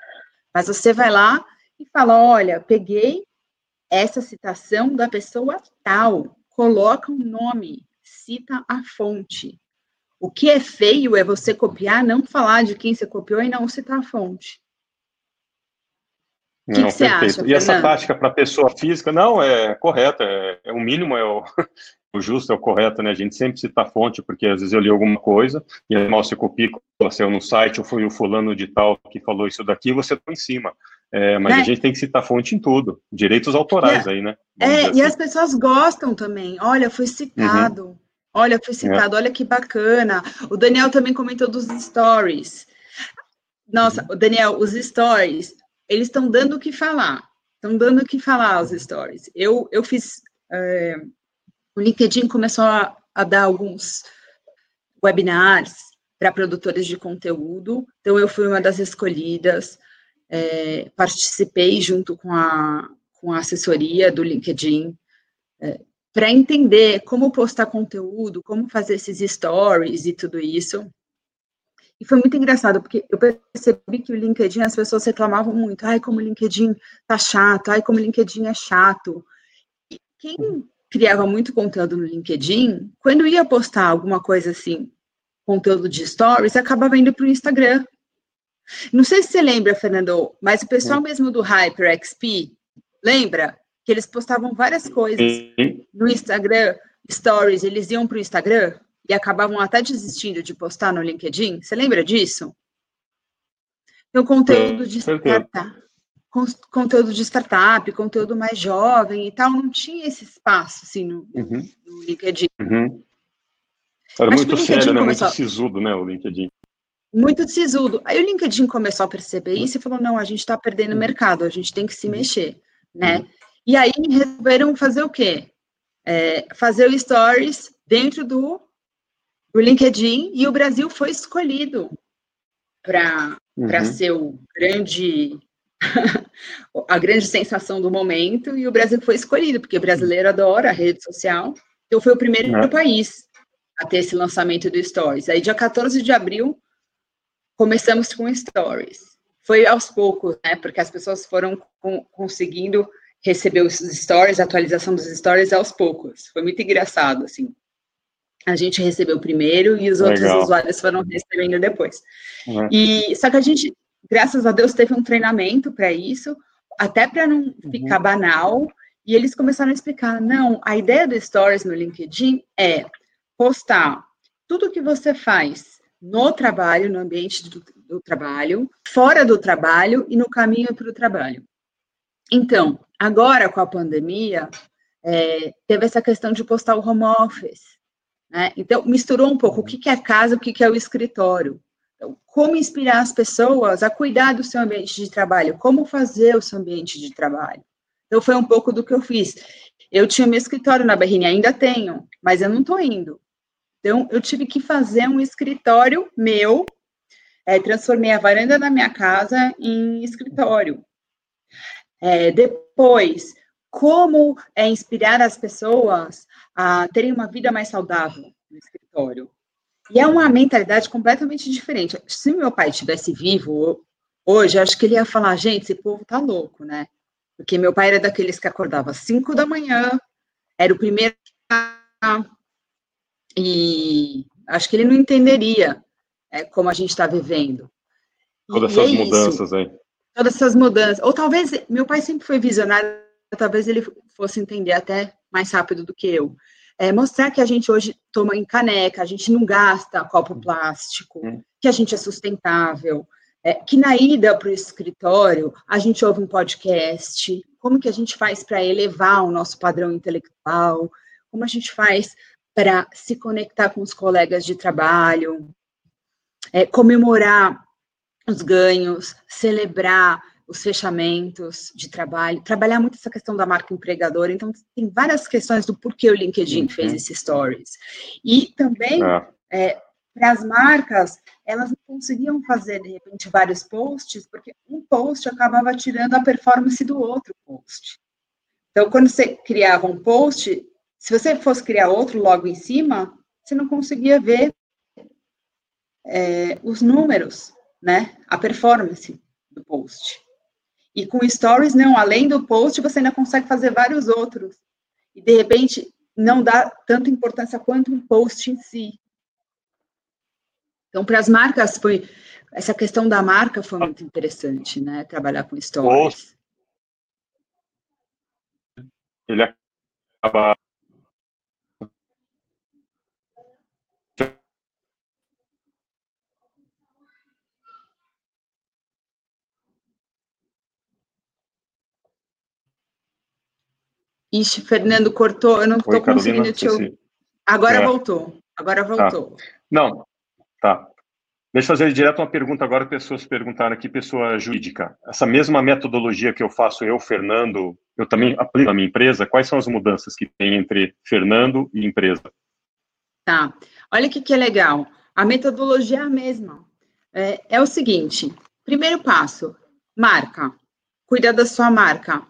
Mas 0.55 0.69
você 0.69 0.95
vai 0.95 1.11
lá 1.11 1.45
e 1.79 1.85
fala: 1.93 2.17
olha, 2.17 2.61
peguei 2.61 3.25
essa 3.91 4.23
citação 4.23 4.97
da 4.97 5.07
pessoa 5.07 5.61
tal 5.85 6.35
coloca 6.55 7.11
um 7.11 7.19
nome, 7.19 7.87
cita 8.03 8.65
a 8.69 8.83
fonte. 8.85 9.61
O 10.21 10.31
que 10.31 10.49
é 10.49 10.61
feio 10.61 11.17
é 11.17 11.25
você 11.25 11.53
copiar, 11.53 12.05
não 12.05 12.23
falar 12.23 12.65
de 12.65 12.77
quem 12.77 12.95
você 12.95 13.07
copiou 13.07 13.43
e 13.43 13.49
não 13.49 13.67
citar 13.67 13.99
a 13.99 14.03
fonte. 14.03 14.61
O 16.67 16.73
que, 16.73 16.85
que 16.85 16.91
você 16.93 17.05
acha? 17.05 17.45
E 17.45 17.53
essa 17.53 17.83
tática 17.83 18.15
para 18.15 18.31
pessoa 18.31 18.71
física, 18.71 19.11
não, 19.11 19.43
é 19.43 19.75
correta, 19.75 20.23
é, 20.23 20.61
é 20.65 20.73
o 20.73 20.79
mínimo, 20.79 21.17
é 21.17 21.25
o, 21.25 21.43
o, 22.15 22.21
justo, 22.21 22.53
é 22.53 22.57
o 22.57 22.61
correto, 22.61 23.03
né? 23.03 23.11
A 23.11 23.15
gente 23.15 23.35
sempre 23.35 23.59
cita 23.59 23.83
a 23.83 23.87
fonte, 23.87 24.23
porque 24.23 24.47
às 24.47 24.61
vezes 24.61 24.73
eu 24.73 24.79
li 24.79 24.89
alguma 24.89 25.19
coisa, 25.19 25.65
e 25.91 25.99
mal 26.09 26.23
você 26.23 26.37
copia, 26.37 26.71
você 27.01 27.27
no 27.27 27.41
site, 27.41 27.81
ou 27.81 27.85
foi 27.85 28.05
o 28.05 28.11
fulano 28.11 28.55
de 28.55 28.69
tal 28.69 28.97
que 29.11 29.19
falou 29.19 29.49
isso 29.49 29.65
daqui, 29.65 29.93
você 29.93 30.17
tá 30.17 30.31
em 30.31 30.37
cima. 30.37 30.73
É, 31.13 31.39
mas 31.39 31.59
é. 31.59 31.61
a 31.61 31.65
gente 31.65 31.81
tem 31.81 31.93
que 31.93 31.99
citar 31.99 32.25
fonte 32.25 32.55
em 32.55 32.59
tudo. 32.59 33.01
Direitos 33.13 33.55
autorais 33.55 34.07
é. 34.07 34.11
aí, 34.11 34.23
né? 34.23 34.35
É, 34.59 34.87
assim. 34.87 34.99
e 34.99 35.03
as 35.03 35.15
pessoas 35.15 35.53
gostam 35.53 36.15
também. 36.15 36.57
Olha, 36.61 36.89
foi 36.89 37.07
citado. 37.07 37.89
Uhum. 37.89 37.99
Olha, 38.33 38.59
foi 38.65 38.73
citado. 38.73 39.15
É. 39.15 39.19
Olha 39.19 39.31
que 39.31 39.45
bacana. 39.45 40.23
O 40.49 40.57
Daniel 40.57 40.91
também 40.91 41.13
comentou 41.13 41.49
dos 41.49 41.67
stories. 41.67 42.67
Nossa, 43.71 44.07
uhum. 44.09 44.17
Daniel, 44.17 44.57
os 44.59 44.71
stories, 44.73 45.55
eles 45.87 46.09
estão 46.09 46.31
dando 46.31 46.57
o 46.57 46.59
que 46.59 46.73
falar. 46.73 47.23
Estão 47.57 47.77
dando 47.77 48.01
o 48.01 48.07
que 48.07 48.19
falar 48.19 48.63
os 48.63 48.71
stories. 48.71 49.31
Eu, 49.35 49.69
eu 49.71 49.85
fiz. 49.85 50.23
É, 50.51 50.97
o 51.77 51.81
LinkedIn 51.81 52.27
começou 52.27 52.65
a, 52.65 52.97
a 53.15 53.25
dar 53.25 53.43
alguns 53.43 54.03
webinars 55.05 55.75
para 56.19 56.33
produtores 56.33 56.87
de 56.87 56.97
conteúdo. 56.97 57.87
Então, 58.01 58.19
eu 58.19 58.29
fui 58.29 58.47
uma 58.47 58.61
das 58.61 58.79
escolhidas 58.79 59.79
é, 60.33 60.91
participei 60.97 61.79
junto 61.83 62.17
com 62.17 62.33
a, 62.33 62.89
com 63.21 63.33
a 63.33 63.41
assessoria 63.41 64.11
do 64.11 64.23
LinkedIn, 64.23 64.97
é, 65.61 65.79
para 66.11 66.31
entender 66.31 67.01
como 67.01 67.31
postar 67.31 67.67
conteúdo, 67.67 68.43
como 68.43 68.69
fazer 68.69 68.95
esses 68.95 69.31
stories 69.31 70.07
e 70.07 70.15
tudo 70.15 70.41
isso. 70.41 70.91
E 72.01 72.05
foi 72.07 72.19
muito 72.19 72.35
engraçado, 72.35 72.81
porque 72.81 73.05
eu 73.11 73.19
percebi 73.19 73.99
que 73.99 74.13
o 74.13 74.17
LinkedIn, 74.17 74.63
as 74.63 74.75
pessoas 74.75 75.05
reclamavam 75.05 75.55
muito, 75.55 75.85
ai, 75.85 76.01
como 76.01 76.17
o 76.17 76.21
LinkedIn 76.21 76.75
tá 77.07 77.19
chato, 77.19 77.71
ai, 77.71 77.83
como 77.83 77.99
o 77.99 78.01
LinkedIn 78.01 78.47
é 78.47 78.55
chato. 78.55 79.25
E 79.91 80.01
quem 80.19 80.67
criava 80.91 81.27
muito 81.27 81.53
conteúdo 81.53 81.97
no 81.97 82.05
LinkedIn, 82.05 82.91
quando 82.99 83.27
ia 83.27 83.45
postar 83.45 83.87
alguma 83.87 84.21
coisa 84.21 84.51
assim, 84.51 84.91
conteúdo 85.45 85.89
de 85.89 86.07
stories, 86.07 86.57
acabava 86.57 86.97
indo 86.97 87.13
para 87.13 87.25
o 87.25 87.29
Instagram, 87.29 87.85
não 88.93 89.05
sei 89.05 89.23
se 89.23 89.33
você 89.33 89.43
lembra, 89.43 89.75
Fernando, 89.75 90.35
mas 90.41 90.63
o 90.63 90.69
pessoal 90.69 90.99
hum. 90.99 91.03
mesmo 91.03 91.31
do 91.31 91.41
HyperXP, 91.41 92.53
lembra? 93.03 93.59
Que 93.85 93.93
eles 93.93 94.07
postavam 94.07 94.55
várias 94.55 94.89
coisas 94.89 95.27
no 95.93 96.09
Instagram, 96.09 96.77
stories, 97.11 97.65
eles 97.65 97.91
iam 97.91 98.07
para 98.07 98.17
o 98.17 98.21
Instagram 98.21 98.75
e 99.09 99.13
acabavam 99.13 99.59
até 99.59 99.83
desistindo 99.83 100.43
de 100.43 100.55
postar 100.55 100.93
no 100.93 101.03
LinkedIn. 101.03 101.63
Você 101.63 101.75
lembra 101.75 102.05
disso? 102.05 102.55
Então, 104.11 104.25
conteúdo 104.25 104.87
de 104.87 104.99
startup, 104.99 105.49
conteúdo 106.71 107.13
de 107.13 107.23
startup, 107.23 107.91
conteúdo 107.93 108.37
mais 108.37 108.59
jovem 108.59 109.27
e 109.27 109.33
tal, 109.33 109.51
não 109.51 109.71
tinha 109.71 110.07
esse 110.07 110.25
espaço 110.25 110.85
assim 110.85 111.05
no, 111.05 111.29
uhum. 111.35 111.69
no 111.87 112.03
LinkedIn. 112.05 112.47
Uhum. 112.61 113.03
Era 114.19 114.35
Acho 114.35 114.47
muito 114.47 114.57
sério, 114.59 114.93
né? 114.93 115.01
Começou... 115.01 115.27
Muito 115.27 115.37
sisudo, 115.37 115.81
né? 115.81 115.95
O 115.95 116.05
LinkedIn 116.05 116.49
muito 117.13 117.47
sisudo. 117.49 118.01
Aí 118.05 118.19
o 118.19 118.25
LinkedIn 118.25 118.67
começou 118.67 119.05
a 119.05 119.09
perceber 119.09 119.55
isso 119.55 119.77
e 119.77 119.81
falou: 119.81 120.01
não, 120.01 120.17
a 120.17 120.25
gente 120.25 120.41
está 120.41 120.57
perdendo 120.57 120.97
mercado, 120.97 121.45
a 121.45 121.49
gente 121.49 121.73
tem 121.73 121.87
que 121.87 121.95
se 121.95 122.09
mexer, 122.09 122.61
né? 122.95 123.27
E 123.67 123.77
aí 123.77 123.93
resolveram 124.09 124.75
fazer 124.75 125.03
o 125.03 125.11
quê? 125.11 125.51
É, 126.05 126.47
fazer 126.55 126.89
o 126.89 126.99
Stories 126.99 127.73
dentro 127.87 128.25
do, 128.25 128.61
do 129.53 129.61
LinkedIn 129.61 130.33
e 130.35 130.49
o 130.49 130.53
Brasil 130.53 130.91
foi 130.91 131.11
escolhido 131.11 131.91
para 132.83 133.39
uhum. 133.57 133.85
ser 133.85 134.11
o 134.11 134.39
grande 134.55 135.39
a 136.89 136.99
grande 136.99 137.27
sensação 137.27 137.81
do 137.81 137.91
momento 137.91 138.57
e 138.57 138.67
o 138.67 138.73
Brasil 138.73 139.01
foi 139.01 139.15
escolhido 139.15 139.61
porque 139.61 139.77
o 139.77 139.81
brasileiro 139.81 140.29
adora 140.29 140.71
a 140.71 140.73
rede 140.73 141.03
social. 141.03 141.55
Então 141.87 142.01
foi 142.01 142.15
o 142.15 142.19
primeiro 142.19 142.53
uhum. 142.53 142.69
país 142.69 143.29
a 143.79 143.87
ter 143.87 143.99
esse 143.99 144.17
lançamento 144.17 144.71
do 144.71 144.83
Stories. 144.83 145.29
Aí 145.29 145.41
dia 145.41 145.55
14 145.55 146.03
de 146.03 146.11
abril 146.11 146.59
começamos 147.57 148.13
com 148.15 148.33
stories. 148.35 149.13
Foi 149.43 149.67
aos 149.67 149.91
poucos, 149.91 150.39
né? 150.45 150.57
Porque 150.57 150.81
as 150.81 150.91
pessoas 150.91 151.27
foram 151.27 151.61
com, 151.81 152.05
conseguindo 152.13 152.89
receber 153.25 153.63
os 153.63 153.75
stories, 153.75 154.41
a 154.41 154.45
atualização 154.45 154.95
dos 154.95 155.07
stories 155.07 155.53
aos 155.53 155.73
poucos. 155.73 156.29
Foi 156.29 156.43
muito 156.43 156.61
engraçado, 156.61 157.25
assim. 157.25 157.55
A 158.47 158.57
gente 158.57 158.83
recebeu 158.83 159.21
primeiro 159.21 159.77
e 159.77 159.91
os 159.91 160.01
Legal. 160.01 160.11
outros 160.11 160.45
usuários 160.45 160.81
foram 160.81 161.03
recebendo 161.03 161.61
depois. 161.61 162.03
Uhum. 162.47 162.69
E 162.71 163.15
só 163.15 163.31
que 163.31 163.37
a 163.37 163.41
gente, 163.41 163.73
graças 164.11 164.45
a 164.45 164.53
Deus, 164.53 164.73
teve 164.73 164.93
um 164.93 165.03
treinamento 165.03 165.71
para 165.71 165.93
isso, 165.93 166.37
até 166.79 167.07
para 167.07 167.27
não 167.27 167.43
uhum. 167.43 167.71
ficar 167.71 168.01
banal. 168.01 168.67
E 169.07 169.15
eles 169.15 169.35
começaram 169.35 169.71
a 169.71 169.75
explicar: 169.75 170.21
não, 170.21 170.61
a 170.65 170.77
ideia 170.77 171.07
do 171.07 171.21
Stories 171.21 171.65
no 171.65 171.75
LinkedIn 171.75 172.43
é 172.59 172.85
postar 173.37 174.05
tudo 174.49 174.71
que 174.71 174.81
você 174.81 175.15
faz 175.15 175.81
no 176.03 176.33
trabalho, 176.33 176.91
no 176.91 176.99
ambiente 176.99 177.49
do, 177.49 177.63
do 177.89 178.01
trabalho, 178.01 178.69
fora 178.87 179.25
do 179.25 179.39
trabalho 179.39 180.05
e 180.09 180.17
no 180.17 180.29
caminho 180.29 180.75
para 180.75 180.89
o 180.89 180.93
trabalho. 180.93 181.45
Então, 182.31 182.81
agora 182.99 183.49
com 183.49 183.61
a 183.61 183.67
pandemia, 183.67 184.51
é, 185.05 185.55
teve 185.67 185.87
essa 185.87 186.03
questão 186.03 186.33
de 186.33 186.43
postar 186.43 186.75
o 186.75 186.87
home 186.87 187.05
office. 187.05 187.79
Né? 188.29 188.53
Então, 188.57 188.85
misturou 188.85 189.31
um 189.31 189.39
pouco 189.39 189.61
o 189.61 189.65
que, 189.65 189.79
que 189.79 189.89
é 189.89 189.97
casa, 189.97 190.35
o 190.35 190.41
que, 190.41 190.53
que 190.53 190.65
é 190.65 190.71
o 190.71 190.75
escritório. 190.75 191.61
Então, 191.95 192.19
como 192.27 192.57
inspirar 192.57 193.01
as 193.01 193.13
pessoas 193.13 193.85
a 193.85 193.91
cuidar 193.91 194.35
do 194.35 194.43
seu 194.43 194.61
ambiente 194.61 194.97
de 194.97 195.09
trabalho, 195.09 195.57
como 195.59 195.85
fazer 195.85 196.35
o 196.35 196.43
seu 196.43 196.59
ambiente 196.59 197.01
de 197.01 197.15
trabalho. 197.15 197.63
Então, 198.07 198.21
foi 198.21 198.35
um 198.35 198.45
pouco 198.45 198.73
do 198.73 198.83
que 198.83 198.93
eu 198.93 199.01
fiz. 199.01 199.37
Eu 199.91 200.09
tinha 200.09 200.27
meu 200.27 200.39
escritório 200.39 200.85
na 200.85 200.97
Berrini, 200.97 201.27
ainda 201.27 201.53
tenho, 201.53 202.09
mas 202.21 202.43
eu 202.43 202.49
não 202.49 202.63
estou 202.63 202.81
indo. 202.81 203.21
Então, 203.85 204.09
eu 204.13 204.21
tive 204.21 204.47
que 204.47 204.61
fazer 204.61 205.09
um 205.09 205.21
escritório 205.21 206.09
meu, 206.17 206.65
é, 207.45 207.59
transformei 207.59 208.13
a 208.13 208.19
varanda 208.19 208.57
da 208.57 208.71
minha 208.71 208.89
casa 208.89 209.53
em 209.59 210.05
escritório. 210.05 210.85
É, 212.01 212.31
depois, 212.31 213.35
como 213.69 214.39
é, 214.55 214.69
inspirar 214.69 215.21
as 215.21 215.37
pessoas 215.37 216.29
a 216.55 216.87
terem 216.89 217.13
uma 217.13 217.27
vida 217.27 217.51
mais 217.51 217.69
saudável 217.69 218.33
no 218.49 218.59
escritório. 218.59 219.29
E 219.91 219.99
é 219.99 220.07
uma 220.07 220.29
mentalidade 220.29 220.89
completamente 220.89 221.51
diferente. 221.51 222.01
Se 222.07 222.33
meu 222.33 222.53
pai 222.53 222.69
estivesse 222.69 223.13
vivo 223.13 223.85
hoje, 224.25 224.59
acho 224.59 224.79
que 224.79 224.87
ele 224.87 224.95
ia 224.95 225.05
falar, 225.05 225.35
gente, 225.35 225.65
esse 225.65 225.75
povo 225.75 226.05
tá 226.05 226.21
louco, 226.21 226.65
né? 226.65 226.87
Porque 227.37 227.59
meu 227.59 227.73
pai 227.73 227.89
era 227.89 227.99
daqueles 228.01 228.39
que 228.39 228.47
acordava 228.47 228.93
às 228.93 228.99
5 228.99 229.35
da 229.35 229.45
manhã, 229.45 229.91
era 230.57 230.73
o 230.73 230.79
primeiro 230.79 231.17
e 233.37 234.27
acho 234.49 234.69
que 234.69 234.77
ele 234.77 234.85
não 234.85 234.95
entenderia 234.95 235.83
é, 236.31 236.45
como 236.45 236.69
a 236.69 236.75
gente 236.75 236.91
está 236.91 237.07
vivendo. 237.07 237.71
Todas 238.47 238.73
essas 238.73 238.91
é 238.91 238.93
mudanças 238.93 239.41
isso. 239.41 239.55
aí. 239.55 239.71
Todas 240.15 240.35
essas 240.35 240.55
mudanças. 240.55 241.05
Ou 241.05 241.13
talvez, 241.13 241.51
meu 241.69 241.87
pai 241.87 242.01
sempre 242.03 242.27
foi 242.27 242.39
visionário, 242.39 242.89
talvez 243.37 243.67
ele 243.67 243.87
fosse 244.15 244.41
entender 244.41 244.73
até 244.73 245.15
mais 245.33 245.51
rápido 245.53 245.85
do 245.85 245.95
que 245.95 246.07
eu. 246.07 246.37
É, 246.79 246.93
mostrar 246.93 247.31
que 247.31 247.41
a 247.41 247.47
gente 247.47 247.71
hoje 247.71 247.97
toma 248.11 248.37
em 248.37 248.45
caneca, 248.45 249.03
a 249.03 249.07
gente 249.07 249.31
não 249.31 249.45
gasta 249.45 250.05
copo 250.05 250.35
plástico, 250.35 251.21
hum. 251.25 251.43
que 251.61 251.69
a 251.69 251.73
gente 251.73 251.95
é 251.95 251.99
sustentável, 251.99 253.07
é, 253.45 253.55
que 253.55 253.77
na 253.77 253.97
ida 253.97 254.37
para 254.37 254.49
o 254.49 254.53
escritório 254.53 255.53
a 255.69 255.79
gente 255.79 256.05
ouve 256.05 256.23
um 256.23 256.27
podcast, 256.27 257.43
como 257.59 257.79
que 257.79 257.89
a 257.89 257.93
gente 257.93 258.17
faz 258.17 258.43
para 258.43 258.65
elevar 258.65 259.25
o 259.25 259.31
nosso 259.31 259.59
padrão 259.59 259.93
intelectual, 259.93 260.91
como 261.31 261.45
a 261.45 261.47
gente 261.47 261.73
faz 261.73 262.15
para 262.55 262.87
se 262.93 263.17
conectar 263.17 263.71
com 263.71 263.81
os 263.81 263.95
colegas 263.95 264.45
de 264.45 264.55
trabalho, 264.55 265.49
é, 266.53 266.67
comemorar 266.67 267.65
os 268.29 268.43
ganhos, 268.43 269.17
celebrar 269.27 270.23
os 270.47 270.63
fechamentos 270.63 271.73
de 271.75 271.89
trabalho, 271.89 272.43
trabalhar 272.43 272.79
muito 272.79 272.97
essa 272.97 273.11
questão 273.11 273.35
da 273.35 273.47
marca 273.47 273.73
empregadora. 273.73 274.33
Então, 274.33 274.53
tem 274.75 274.89
várias 274.89 275.27
questões 275.27 275.65
do 275.65 275.77
porquê 275.77 276.11
o 276.11 276.15
LinkedIn 276.15 276.63
uhum. 276.63 276.69
fez 276.69 276.93
esses 276.93 277.19
stories. 277.19 277.71
E 278.25 278.53
também, 278.57 279.03
é. 279.03 279.29
É, 279.51 279.83
para 280.15 280.33
as 280.33 280.45
marcas, 280.45 281.19
elas 281.47 281.71
não 281.71 281.79
conseguiam 281.87 282.43
fazer, 282.43 282.81
de 282.83 282.91
repente, 282.91 283.31
vários 283.31 283.63
posts, 283.63 284.27
porque 284.27 284.55
um 284.69 284.83
post 284.83 285.29
acabava 285.29 285.75
tirando 285.75 286.15
a 286.15 286.23
performance 286.23 286.85
do 286.85 287.01
outro 287.01 287.35
post. 287.47 287.99
Então, 288.71 288.91
quando 288.91 289.09
você 289.09 289.37
criava 289.37 289.87
um 289.87 289.99
post, 289.99 290.67
se 291.03 291.19
você 291.19 291.35
fosse 291.35 291.65
criar 291.65 291.89
outro 291.89 292.23
logo 292.23 292.47
em 292.47 292.55
cima, 292.55 293.19
você 293.43 293.57
não 293.57 293.69
conseguia 293.69 294.21
ver 294.21 294.55
é, 296.07 296.61
os 296.63 296.81
números, 296.81 297.53
né? 297.83 298.17
A 298.29 298.39
performance 298.39 299.21
do 299.51 299.65
post. 299.65 300.25
E 300.95 301.05
com 301.05 301.29
stories, 301.29 301.75
não, 301.75 301.99
além 301.99 302.29
do 302.29 302.47
post, 302.47 302.81
você 302.81 303.01
ainda 303.01 303.11
consegue 303.11 303.49
fazer 303.49 303.73
vários 303.73 304.07
outros. 304.07 304.57
E 305.13 305.21
de 305.21 305.37
repente 305.37 305.93
não 306.17 306.41
dá 306.41 306.71
tanta 306.87 307.11
importância 307.11 307.59
quanto 307.59 307.93
um 307.93 308.07
post 308.07 308.49
em 308.49 308.57
si. 308.59 308.97
Então, 310.89 311.05
para 311.05 311.19
as 311.19 311.29
marcas, 311.29 311.79
foi 311.79 312.09
essa 312.53 312.73
questão 312.73 313.09
da 313.09 313.21
marca 313.21 313.61
foi 313.61 313.81
muito 313.81 314.05
interessante, 314.05 314.81
né? 314.81 315.03
Trabalhar 315.03 315.43
com 315.43 315.61
stories. 315.61 316.39
Ele 319.29 319.43
acaba 320.23 320.57
Ixi, 334.33 334.63
Fernando 334.63 335.13
cortou, 335.13 335.61
eu 335.61 335.69
não 335.69 335.77
estou 335.77 336.01
conseguindo 336.01 336.53
te 336.53 336.67
ouvir. 336.69 336.99
Agora 337.47 337.79
é. 337.79 337.87
voltou, 337.87 338.39
agora 338.57 338.85
tá. 338.85 339.09
voltou. 339.11 339.37
Tá. 339.37 339.45
Não, 339.71 340.07
tá. 340.61 340.89
Deixa 341.53 341.71
eu 341.71 341.77
fazer 341.77 341.93
direto 341.93 342.21
uma 342.21 342.31
pergunta 342.31 342.65
agora, 342.65 342.87
pessoas 342.87 343.27
perguntaram 343.27 343.75
aqui, 343.75 343.87
pessoa 343.87 344.39
jurídica. 344.39 344.97
Essa 345.07 345.27
mesma 345.27 345.63
metodologia 345.63 346.33
que 346.33 346.43
eu 346.43 346.49
faço 346.49 346.83
eu, 346.83 346.99
Fernando, 346.99 347.77
eu 347.99 348.07
também 348.07 348.35
aplico 348.39 348.69
na 348.69 348.75
minha 348.75 348.89
empresa, 348.89 349.27
quais 349.27 349.49
são 349.49 349.59
as 349.59 349.67
mudanças 349.67 350.15
que 350.15 350.27
tem 350.39 350.55
entre 350.55 350.95
Fernando 351.07 351.71
e 351.75 351.85
empresa? 351.85 352.23
Tá, 353.27 353.53
olha 353.93 354.07
o 354.07 354.11
que, 354.11 354.23
que 354.23 354.33
é 354.33 354.37
legal, 354.37 354.87
a 355.15 355.27
metodologia 355.27 355.99
é 355.99 356.03
a 356.03 356.09
mesma. 356.09 356.65
É, 357.13 357.57
é 357.57 357.61
o 357.61 357.67
seguinte, 357.67 358.35
primeiro 358.65 359.03
passo, 359.03 359.55
marca, 359.95 360.55
cuida 361.05 361.35
da 361.35 361.45
sua 361.45 361.71
marca, 361.71 362.23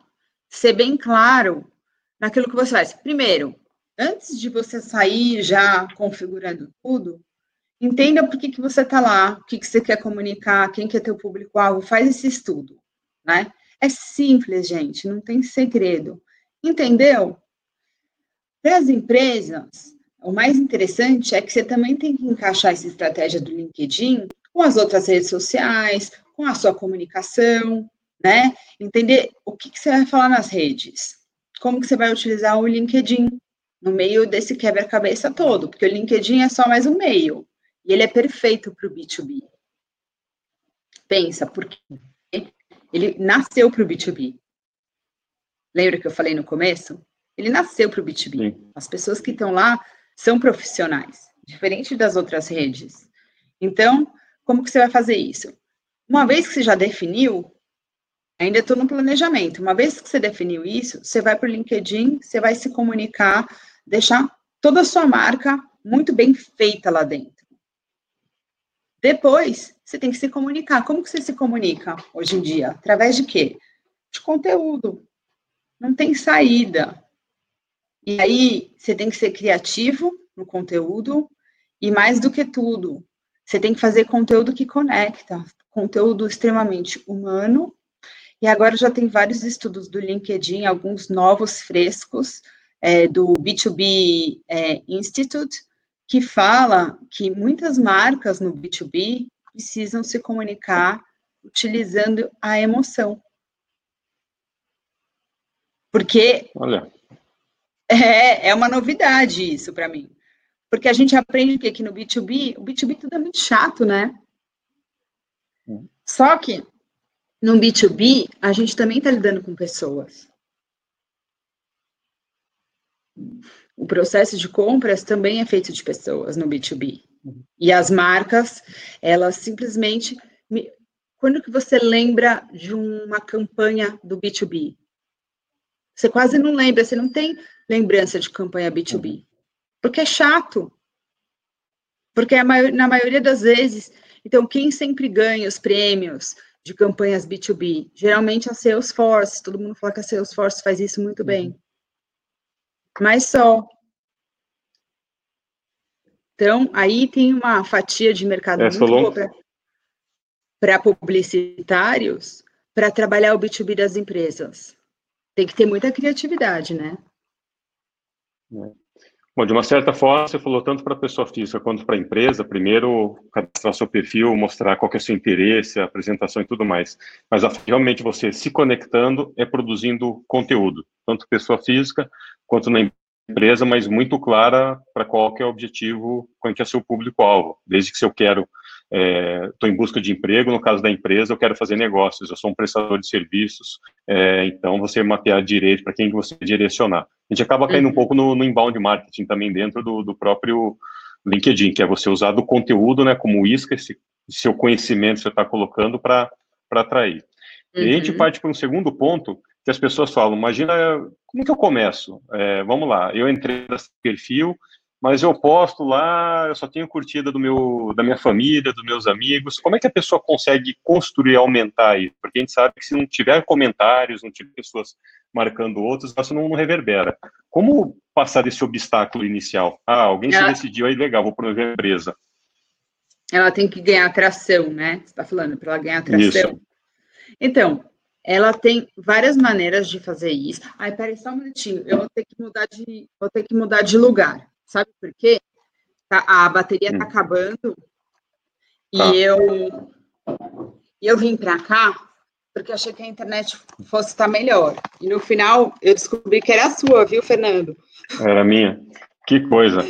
ser 0.50 0.72
bem 0.72 0.96
claro 0.96 1.64
naquilo 2.22 2.48
que 2.48 2.54
você 2.54 2.70
faz. 2.70 2.92
Primeiro, 2.92 3.52
antes 3.98 4.38
de 4.38 4.48
você 4.48 4.80
sair 4.80 5.42
já 5.42 5.88
configurando 5.96 6.72
tudo, 6.80 7.20
entenda 7.80 8.24
por 8.24 8.38
que, 8.38 8.48
que 8.48 8.60
você 8.60 8.82
está 8.82 9.00
lá, 9.00 9.38
o 9.40 9.44
que, 9.44 9.58
que 9.58 9.66
você 9.66 9.80
quer 9.80 10.00
comunicar, 10.00 10.70
quem 10.70 10.86
que 10.86 10.96
é 10.96 11.00
teu 11.00 11.16
público-alvo, 11.16 11.84
faz 11.84 12.08
esse 12.08 12.28
estudo, 12.28 12.78
né? 13.24 13.52
É 13.80 13.88
simples, 13.88 14.68
gente, 14.68 15.08
não 15.08 15.20
tem 15.20 15.42
segredo. 15.42 16.22
Entendeu? 16.62 17.36
Para 18.62 18.76
as 18.76 18.88
empresas, 18.88 19.68
o 20.22 20.30
mais 20.30 20.56
interessante 20.56 21.34
é 21.34 21.42
que 21.42 21.52
você 21.52 21.64
também 21.64 21.96
tem 21.96 22.16
que 22.16 22.24
encaixar 22.24 22.72
essa 22.72 22.86
estratégia 22.86 23.40
do 23.40 23.50
LinkedIn 23.50 24.28
com 24.52 24.62
as 24.62 24.76
outras 24.76 25.08
redes 25.08 25.28
sociais, 25.28 26.12
com 26.36 26.46
a 26.46 26.54
sua 26.54 26.72
comunicação, 26.72 27.90
né? 28.24 28.54
Entender 28.78 29.28
o 29.44 29.56
que, 29.56 29.68
que 29.68 29.80
você 29.80 29.90
vai 29.90 30.06
falar 30.06 30.28
nas 30.28 30.46
redes 30.46 31.20
como 31.62 31.80
que 31.80 31.86
você 31.86 31.96
vai 31.96 32.12
utilizar 32.12 32.58
o 32.58 32.66
LinkedIn 32.66 33.38
no 33.80 33.92
meio 33.92 34.26
desse 34.26 34.56
quebra-cabeça 34.56 35.32
todo, 35.32 35.68
porque 35.68 35.86
o 35.86 35.88
LinkedIn 35.88 36.40
é 36.40 36.48
só 36.48 36.66
mais 36.66 36.86
um 36.86 36.96
meio, 36.96 37.46
e 37.84 37.92
ele 37.92 38.02
é 38.02 38.08
perfeito 38.08 38.74
para 38.74 38.88
o 38.88 38.90
B2B. 38.90 39.48
Pensa, 41.06 41.46
porque 41.46 41.78
ele 42.92 43.16
nasceu 43.16 43.70
para 43.70 43.84
o 43.84 43.86
B2B. 43.86 44.36
Lembra 45.72 46.00
que 46.00 46.06
eu 46.08 46.10
falei 46.10 46.34
no 46.34 46.42
começo? 46.42 47.00
Ele 47.36 47.48
nasceu 47.48 47.88
para 47.88 48.00
o 48.00 48.04
B2B. 48.04 48.54
Sim. 48.54 48.70
As 48.74 48.88
pessoas 48.88 49.20
que 49.20 49.30
estão 49.30 49.52
lá 49.52 49.78
são 50.16 50.40
profissionais, 50.40 51.20
diferente 51.46 51.94
das 51.94 52.16
outras 52.16 52.48
redes. 52.48 53.08
Então, 53.60 54.12
como 54.42 54.64
que 54.64 54.70
você 54.70 54.80
vai 54.80 54.90
fazer 54.90 55.14
isso? 55.14 55.56
Uma 56.08 56.26
vez 56.26 56.48
que 56.48 56.54
você 56.54 56.62
já 56.64 56.74
definiu 56.74 57.54
Ainda 58.42 58.58
estou 58.58 58.76
no 58.76 58.88
planejamento. 58.88 59.62
Uma 59.62 59.72
vez 59.72 60.00
que 60.00 60.08
você 60.08 60.18
definiu 60.18 60.64
isso, 60.64 60.98
você 61.04 61.20
vai 61.20 61.38
para 61.38 61.48
o 61.48 61.52
LinkedIn, 61.52 62.18
você 62.20 62.40
vai 62.40 62.56
se 62.56 62.70
comunicar, 62.70 63.46
deixar 63.86 64.36
toda 64.60 64.80
a 64.80 64.84
sua 64.84 65.06
marca 65.06 65.62
muito 65.84 66.12
bem 66.12 66.34
feita 66.34 66.90
lá 66.90 67.04
dentro. 67.04 67.46
Depois, 69.00 69.76
você 69.84 69.96
tem 69.96 70.10
que 70.10 70.16
se 70.16 70.28
comunicar. 70.28 70.84
Como 70.84 71.04
que 71.04 71.08
você 71.08 71.20
se 71.20 71.34
comunica 71.34 71.94
hoje 72.12 72.34
em 72.34 72.40
dia? 72.40 72.70
Através 72.70 73.14
de 73.14 73.22
quê? 73.22 73.58
De 74.12 74.20
conteúdo. 74.20 75.06
Não 75.78 75.94
tem 75.94 76.12
saída. 76.12 77.00
E 78.04 78.20
aí, 78.20 78.74
você 78.76 78.92
tem 78.92 79.08
que 79.08 79.16
ser 79.16 79.30
criativo 79.30 80.12
no 80.36 80.44
conteúdo 80.44 81.30
e 81.80 81.92
mais 81.92 82.18
do 82.18 82.28
que 82.28 82.44
tudo, 82.44 83.06
você 83.44 83.60
tem 83.60 83.72
que 83.72 83.80
fazer 83.80 84.04
conteúdo 84.06 84.52
que 84.52 84.66
conecta, 84.66 85.44
conteúdo 85.70 86.26
extremamente 86.26 87.00
humano 87.06 87.72
e 88.42 88.48
agora 88.48 88.76
já 88.76 88.90
tem 88.90 89.06
vários 89.06 89.44
estudos 89.44 89.88
do 89.88 90.00
LinkedIn, 90.00 90.66
alguns 90.66 91.08
novos 91.08 91.60
frescos, 91.60 92.42
é, 92.80 93.06
do 93.06 93.34
B2B 93.34 94.42
é, 94.48 94.82
Institute, 94.88 95.64
que 96.08 96.20
fala 96.20 96.98
que 97.08 97.30
muitas 97.30 97.78
marcas 97.78 98.40
no 98.40 98.52
B2B 98.52 99.28
precisam 99.52 100.02
se 100.02 100.18
comunicar 100.18 101.04
utilizando 101.44 102.28
a 102.42 102.58
emoção. 102.58 103.22
Porque 105.92 106.50
Olha. 106.56 106.92
É, 107.88 108.48
é 108.48 108.54
uma 108.54 108.68
novidade 108.68 109.54
isso 109.54 109.72
para 109.72 109.88
mim. 109.88 110.10
Porque 110.68 110.88
a 110.88 110.92
gente 110.92 111.14
aprende 111.14 111.58
que 111.58 111.68
aqui 111.68 111.82
no 111.82 111.92
B2B, 111.92 112.58
o 112.58 112.64
B2B 112.64 112.98
tudo 112.98 113.14
é 113.14 113.18
muito 113.18 113.38
chato, 113.38 113.84
né? 113.84 114.18
Hum. 115.68 115.86
Só 116.04 116.36
que 116.38 116.66
no 117.42 117.58
B2B, 117.58 118.28
a 118.40 118.52
gente 118.52 118.76
também 118.76 118.98
está 118.98 119.10
lidando 119.10 119.42
com 119.42 119.54
pessoas. 119.54 120.28
O 123.76 123.86
processo 123.86 124.38
de 124.38 124.48
compras 124.48 125.02
também 125.02 125.40
é 125.40 125.46
feito 125.46 125.72
de 125.72 125.82
pessoas 125.82 126.36
no 126.36 126.46
B2B. 126.46 127.02
E 127.58 127.72
as 127.72 127.90
marcas, 127.90 128.62
elas 129.00 129.36
simplesmente. 129.36 130.16
Quando 131.18 131.42
que 131.42 131.50
você 131.50 131.78
lembra 131.78 132.48
de 132.52 132.74
uma 132.74 133.20
campanha 133.20 133.98
do 134.02 134.20
B2B? 134.20 134.76
Você 135.94 136.08
quase 136.08 136.38
não 136.38 136.54
lembra, 136.54 136.84
você 136.84 136.96
não 136.96 137.08
tem 137.10 137.36
lembrança 137.68 138.18
de 138.18 138.30
campanha 138.30 138.72
B2B. 138.72 139.26
Porque 139.80 140.00
é 140.00 140.06
chato. 140.06 140.72
Porque 142.14 142.34
é 142.34 142.42
na 142.42 142.88
maioria 142.88 143.20
das 143.20 143.40
vezes, 143.40 143.92
então, 144.24 144.46
quem 144.46 144.70
sempre 144.70 145.08
ganha 145.08 145.48
os 145.48 145.58
prêmios, 145.58 146.36
de 146.64 146.74
campanhas 146.74 147.26
B2B. 147.26 147.90
Geralmente 147.94 148.50
a 148.50 148.54
Salesforce, 148.54 149.42
todo 149.42 149.58
mundo 149.58 149.74
fala 149.74 149.92
que 149.92 150.00
a 150.00 150.04
Salesforce 150.04 150.62
faz 150.62 150.80
isso 150.80 151.02
muito 151.02 151.24
bem. 151.24 151.48
Uhum. 151.48 151.58
Mas 153.00 153.26
só. 153.26 153.66
Então, 156.34 156.70
aí 156.72 157.08
tem 157.08 157.34
uma 157.34 157.64
fatia 157.64 158.12
de 158.12 158.26
mercado 158.26 158.62
é, 158.62 158.70
muito 158.70 158.86
boa 158.86 159.12
para 160.60 160.80
publicitários 160.80 162.44
para 162.74 162.90
trabalhar 162.90 163.34
o 163.34 163.38
B2B 163.38 163.76
das 163.76 163.96
empresas. 163.96 164.76
Tem 165.34 165.46
que 165.46 165.54
ter 165.54 165.66
muita 165.66 165.90
criatividade, 165.90 166.74
né? 166.74 166.96
É. 168.52 168.81
Bom, 169.34 169.46
de 169.46 169.52
uma 169.54 169.62
certa 169.62 169.94
forma, 169.94 170.28
você 170.28 170.38
falou 170.38 170.60
tanto 170.60 170.84
para 170.84 170.92
a 170.92 170.98
pessoa 170.98 171.26
física 171.26 171.58
quanto 171.58 171.86
para 171.86 171.94
a 171.94 171.98
empresa, 171.98 172.44
primeiro 172.44 173.16
cadastrar 173.32 173.72
seu 173.72 173.86
perfil, 173.86 174.36
mostrar 174.36 174.76
qual 174.76 174.90
é 174.92 174.98
o 174.98 175.00
seu 175.00 175.16
interesse, 175.16 175.80
a 175.80 175.84
apresentação 175.84 176.42
e 176.42 176.46
tudo 176.46 176.66
mais. 176.66 176.98
Mas 177.30 177.42
realmente 177.66 178.02
você 178.02 178.30
se 178.30 178.50
conectando 178.50 179.32
é 179.38 179.46
produzindo 179.46 180.22
conteúdo, 180.28 180.84
tanto 181.06 181.26
pessoa 181.30 181.58
física 181.58 182.10
quanto 182.46 182.68
na 182.68 182.90
empresa, 183.26 183.64
mas 183.64 183.86
muito 183.86 184.20
clara 184.20 184.78
para 184.92 185.06
qual 185.06 185.34
é 185.38 185.44
o 185.46 185.48
objetivo, 185.48 186.28
qual 186.38 186.52
é, 186.52 186.60
é 186.60 186.64
seu 186.66 186.82
público-alvo. 186.84 187.56
Desde 187.66 187.90
que 187.90 187.96
se 187.96 188.04
eu 188.04 188.12
quero 188.12 188.46
estou 188.92 189.68
é, 189.68 189.72
em 189.72 189.74
busca 189.74 190.00
de 190.00 190.12
emprego, 190.12 190.50
no 190.50 190.60
caso 190.60 190.82
da 190.82 190.90
empresa, 190.90 191.32
eu 191.32 191.38
quero 191.38 191.56
fazer 191.56 191.76
negócios, 191.76 192.28
eu 192.28 192.36
sou 192.36 192.50
um 192.50 192.54
prestador 192.54 192.98
de 193.00 193.08
serviços, 193.08 193.78
é, 194.06 194.44
então 194.44 194.78
você 194.78 195.02
mapear 195.02 195.42
direito 195.42 195.82
para 195.82 195.94
quem 195.94 196.10
você 196.10 196.36
direcionar. 196.42 197.02
A 197.02 197.34
gente 197.34 197.42
acaba 197.42 197.66
caindo 197.66 197.86
uhum. 197.86 197.92
um 197.92 197.94
pouco 197.94 198.14
no, 198.14 198.34
no, 198.34 198.44
inbound 198.44 198.78
marketing 198.78 199.24
também 199.24 199.50
dentro 199.50 199.82
do, 199.82 200.02
do, 200.02 200.14
próprio 200.14 200.76
LinkedIn, 201.26 201.72
que 201.72 201.82
é 201.82 201.86
você 201.86 202.10
usar 202.10 202.32
do 202.32 202.44
conteúdo 202.44 203.02
né, 203.02 203.14
como 203.14 203.46
isca, 203.46 203.74
esse 203.74 203.96
seu 204.28 204.52
conhecimento 204.52 205.20
você 205.20 205.28
está 205.28 205.44
colocando 205.44 205.98
para 205.98 206.30
atrair. 206.70 207.24
Uhum. 207.74 207.82
E 207.82 207.88
a 207.88 207.92
gente 207.92 208.10
uhum. 208.10 208.18
parte 208.18 208.40
para 208.40 208.50
um 208.50 208.54
segundo 208.54 208.92
ponto 208.92 209.38
que 209.64 209.70
as 209.70 209.78
pessoas 209.78 210.12
falam, 210.12 210.36
imagina, 210.36 210.74
como 211.26 211.44
que 211.44 211.50
eu 211.50 211.56
começo? 211.56 212.20
É, 212.32 212.62
vamos 212.64 212.86
lá, 212.86 213.14
eu 213.14 213.28
entrei 213.28 213.64
nesse 213.70 213.88
perfil, 214.02 214.54
mas 215.02 215.20
eu 215.20 215.34
posto 215.34 215.82
lá, 215.82 216.46
eu 216.46 216.54
só 216.54 216.68
tenho 216.68 216.86
curtida 216.86 217.32
do 217.32 217.38
meu, 217.40 217.92
da 217.96 218.04
minha 218.04 218.16
família, 218.16 218.72
dos 218.72 218.84
meus 218.84 219.08
amigos. 219.08 219.58
Como 219.58 219.74
é 219.74 219.80
que 219.80 219.86
a 219.88 219.92
pessoa 219.92 220.22
consegue 220.22 220.76
construir, 220.80 221.34
aumentar 221.34 221.98
isso? 221.98 222.14
Porque 222.22 222.38
a 222.38 222.42
gente 222.42 222.52
sabe 222.52 222.74
que 222.76 222.84
se 222.86 222.94
não 222.94 223.04
tiver 223.04 223.44
comentários, 223.44 224.22
não 224.22 224.30
tiver 224.30 224.52
pessoas 224.54 224.94
marcando 225.34 225.82
outros, 225.82 226.14
isso 226.16 226.32
não, 226.32 226.48
não 226.48 226.56
reverbera. 226.56 227.18
Como 227.50 227.98
passar 228.14 228.42
desse 228.42 228.62
obstáculo 228.62 229.24
inicial? 229.24 229.80
Ah, 229.84 230.02
alguém 230.02 230.30
se 230.30 230.40
decidiu 230.44 230.86
aí, 230.86 230.94
legal, 230.94 231.24
vou 231.24 231.34
promover 231.34 231.70
a 231.70 231.72
empresa. 231.72 232.14
Ela 233.32 233.50
tem 233.50 233.66
que 233.66 233.80
ganhar 233.80 234.06
atração, 234.06 234.68
né? 234.70 234.98
Você 234.98 235.06
está 235.06 235.24
falando, 235.24 235.56
para 235.56 235.72
ela 235.72 235.82
ganhar 235.82 235.98
atração. 235.98 236.52
Isso. 236.52 236.60
Então, 237.40 237.84
ela 238.22 238.52
tem 238.52 238.86
várias 238.96 239.36
maneiras 239.36 239.90
de 239.90 239.98
fazer 239.98 240.30
isso. 240.30 240.60
Ai, 240.78 240.94
peraí, 240.94 241.16
só 241.16 241.30
um 241.30 241.38
minutinho. 241.38 241.82
Eu 241.86 241.98
vou 241.98 242.06
ter 242.14 242.24
que 242.24 242.40
mudar 242.40 242.66
de, 242.70 243.08
vou 243.18 243.28
ter 243.28 243.42
que 243.42 243.52
mudar 243.52 243.82
de 243.82 243.98
lugar. 243.98 244.51
Sabe 244.72 244.90
por 244.98 245.12
quê? 245.18 245.38
Tá, 246.08 246.24
a 246.26 246.48
bateria 246.48 246.88
está 246.88 247.04
hum. 247.04 247.08
acabando 247.08 247.76
e 248.90 248.96
tá. 248.96 249.14
eu 249.14 249.92
eu 251.02 251.18
vim 251.18 251.36
para 251.36 251.58
cá 251.58 251.94
porque 252.54 252.72
achei 252.72 252.90
que 252.94 253.02
a 253.02 253.06
internet 253.06 253.58
fosse 253.84 254.08
estar 254.08 254.28
melhor. 254.28 254.74
E 254.98 255.08
no 255.10 255.20
final 255.20 255.74
eu 255.82 255.92
descobri 255.92 256.40
que 256.40 256.50
era 256.50 256.68
a 256.68 256.70
sua, 256.70 257.04
viu, 257.04 257.22
Fernando? 257.22 257.76
Era 258.18 258.42
minha. 258.42 258.80
Que 259.26 259.40
coisa. 259.40 259.80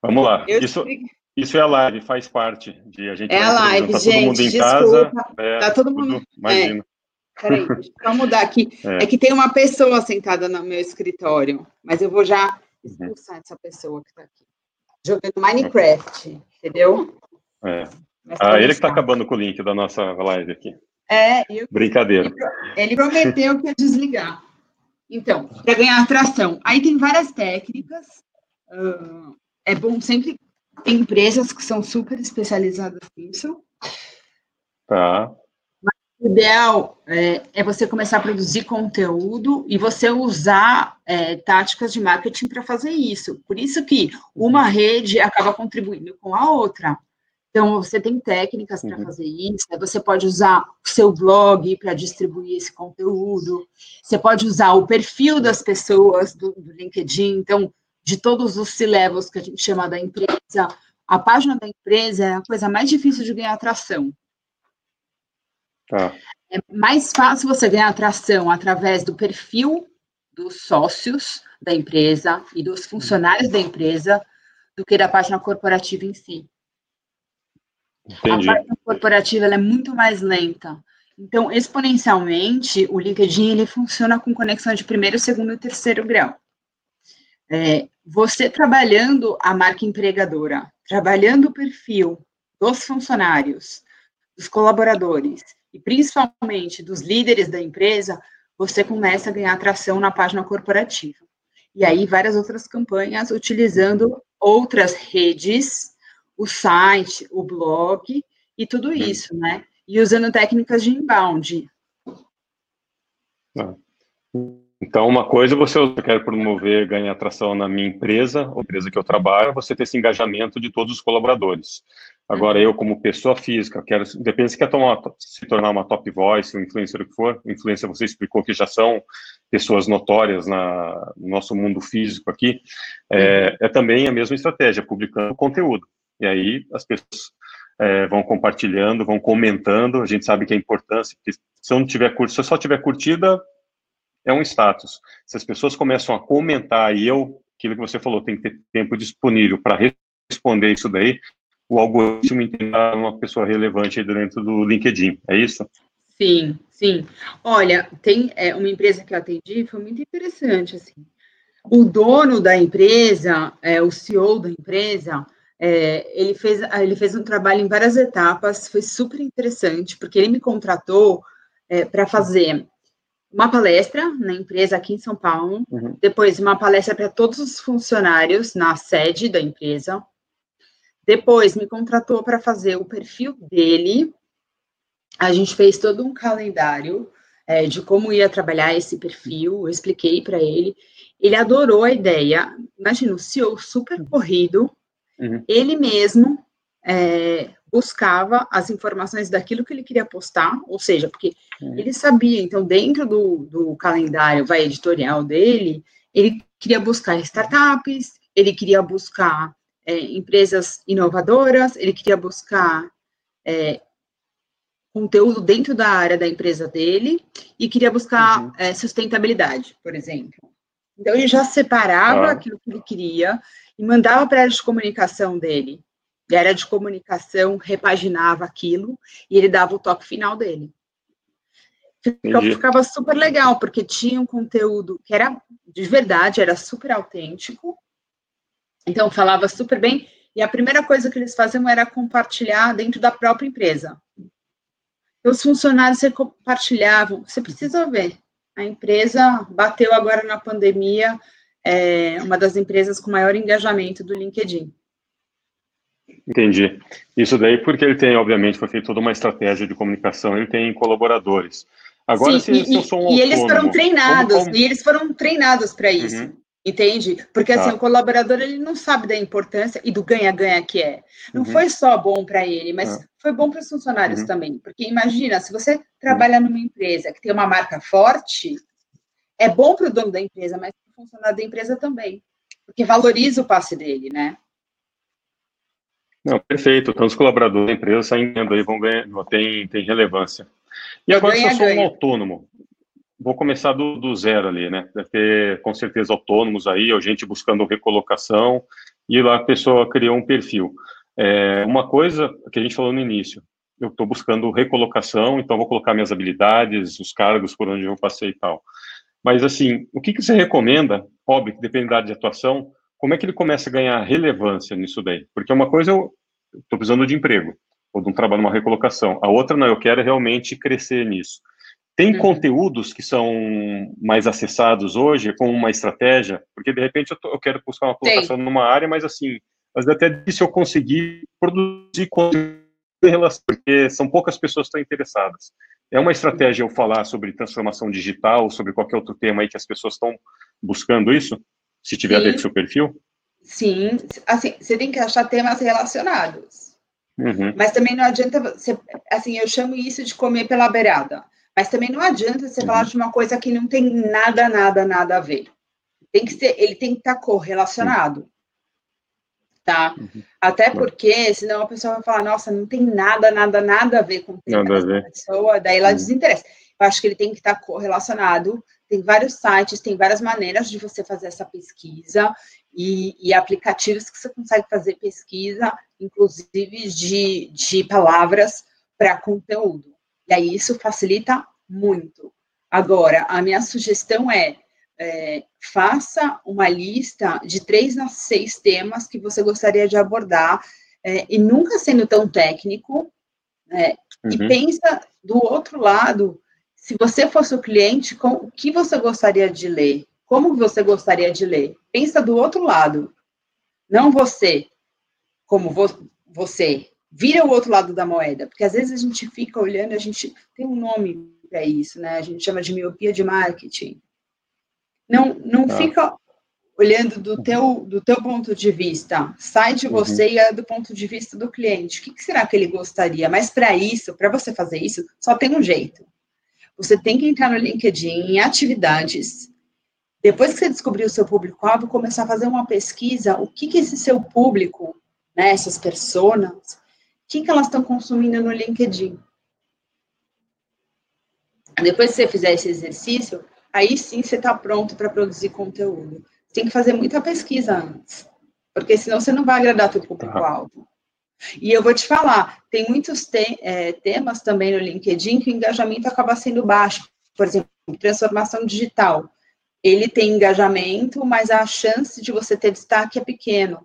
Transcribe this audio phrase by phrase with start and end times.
[0.00, 0.46] Vamos lá.
[0.48, 0.82] isso,
[1.36, 3.34] isso é a live, faz parte de a gente.
[3.34, 4.14] É a live, tá gente.
[4.14, 4.70] Todo mundo em desculpa.
[4.70, 5.12] casa.
[5.38, 6.20] É, tá todo mundo.
[6.20, 6.80] Tudo, imagina.
[6.80, 6.92] É.
[7.42, 8.68] Peraí, deixa eu mudar aqui.
[8.84, 9.04] É.
[9.04, 9.06] é.
[9.06, 12.58] que tem uma pessoa sentada no meu escritório, mas eu vou já.
[12.84, 13.42] Expulsar uhum.
[13.44, 14.44] essa pessoa que está aqui.
[15.06, 17.20] Jogando Minecraft, entendeu?
[17.64, 17.84] É.
[18.40, 20.74] Ah, ele que está acabando com o link da nossa live aqui.
[21.10, 22.32] É, eu, Brincadeira.
[22.76, 24.42] Ele, prometeu que ia desligar.
[25.10, 26.58] Então, para ganhar atração.
[26.64, 28.24] Aí tem várias técnicas.
[28.70, 30.38] Uh, é bom sempre
[30.84, 33.62] ter empresas que são super especializadas nisso.
[34.86, 35.30] Tá.
[36.22, 42.00] O ideal é, é, você começar a produzir conteúdo e você usar é, táticas de
[42.00, 43.40] marketing para fazer isso.
[43.44, 46.96] Por isso que uma rede acaba contribuindo com a outra.
[47.50, 49.04] Então, você tem técnicas para uhum.
[49.04, 53.66] fazer isso, você pode usar o seu blog para distribuir esse conteúdo,
[54.00, 59.28] você pode usar o perfil das pessoas do, do LinkedIn, então, de todos os C-levels
[59.28, 60.68] que a gente chama da empresa,
[61.04, 64.12] a página da empresa é a coisa mais difícil de ganhar atração.
[65.92, 66.16] Tá.
[66.50, 69.86] É mais fácil você ganhar atração através do perfil
[70.32, 74.24] dos sócios da empresa e dos funcionários da empresa
[74.74, 76.48] do que da página corporativa em si.
[78.06, 78.48] Entendi.
[78.48, 80.82] A página corporativa é muito mais lenta.
[81.18, 86.34] Então, exponencialmente, o LinkedIn ele funciona com conexão de primeiro, segundo e terceiro grau.
[87.50, 92.18] É, você trabalhando a marca empregadora, trabalhando o perfil
[92.58, 93.82] dos funcionários,
[94.34, 98.20] dos colaboradores e principalmente dos líderes da empresa,
[98.58, 101.18] você começa a ganhar atração na página corporativa.
[101.74, 105.92] E aí, várias outras campanhas utilizando outras redes,
[106.36, 108.22] o site, o blog
[108.58, 108.94] e tudo uhum.
[108.94, 109.64] isso, né?
[109.88, 111.68] E usando técnicas de inbound.
[113.58, 113.74] Ah.
[114.80, 119.04] Então, uma coisa você quer promover, ganhar atração na minha empresa, ou empresa que eu
[119.04, 121.84] trabalho, você ter esse engajamento de todos os colaboradores.
[122.32, 126.56] Agora, eu, como pessoa física, quero, depende se quer tomar, se tornar uma top voice,
[126.56, 127.38] um influencer, o que for.
[127.44, 129.02] Influencer, você explicou que já são
[129.50, 132.62] pessoas notórias na, no nosso mundo físico aqui.
[133.10, 133.56] É, uhum.
[133.60, 135.86] é também a mesma estratégia, publicando conteúdo.
[136.18, 137.32] E aí, as pessoas
[137.78, 140.00] é, vão compartilhando, vão comentando.
[140.00, 142.56] A gente sabe que é importância, porque se eu não tiver curso, se eu só
[142.56, 143.38] tiver curtida,
[144.24, 145.02] é um status.
[145.26, 148.58] Se as pessoas começam a comentar e eu, aquilo que você falou, tem que ter
[148.72, 149.92] tempo disponível para
[150.30, 151.20] responder isso daí,
[151.72, 155.66] o algoritmo entenda uma pessoa relevante dentro do LinkedIn, é isso?
[156.18, 157.06] Sim, sim.
[157.42, 160.92] Olha, tem é, uma empresa que eu atendi, foi muito interessante, assim.
[161.64, 165.24] O dono da empresa, é, o CEO da empresa,
[165.58, 170.28] é, ele, fez, ele fez um trabalho em várias etapas, foi super interessante, porque ele
[170.28, 171.24] me contratou
[171.70, 172.66] é, para fazer
[173.32, 175.96] uma palestra na empresa aqui em São Paulo, uhum.
[175.98, 180.04] depois uma palestra para todos os funcionários na sede da empresa,
[181.06, 184.14] depois me contratou para fazer o perfil dele,
[185.18, 187.10] a gente fez todo um calendário
[187.46, 190.76] é, de como ia trabalhar esse perfil, eu expliquei para ele,
[191.20, 194.70] ele adorou a ideia, imagina, o CEO super corrido,
[195.18, 195.44] uhum.
[195.46, 196.38] ele mesmo
[196.84, 201.78] é, buscava as informações daquilo que ele queria postar, ou seja, porque uhum.
[201.78, 208.52] ele sabia, então, dentro do, do calendário vai editorial dele, ele queria buscar startups, ele
[208.52, 209.54] queria buscar
[209.86, 212.90] é, empresas inovadoras, ele queria buscar
[213.44, 213.80] é,
[214.92, 217.24] conteúdo dentro da área da empresa dele
[217.58, 218.52] e queria buscar uhum.
[218.58, 220.50] é, sustentabilidade, por exemplo.
[220.98, 222.32] Então, ele já separava ah.
[222.32, 223.40] aquilo que ele queria
[223.78, 225.82] e mandava para a área de comunicação dele
[226.36, 228.98] a área de comunicação repaginava aquilo
[229.30, 230.72] e ele dava o toque final dele.
[232.24, 237.78] Então, ficava super legal, porque tinha um conteúdo que era de verdade, era super autêntico,
[238.86, 243.10] então falava super bem, e a primeira coisa que eles faziam era compartilhar dentro da
[243.10, 244.00] própria empresa.
[245.24, 247.22] os funcionários se compartilhavam.
[247.22, 248.16] Você precisa ver.
[248.56, 251.18] A empresa bateu agora na pandemia,
[251.64, 254.72] é uma das empresas com maior engajamento do LinkedIn.
[256.26, 256.80] Entendi.
[257.16, 260.72] Isso daí porque ele tem, obviamente, foi feita toda uma estratégia de comunicação, ele tem
[260.74, 261.66] colaboradores.
[262.06, 264.56] Agora, Sim, se, e, se eu sou um e autônomo, eles foram treinados, como, como...
[264.56, 266.16] e eles foram treinados para isso.
[266.16, 266.41] Uhum.
[266.64, 267.16] Entende?
[267.34, 267.74] Porque assim, tá.
[267.74, 271.02] o colaborador ele não sabe da importância e do ganha-ganha que é.
[271.34, 271.50] Não uhum.
[271.50, 273.04] foi só bom para ele, mas uhum.
[273.18, 274.26] foi bom para os funcionários uhum.
[274.26, 274.58] também.
[274.58, 278.54] Porque imagina, se você trabalha numa empresa que tem uma marca forte,
[279.38, 282.22] é bom para o dono da empresa, mas para o funcionário da empresa também.
[282.64, 284.36] Porque valoriza o passe dele, né?
[286.24, 286.92] Não, perfeito.
[286.92, 290.46] Então, os colaboradores da empresa saindo aí vão ganhar, tem, tem relevância.
[291.06, 291.80] E agora, ganha, se eu sou ganha.
[291.80, 292.48] um autônomo,
[293.22, 294.88] vou começar do, do, zero ali, né?
[294.94, 298.62] Deve ter, com certeza, autônomos aí, ou gente buscando recolocação,
[299.08, 300.74] e lá a pessoa criou um perfil.
[301.16, 303.42] É, uma coisa que a gente falou no início,
[303.80, 308.30] eu estou buscando recolocação, então vou colocar minhas habilidades, os cargos por onde eu passei
[308.30, 308.62] e tal.
[309.24, 313.18] Mas, assim, o que, que você recomenda, óbvio depende da área de atuação, como é
[313.18, 315.26] que ele começa a ganhar relevância nisso daí?
[315.34, 316.10] Porque uma coisa eu
[316.54, 317.54] estou precisando de emprego,
[317.92, 319.18] ou de um trabalho, uma recolocação.
[319.22, 321.40] A outra, não, eu quero realmente crescer nisso.
[321.96, 322.20] Tem uhum.
[322.20, 323.30] conteúdos que são
[324.00, 327.94] mais acessados hoje com uma estratégia, porque de repente eu, tô, eu quero buscar uma
[327.94, 328.44] colocação Tem.
[328.44, 329.38] numa área, mas assim,
[329.74, 332.62] mas até disse eu conseguir produzir conteúdo
[333.04, 335.52] em relação, porque são poucas pessoas que estão interessadas.
[335.90, 339.66] É uma estratégia eu falar sobre transformação digital, sobre qualquer outro tema aí que as
[339.66, 340.14] pessoas estão
[340.62, 341.38] buscando isso,
[341.84, 342.22] se tiver Sim.
[342.22, 343.02] dentro do seu perfil?
[343.42, 346.72] Sim, assim, você tem que achar temas relacionados.
[347.18, 347.52] Uhum.
[347.56, 348.78] Mas também não adianta você,
[349.10, 351.22] assim, eu chamo isso de comer pela beirada.
[351.56, 352.66] Mas também não adianta você uhum.
[352.66, 355.48] falar de uma coisa que não tem nada, nada, nada a ver.
[356.10, 358.28] Tem que ser, ele tem que estar correlacionado.
[359.64, 359.94] Tá?
[359.96, 360.22] Uhum.
[360.40, 364.20] Até porque, senão a pessoa vai falar, nossa, não tem nada, nada, nada a ver
[364.20, 364.38] com
[365.02, 365.94] da pessoa, daí ela uhum.
[365.94, 366.44] desinteressa.
[366.80, 368.62] Eu acho que ele tem que estar correlacionado.
[368.88, 372.34] Tem vários sites, tem várias maneiras de você fazer essa pesquisa
[372.74, 378.64] e, e aplicativos que você consegue fazer pesquisa, inclusive de, de palavras
[378.98, 379.91] para conteúdo.
[380.28, 382.32] E aí isso facilita muito.
[382.70, 384.56] Agora, a minha sugestão é,
[384.98, 390.64] é, faça uma lista de três a seis temas que você gostaria de abordar,
[391.04, 393.12] é, e nunca sendo tão técnico,
[393.66, 394.30] né, uhum.
[394.30, 396.40] e pensa do outro lado,
[396.76, 400.06] se você fosse o cliente, com, o que você gostaria de ler?
[400.26, 401.76] Como você gostaria de ler?
[401.90, 403.14] Pensa do outro lado,
[403.88, 404.66] não você,
[405.46, 409.60] como vo, você, vira o outro lado da moeda, porque às vezes a gente fica
[409.60, 412.16] olhando, a gente tem um nome para isso, né?
[412.16, 414.00] A gente chama de miopia de marketing.
[415.06, 415.76] Não, não ah.
[415.76, 416.16] fica
[416.78, 419.92] olhando do teu, do teu ponto de vista, sai de uhum.
[419.92, 420.32] você uhum.
[420.32, 422.00] e é do ponto de vista do cliente.
[422.00, 423.28] O que, que será que ele gostaria?
[423.28, 426.06] Mas para isso, para você fazer isso, só tem um jeito.
[426.78, 429.50] Você tem que entrar no LinkedIn em atividades.
[430.22, 433.78] Depois que você descobrir o seu público-alvo, começar a fazer uma pesquisa, o que, que
[433.78, 434.96] esse seu público,
[435.36, 436.80] né, essas pessoas,
[437.32, 439.18] que, que elas estão consumindo no LinkedIn.
[441.82, 446.22] Depois que você fizer esse exercício, aí sim você está pronto para produzir conteúdo.
[446.52, 448.28] Tem que fazer muita pesquisa antes,
[448.74, 450.86] porque senão você não vai agradar seu público-alvo.
[451.60, 455.54] E eu vou te falar, tem muitos te é, temas também no LinkedIn que o
[455.54, 457.08] engajamento acaba sendo baixo.
[457.34, 459.32] Por exemplo, transformação digital.
[459.82, 463.84] Ele tem engajamento, mas a chance de você ter destaque é pequeno.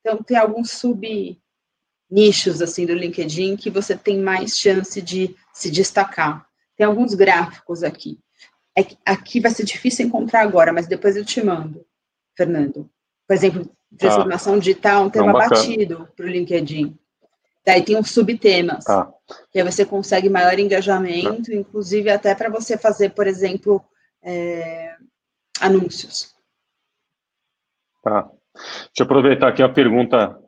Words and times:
Então, 0.00 0.22
tem 0.22 0.36
alguns 0.36 0.70
sub, 0.70 1.40
nichos 2.10 2.62
assim 2.62 2.86
do 2.86 2.94
LinkedIn 2.94 3.56
que 3.56 3.70
você 3.70 3.96
tem 3.96 4.20
mais 4.20 4.56
chance 4.56 5.00
de 5.00 5.34
se 5.52 5.70
destacar. 5.70 6.46
Tem 6.76 6.86
alguns 6.86 7.14
gráficos 7.14 7.82
aqui. 7.82 8.18
É, 8.76 8.84
aqui 9.04 9.40
vai 9.40 9.50
ser 9.50 9.64
difícil 9.64 10.06
encontrar 10.06 10.42
agora, 10.42 10.72
mas 10.72 10.86
depois 10.86 11.16
eu 11.16 11.24
te 11.24 11.42
mando, 11.42 11.84
Fernando. 12.36 12.90
Por 13.26 13.34
exemplo, 13.34 13.70
transformação 13.96 14.54
ah, 14.54 14.58
digital, 14.58 15.04
um 15.04 15.10
tema 15.10 15.32
batido 15.32 16.08
para 16.16 16.26
o 16.26 16.28
LinkedIn. 16.28 16.98
Daí 17.64 17.82
tem 17.82 17.96
uns 17.96 18.10
subtemas, 18.10 18.86
ah. 18.88 19.10
que 19.50 19.58
aí 19.58 19.64
você 19.64 19.86
consegue 19.86 20.28
maior 20.28 20.58
engajamento, 20.58 21.50
ah. 21.50 21.54
inclusive 21.54 22.10
até 22.10 22.34
para 22.34 22.50
você 22.50 22.76
fazer, 22.76 23.10
por 23.10 23.26
exemplo, 23.26 23.82
é, 24.22 24.96
anúncios. 25.60 26.34
Tá. 28.02 28.28
Deixa 28.54 29.00
eu 29.00 29.04
aproveitar 29.04 29.48
aqui 29.48 29.62
a 29.62 29.68
pergunta 29.68 30.38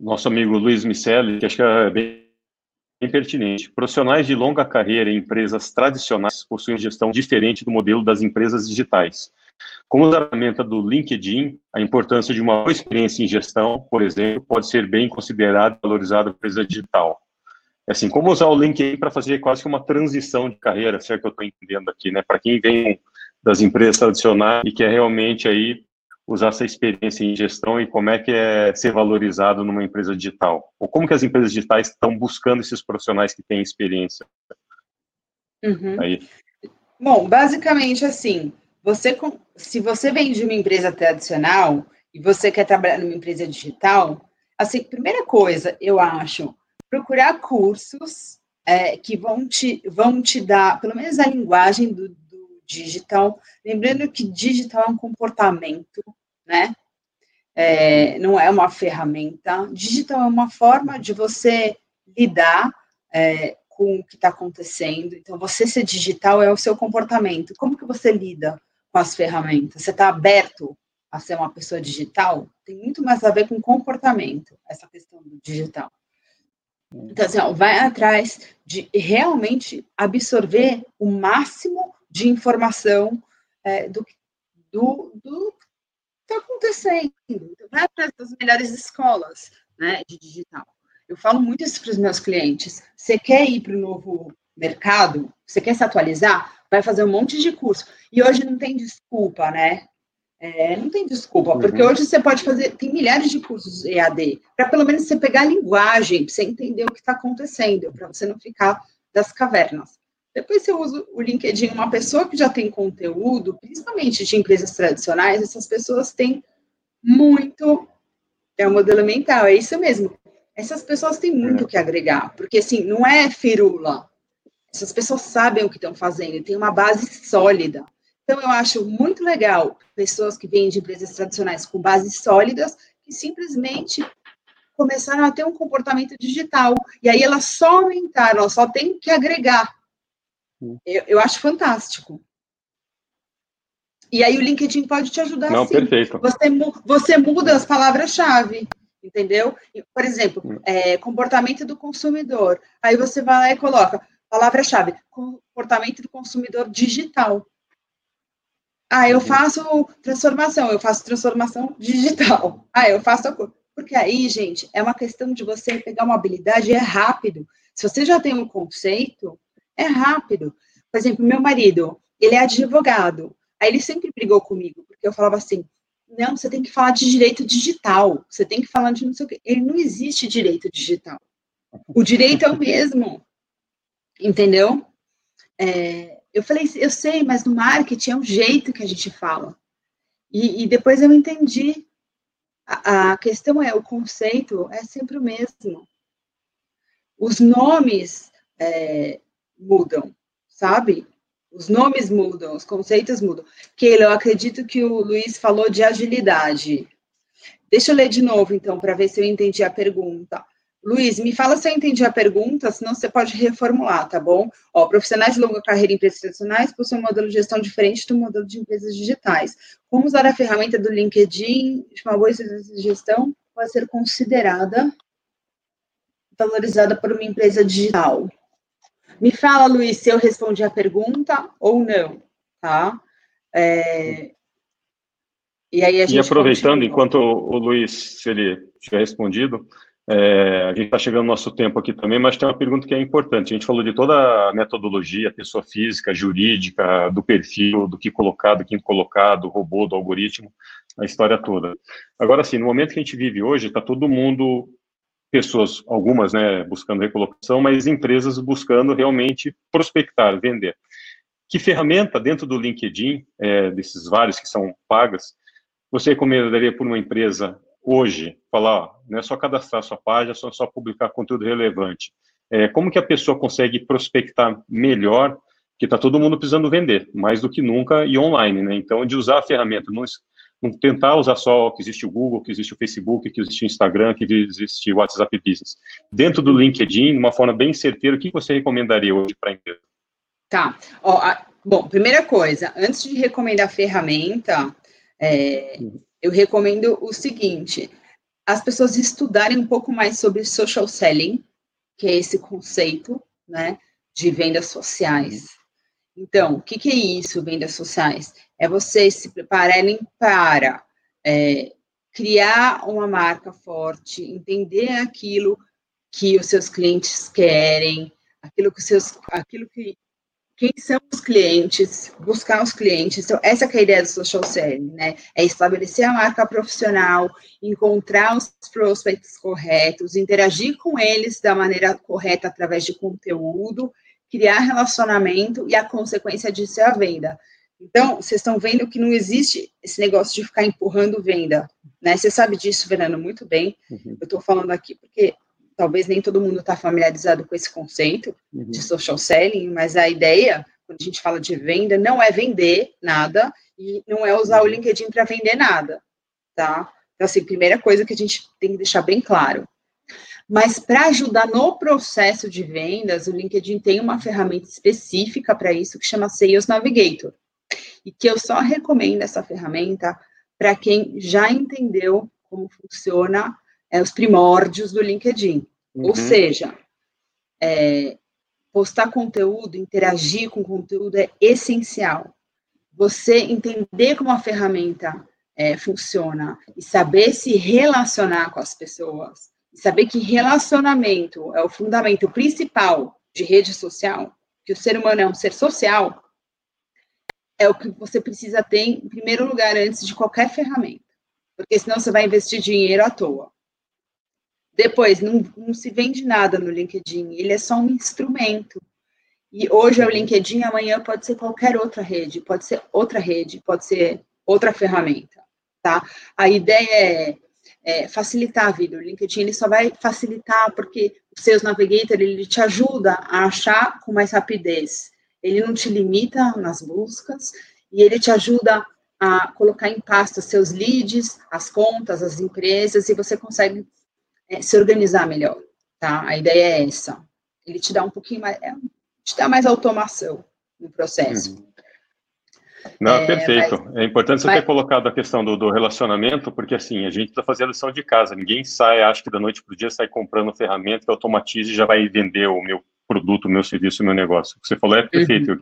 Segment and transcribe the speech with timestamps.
[0.00, 2.26] nosso amigo Luiz Micelli, que acho que é bem,
[3.00, 3.70] bem pertinente.
[3.70, 9.30] Profissionais de longa carreira em empresas tradicionais possuem gestão diferente do modelo das empresas digitais.
[9.88, 14.68] Como ferramenta do LinkedIn, a importância de uma boa experiência em gestão, por exemplo, pode
[14.68, 17.20] ser bem considerada e valorizada na empresa digital.
[17.88, 21.18] Assim, como usar o LinkedIn para fazer quase que uma transição de carreira, se é
[21.18, 22.22] que eu estou entendendo aqui, né?
[22.26, 22.98] Para quem vem
[23.42, 25.84] das empresas tradicionais e quer realmente aí
[26.26, 30.72] usar essa experiência em gestão e como é que é ser valorizado numa empresa digital?
[30.78, 34.26] Ou como que as empresas digitais estão buscando esses profissionais que têm experiência?
[35.64, 36.00] Uhum.
[36.00, 36.26] Aí.
[37.00, 38.52] Bom, basicamente assim,
[38.82, 39.16] você
[39.56, 44.82] se você vem de uma empresa tradicional e você quer trabalhar numa empresa digital, assim,
[44.82, 46.54] primeira coisa, eu acho,
[46.90, 52.21] procurar cursos é, que vão te, vão te dar, pelo menos a linguagem do, do
[52.66, 56.02] digital, lembrando que digital é um comportamento,
[56.46, 56.74] né?
[57.54, 59.68] É, não é uma ferramenta.
[59.72, 61.76] Digital é uma forma de você
[62.16, 62.70] lidar
[63.12, 65.14] é, com o que está acontecendo.
[65.14, 67.54] Então, você ser digital é o seu comportamento.
[67.58, 68.60] Como que você lida
[68.90, 69.82] com as ferramentas?
[69.82, 70.76] Você está aberto
[71.10, 72.48] a ser uma pessoa digital?
[72.64, 75.90] Tem muito mais a ver com comportamento, essa questão do digital.
[76.94, 83.20] Então, assim, ó, vai atrás de realmente absorver o máximo de informação
[83.64, 84.04] é, do,
[84.70, 85.66] do, do que
[86.28, 87.12] está acontecendo.
[87.28, 90.66] Então, vai atrás das melhores escolas né, de digital.
[91.08, 92.82] Eu falo muito isso para os meus clientes.
[92.94, 95.32] Você quer ir para o novo mercado?
[95.46, 96.62] Você quer se atualizar?
[96.70, 97.86] Vai fazer um monte de curso.
[98.12, 99.86] E hoje não tem desculpa, né?
[100.38, 101.88] É, não tem desculpa, porque uhum.
[101.88, 105.44] hoje você pode fazer, tem milhares de cursos EAD, para pelo menos você pegar a
[105.44, 108.82] linguagem, para você entender o que está acontecendo, para você não ficar
[109.14, 110.01] das cavernas.
[110.34, 115.42] Depois você usa o LinkedIn, uma pessoa que já tem conteúdo, principalmente de empresas tradicionais,
[115.42, 116.42] essas pessoas têm
[117.02, 117.86] muito,
[118.56, 120.16] é o modelo mental, é isso mesmo.
[120.56, 124.08] Essas pessoas têm muito que agregar, porque assim, não é firula.
[124.74, 127.84] Essas pessoas sabem o que estão fazendo, tem uma base sólida.
[128.24, 133.12] Então, eu acho muito legal pessoas que vêm de empresas tradicionais com bases sólidas, que
[133.12, 134.04] simplesmente
[134.74, 136.74] começaram a ter um comportamento digital.
[137.02, 139.74] E aí elas só aumentaram, elas só tem que agregar.
[140.86, 142.22] Eu, eu acho fantástico.
[144.10, 145.50] E aí o LinkedIn pode te ajudar.
[145.50, 145.74] Não, sim.
[145.74, 146.18] perfeito.
[146.18, 146.50] Você,
[146.84, 148.68] você muda as palavras-chave,
[149.02, 149.56] entendeu?
[149.94, 150.58] Por exemplo, hum.
[150.64, 152.60] é, comportamento do consumidor.
[152.82, 157.46] Aí você vai lá e coloca palavra-chave, comportamento do consumidor digital.
[158.90, 162.66] Ah, eu faço transformação, eu faço transformação digital.
[162.74, 163.52] Ah, eu faço a coisa.
[163.74, 167.46] Porque aí, gente, é uma questão de você pegar uma habilidade e é rápido.
[167.74, 169.38] Se você já tem um conceito,
[169.76, 170.54] é rápido.
[170.90, 173.34] Por exemplo, meu marido, ele é advogado.
[173.60, 175.64] Aí ele sempre brigou comigo, porque eu falava assim:
[176.18, 179.26] não, você tem que falar de direito digital, você tem que falar de não sei
[179.26, 179.40] o quê.
[179.44, 181.20] Ele não existe direito digital.
[181.88, 183.26] O direito é o mesmo.
[184.20, 184.86] Entendeu?
[185.58, 189.56] É, eu falei, eu sei, mas no marketing é o jeito que a gente fala.
[190.30, 191.86] E, e depois eu entendi.
[192.66, 195.86] A, a, questão é, o conceito é sempre o mesmo.
[197.18, 199.20] Os nomes é,
[199.62, 200.14] mudam,
[200.48, 201.06] sabe?
[201.50, 203.44] Os nomes mudam, os conceitos mudam.
[203.76, 206.88] Keila, eu acredito que o Luiz falou de agilidade.
[207.70, 210.44] Deixa eu ler de novo, então, para ver se eu entendi a pergunta.
[210.84, 214.50] Luiz, me fala se eu entendi a pergunta, senão você pode reformular, tá bom?
[214.74, 218.16] Ó, profissionais de longa carreira em empresas tradicionais possuem um modelo de gestão diferente do
[218.16, 219.56] modelo de empresas digitais.
[219.88, 224.92] Como usar a ferramenta do LinkedIn de uma boa de gestão pode ser considerada
[226.36, 228.28] valorizada por uma empresa digital?
[229.22, 232.20] Me fala, Luiz, se eu respondi a pergunta ou não,
[232.60, 233.00] tá?
[233.54, 234.32] É...
[235.72, 236.16] E aí a gente.
[236.16, 236.86] E aproveitando, continua.
[236.86, 239.64] enquanto o Luiz, se ele tiver respondido,
[240.10, 242.94] é, a gente está chegando no nosso tempo aqui também, mas tem uma pergunta que
[242.94, 243.52] é importante.
[243.52, 248.58] A gente falou de toda a metodologia, pessoa física, jurídica, do perfil, do que colocado,
[248.58, 250.52] do que colocado, do robô, do algoritmo,
[250.98, 251.76] a história toda.
[252.18, 254.68] Agora, sim, no momento que a gente vive hoje, está todo mundo,
[255.32, 260.76] pessoas, algumas, né, buscando recolocação, mas empresas buscando realmente prospectar, vender.
[261.48, 265.34] Que ferramenta dentro do LinkedIn, é, desses vários que são pagas,
[265.90, 270.52] você recomendaria para uma empresa hoje, falar, ó, não é só cadastrar sua página, só,
[270.52, 272.12] só publicar conteúdo relevante.
[272.50, 275.38] É, como que a pessoa consegue prospectar melhor,
[275.78, 278.74] que está todo mundo precisando vender, mais do que nunca, e online, né?
[278.74, 280.04] Então, de usar a ferramenta, não,
[280.62, 283.66] não tentar usar só que existe o Google, que existe o Facebook, que existe o
[283.66, 285.76] Instagram, que existe o WhatsApp Business.
[286.12, 289.54] Dentro do LinkedIn, de uma forma bem certeira, o que você recomendaria hoje para a
[289.54, 289.80] empresa?
[290.48, 290.78] Tá.
[291.02, 294.74] Ó, a, bom, primeira coisa, antes de recomendar a ferramenta,
[295.20, 295.80] é,
[296.22, 297.90] eu recomendo o seguinte:
[298.46, 301.42] as pessoas estudarem um pouco mais sobre social selling,
[301.98, 303.78] que é esse conceito, né,
[304.14, 305.61] de vendas sociais.
[306.16, 308.34] Então, o que, que é isso, vendas sociais?
[308.58, 310.84] É vocês se prepararem para
[311.24, 311.72] é,
[312.12, 315.58] criar uma marca forte, entender aquilo
[316.10, 319.96] que os seus clientes querem, aquilo que, seus, aquilo que
[320.62, 323.24] quem são os clientes, buscar os clientes.
[323.24, 325.16] Então, essa é a ideia do social selling, né?
[325.34, 327.28] É estabelecer a marca profissional,
[327.60, 333.92] encontrar os prospects corretos, interagir com eles da maneira correta através de conteúdo,
[334.32, 337.38] criar relacionamento e a consequência disso é a venda.
[337.78, 341.68] Então, vocês estão vendo que não existe esse negócio de ficar empurrando venda,
[342.00, 342.16] né?
[342.16, 343.76] Você sabe disso, Verano, muito bem.
[343.90, 344.16] Uhum.
[344.18, 345.34] Eu estou falando aqui porque
[345.76, 348.70] talvez nem todo mundo está familiarizado com esse conceito uhum.
[348.70, 352.92] de social selling, mas a ideia, quando a gente fala de venda, não é vender
[353.02, 354.70] nada e não é usar o uhum.
[354.70, 356.00] LinkedIn para vender nada,
[356.54, 356.90] tá?
[357.16, 359.68] Então, assim, primeira coisa que a gente tem que deixar bem claro.
[360.48, 365.98] Mas para ajudar no processo de vendas, o LinkedIn tem uma ferramenta específica para isso
[365.98, 367.32] que chama Sales Navigator.
[368.04, 370.18] E que eu só recomendo essa ferramenta
[370.58, 373.56] para quem já entendeu como funciona
[373.90, 375.66] é, os primórdios do LinkedIn.
[375.94, 376.06] Uhum.
[376.06, 376.76] Ou seja,
[377.60, 378.18] é,
[378.72, 382.34] postar conteúdo, interagir com conteúdo é essencial.
[382.92, 390.06] Você entender como a ferramenta é, funciona e saber se relacionar com as pessoas, saber
[390.06, 395.34] que relacionamento é o fundamento principal de rede social, que o ser humano é um
[395.34, 396.22] ser social,
[397.58, 401.04] é o que você precisa ter em primeiro lugar antes de qualquer ferramenta,
[401.56, 403.50] porque senão você vai investir dinheiro à toa.
[404.74, 408.80] Depois, não, não se vende nada no LinkedIn, ele é só um instrumento.
[409.52, 413.60] E hoje é o LinkedIn, amanhã pode ser qualquer outra rede, pode ser outra rede,
[413.60, 415.42] pode ser outra ferramenta,
[415.82, 416.02] tá?
[416.34, 417.38] A ideia é,
[417.84, 418.96] é facilitar a vida.
[418.96, 424.00] O LinkedIn ele só vai facilitar porque o Sales Navigator ele te ajuda a achar
[424.00, 425.10] com mais rapidez.
[425.42, 427.52] Ele não te limita nas buscas
[427.92, 428.84] e ele te ajuda
[429.18, 433.86] a colocar em pasta seus leads, as contas, as empresas e você consegue
[434.48, 435.60] é, se organizar melhor,
[435.98, 436.26] tá?
[436.26, 437.24] A ideia é essa.
[437.64, 438.74] Ele te dá um pouquinho mais, é,
[439.22, 440.44] te dá mais automação
[440.78, 441.50] no processo.
[441.50, 441.71] Uhum.
[443.00, 443.82] Não, é, perfeito.
[443.86, 447.10] Mas, é importante você mas, ter colocado a questão do, do relacionamento, porque assim, a
[447.10, 448.34] gente fazer a lição de casa.
[448.34, 451.74] Ninguém sai, acho que da noite para o dia, sai comprando ferramenta que automatize e
[451.74, 454.56] já vai vender o meu produto, o meu serviço, o meu negócio.
[454.56, 455.52] O que você falou é perfeito.
[455.52, 455.60] Uhum.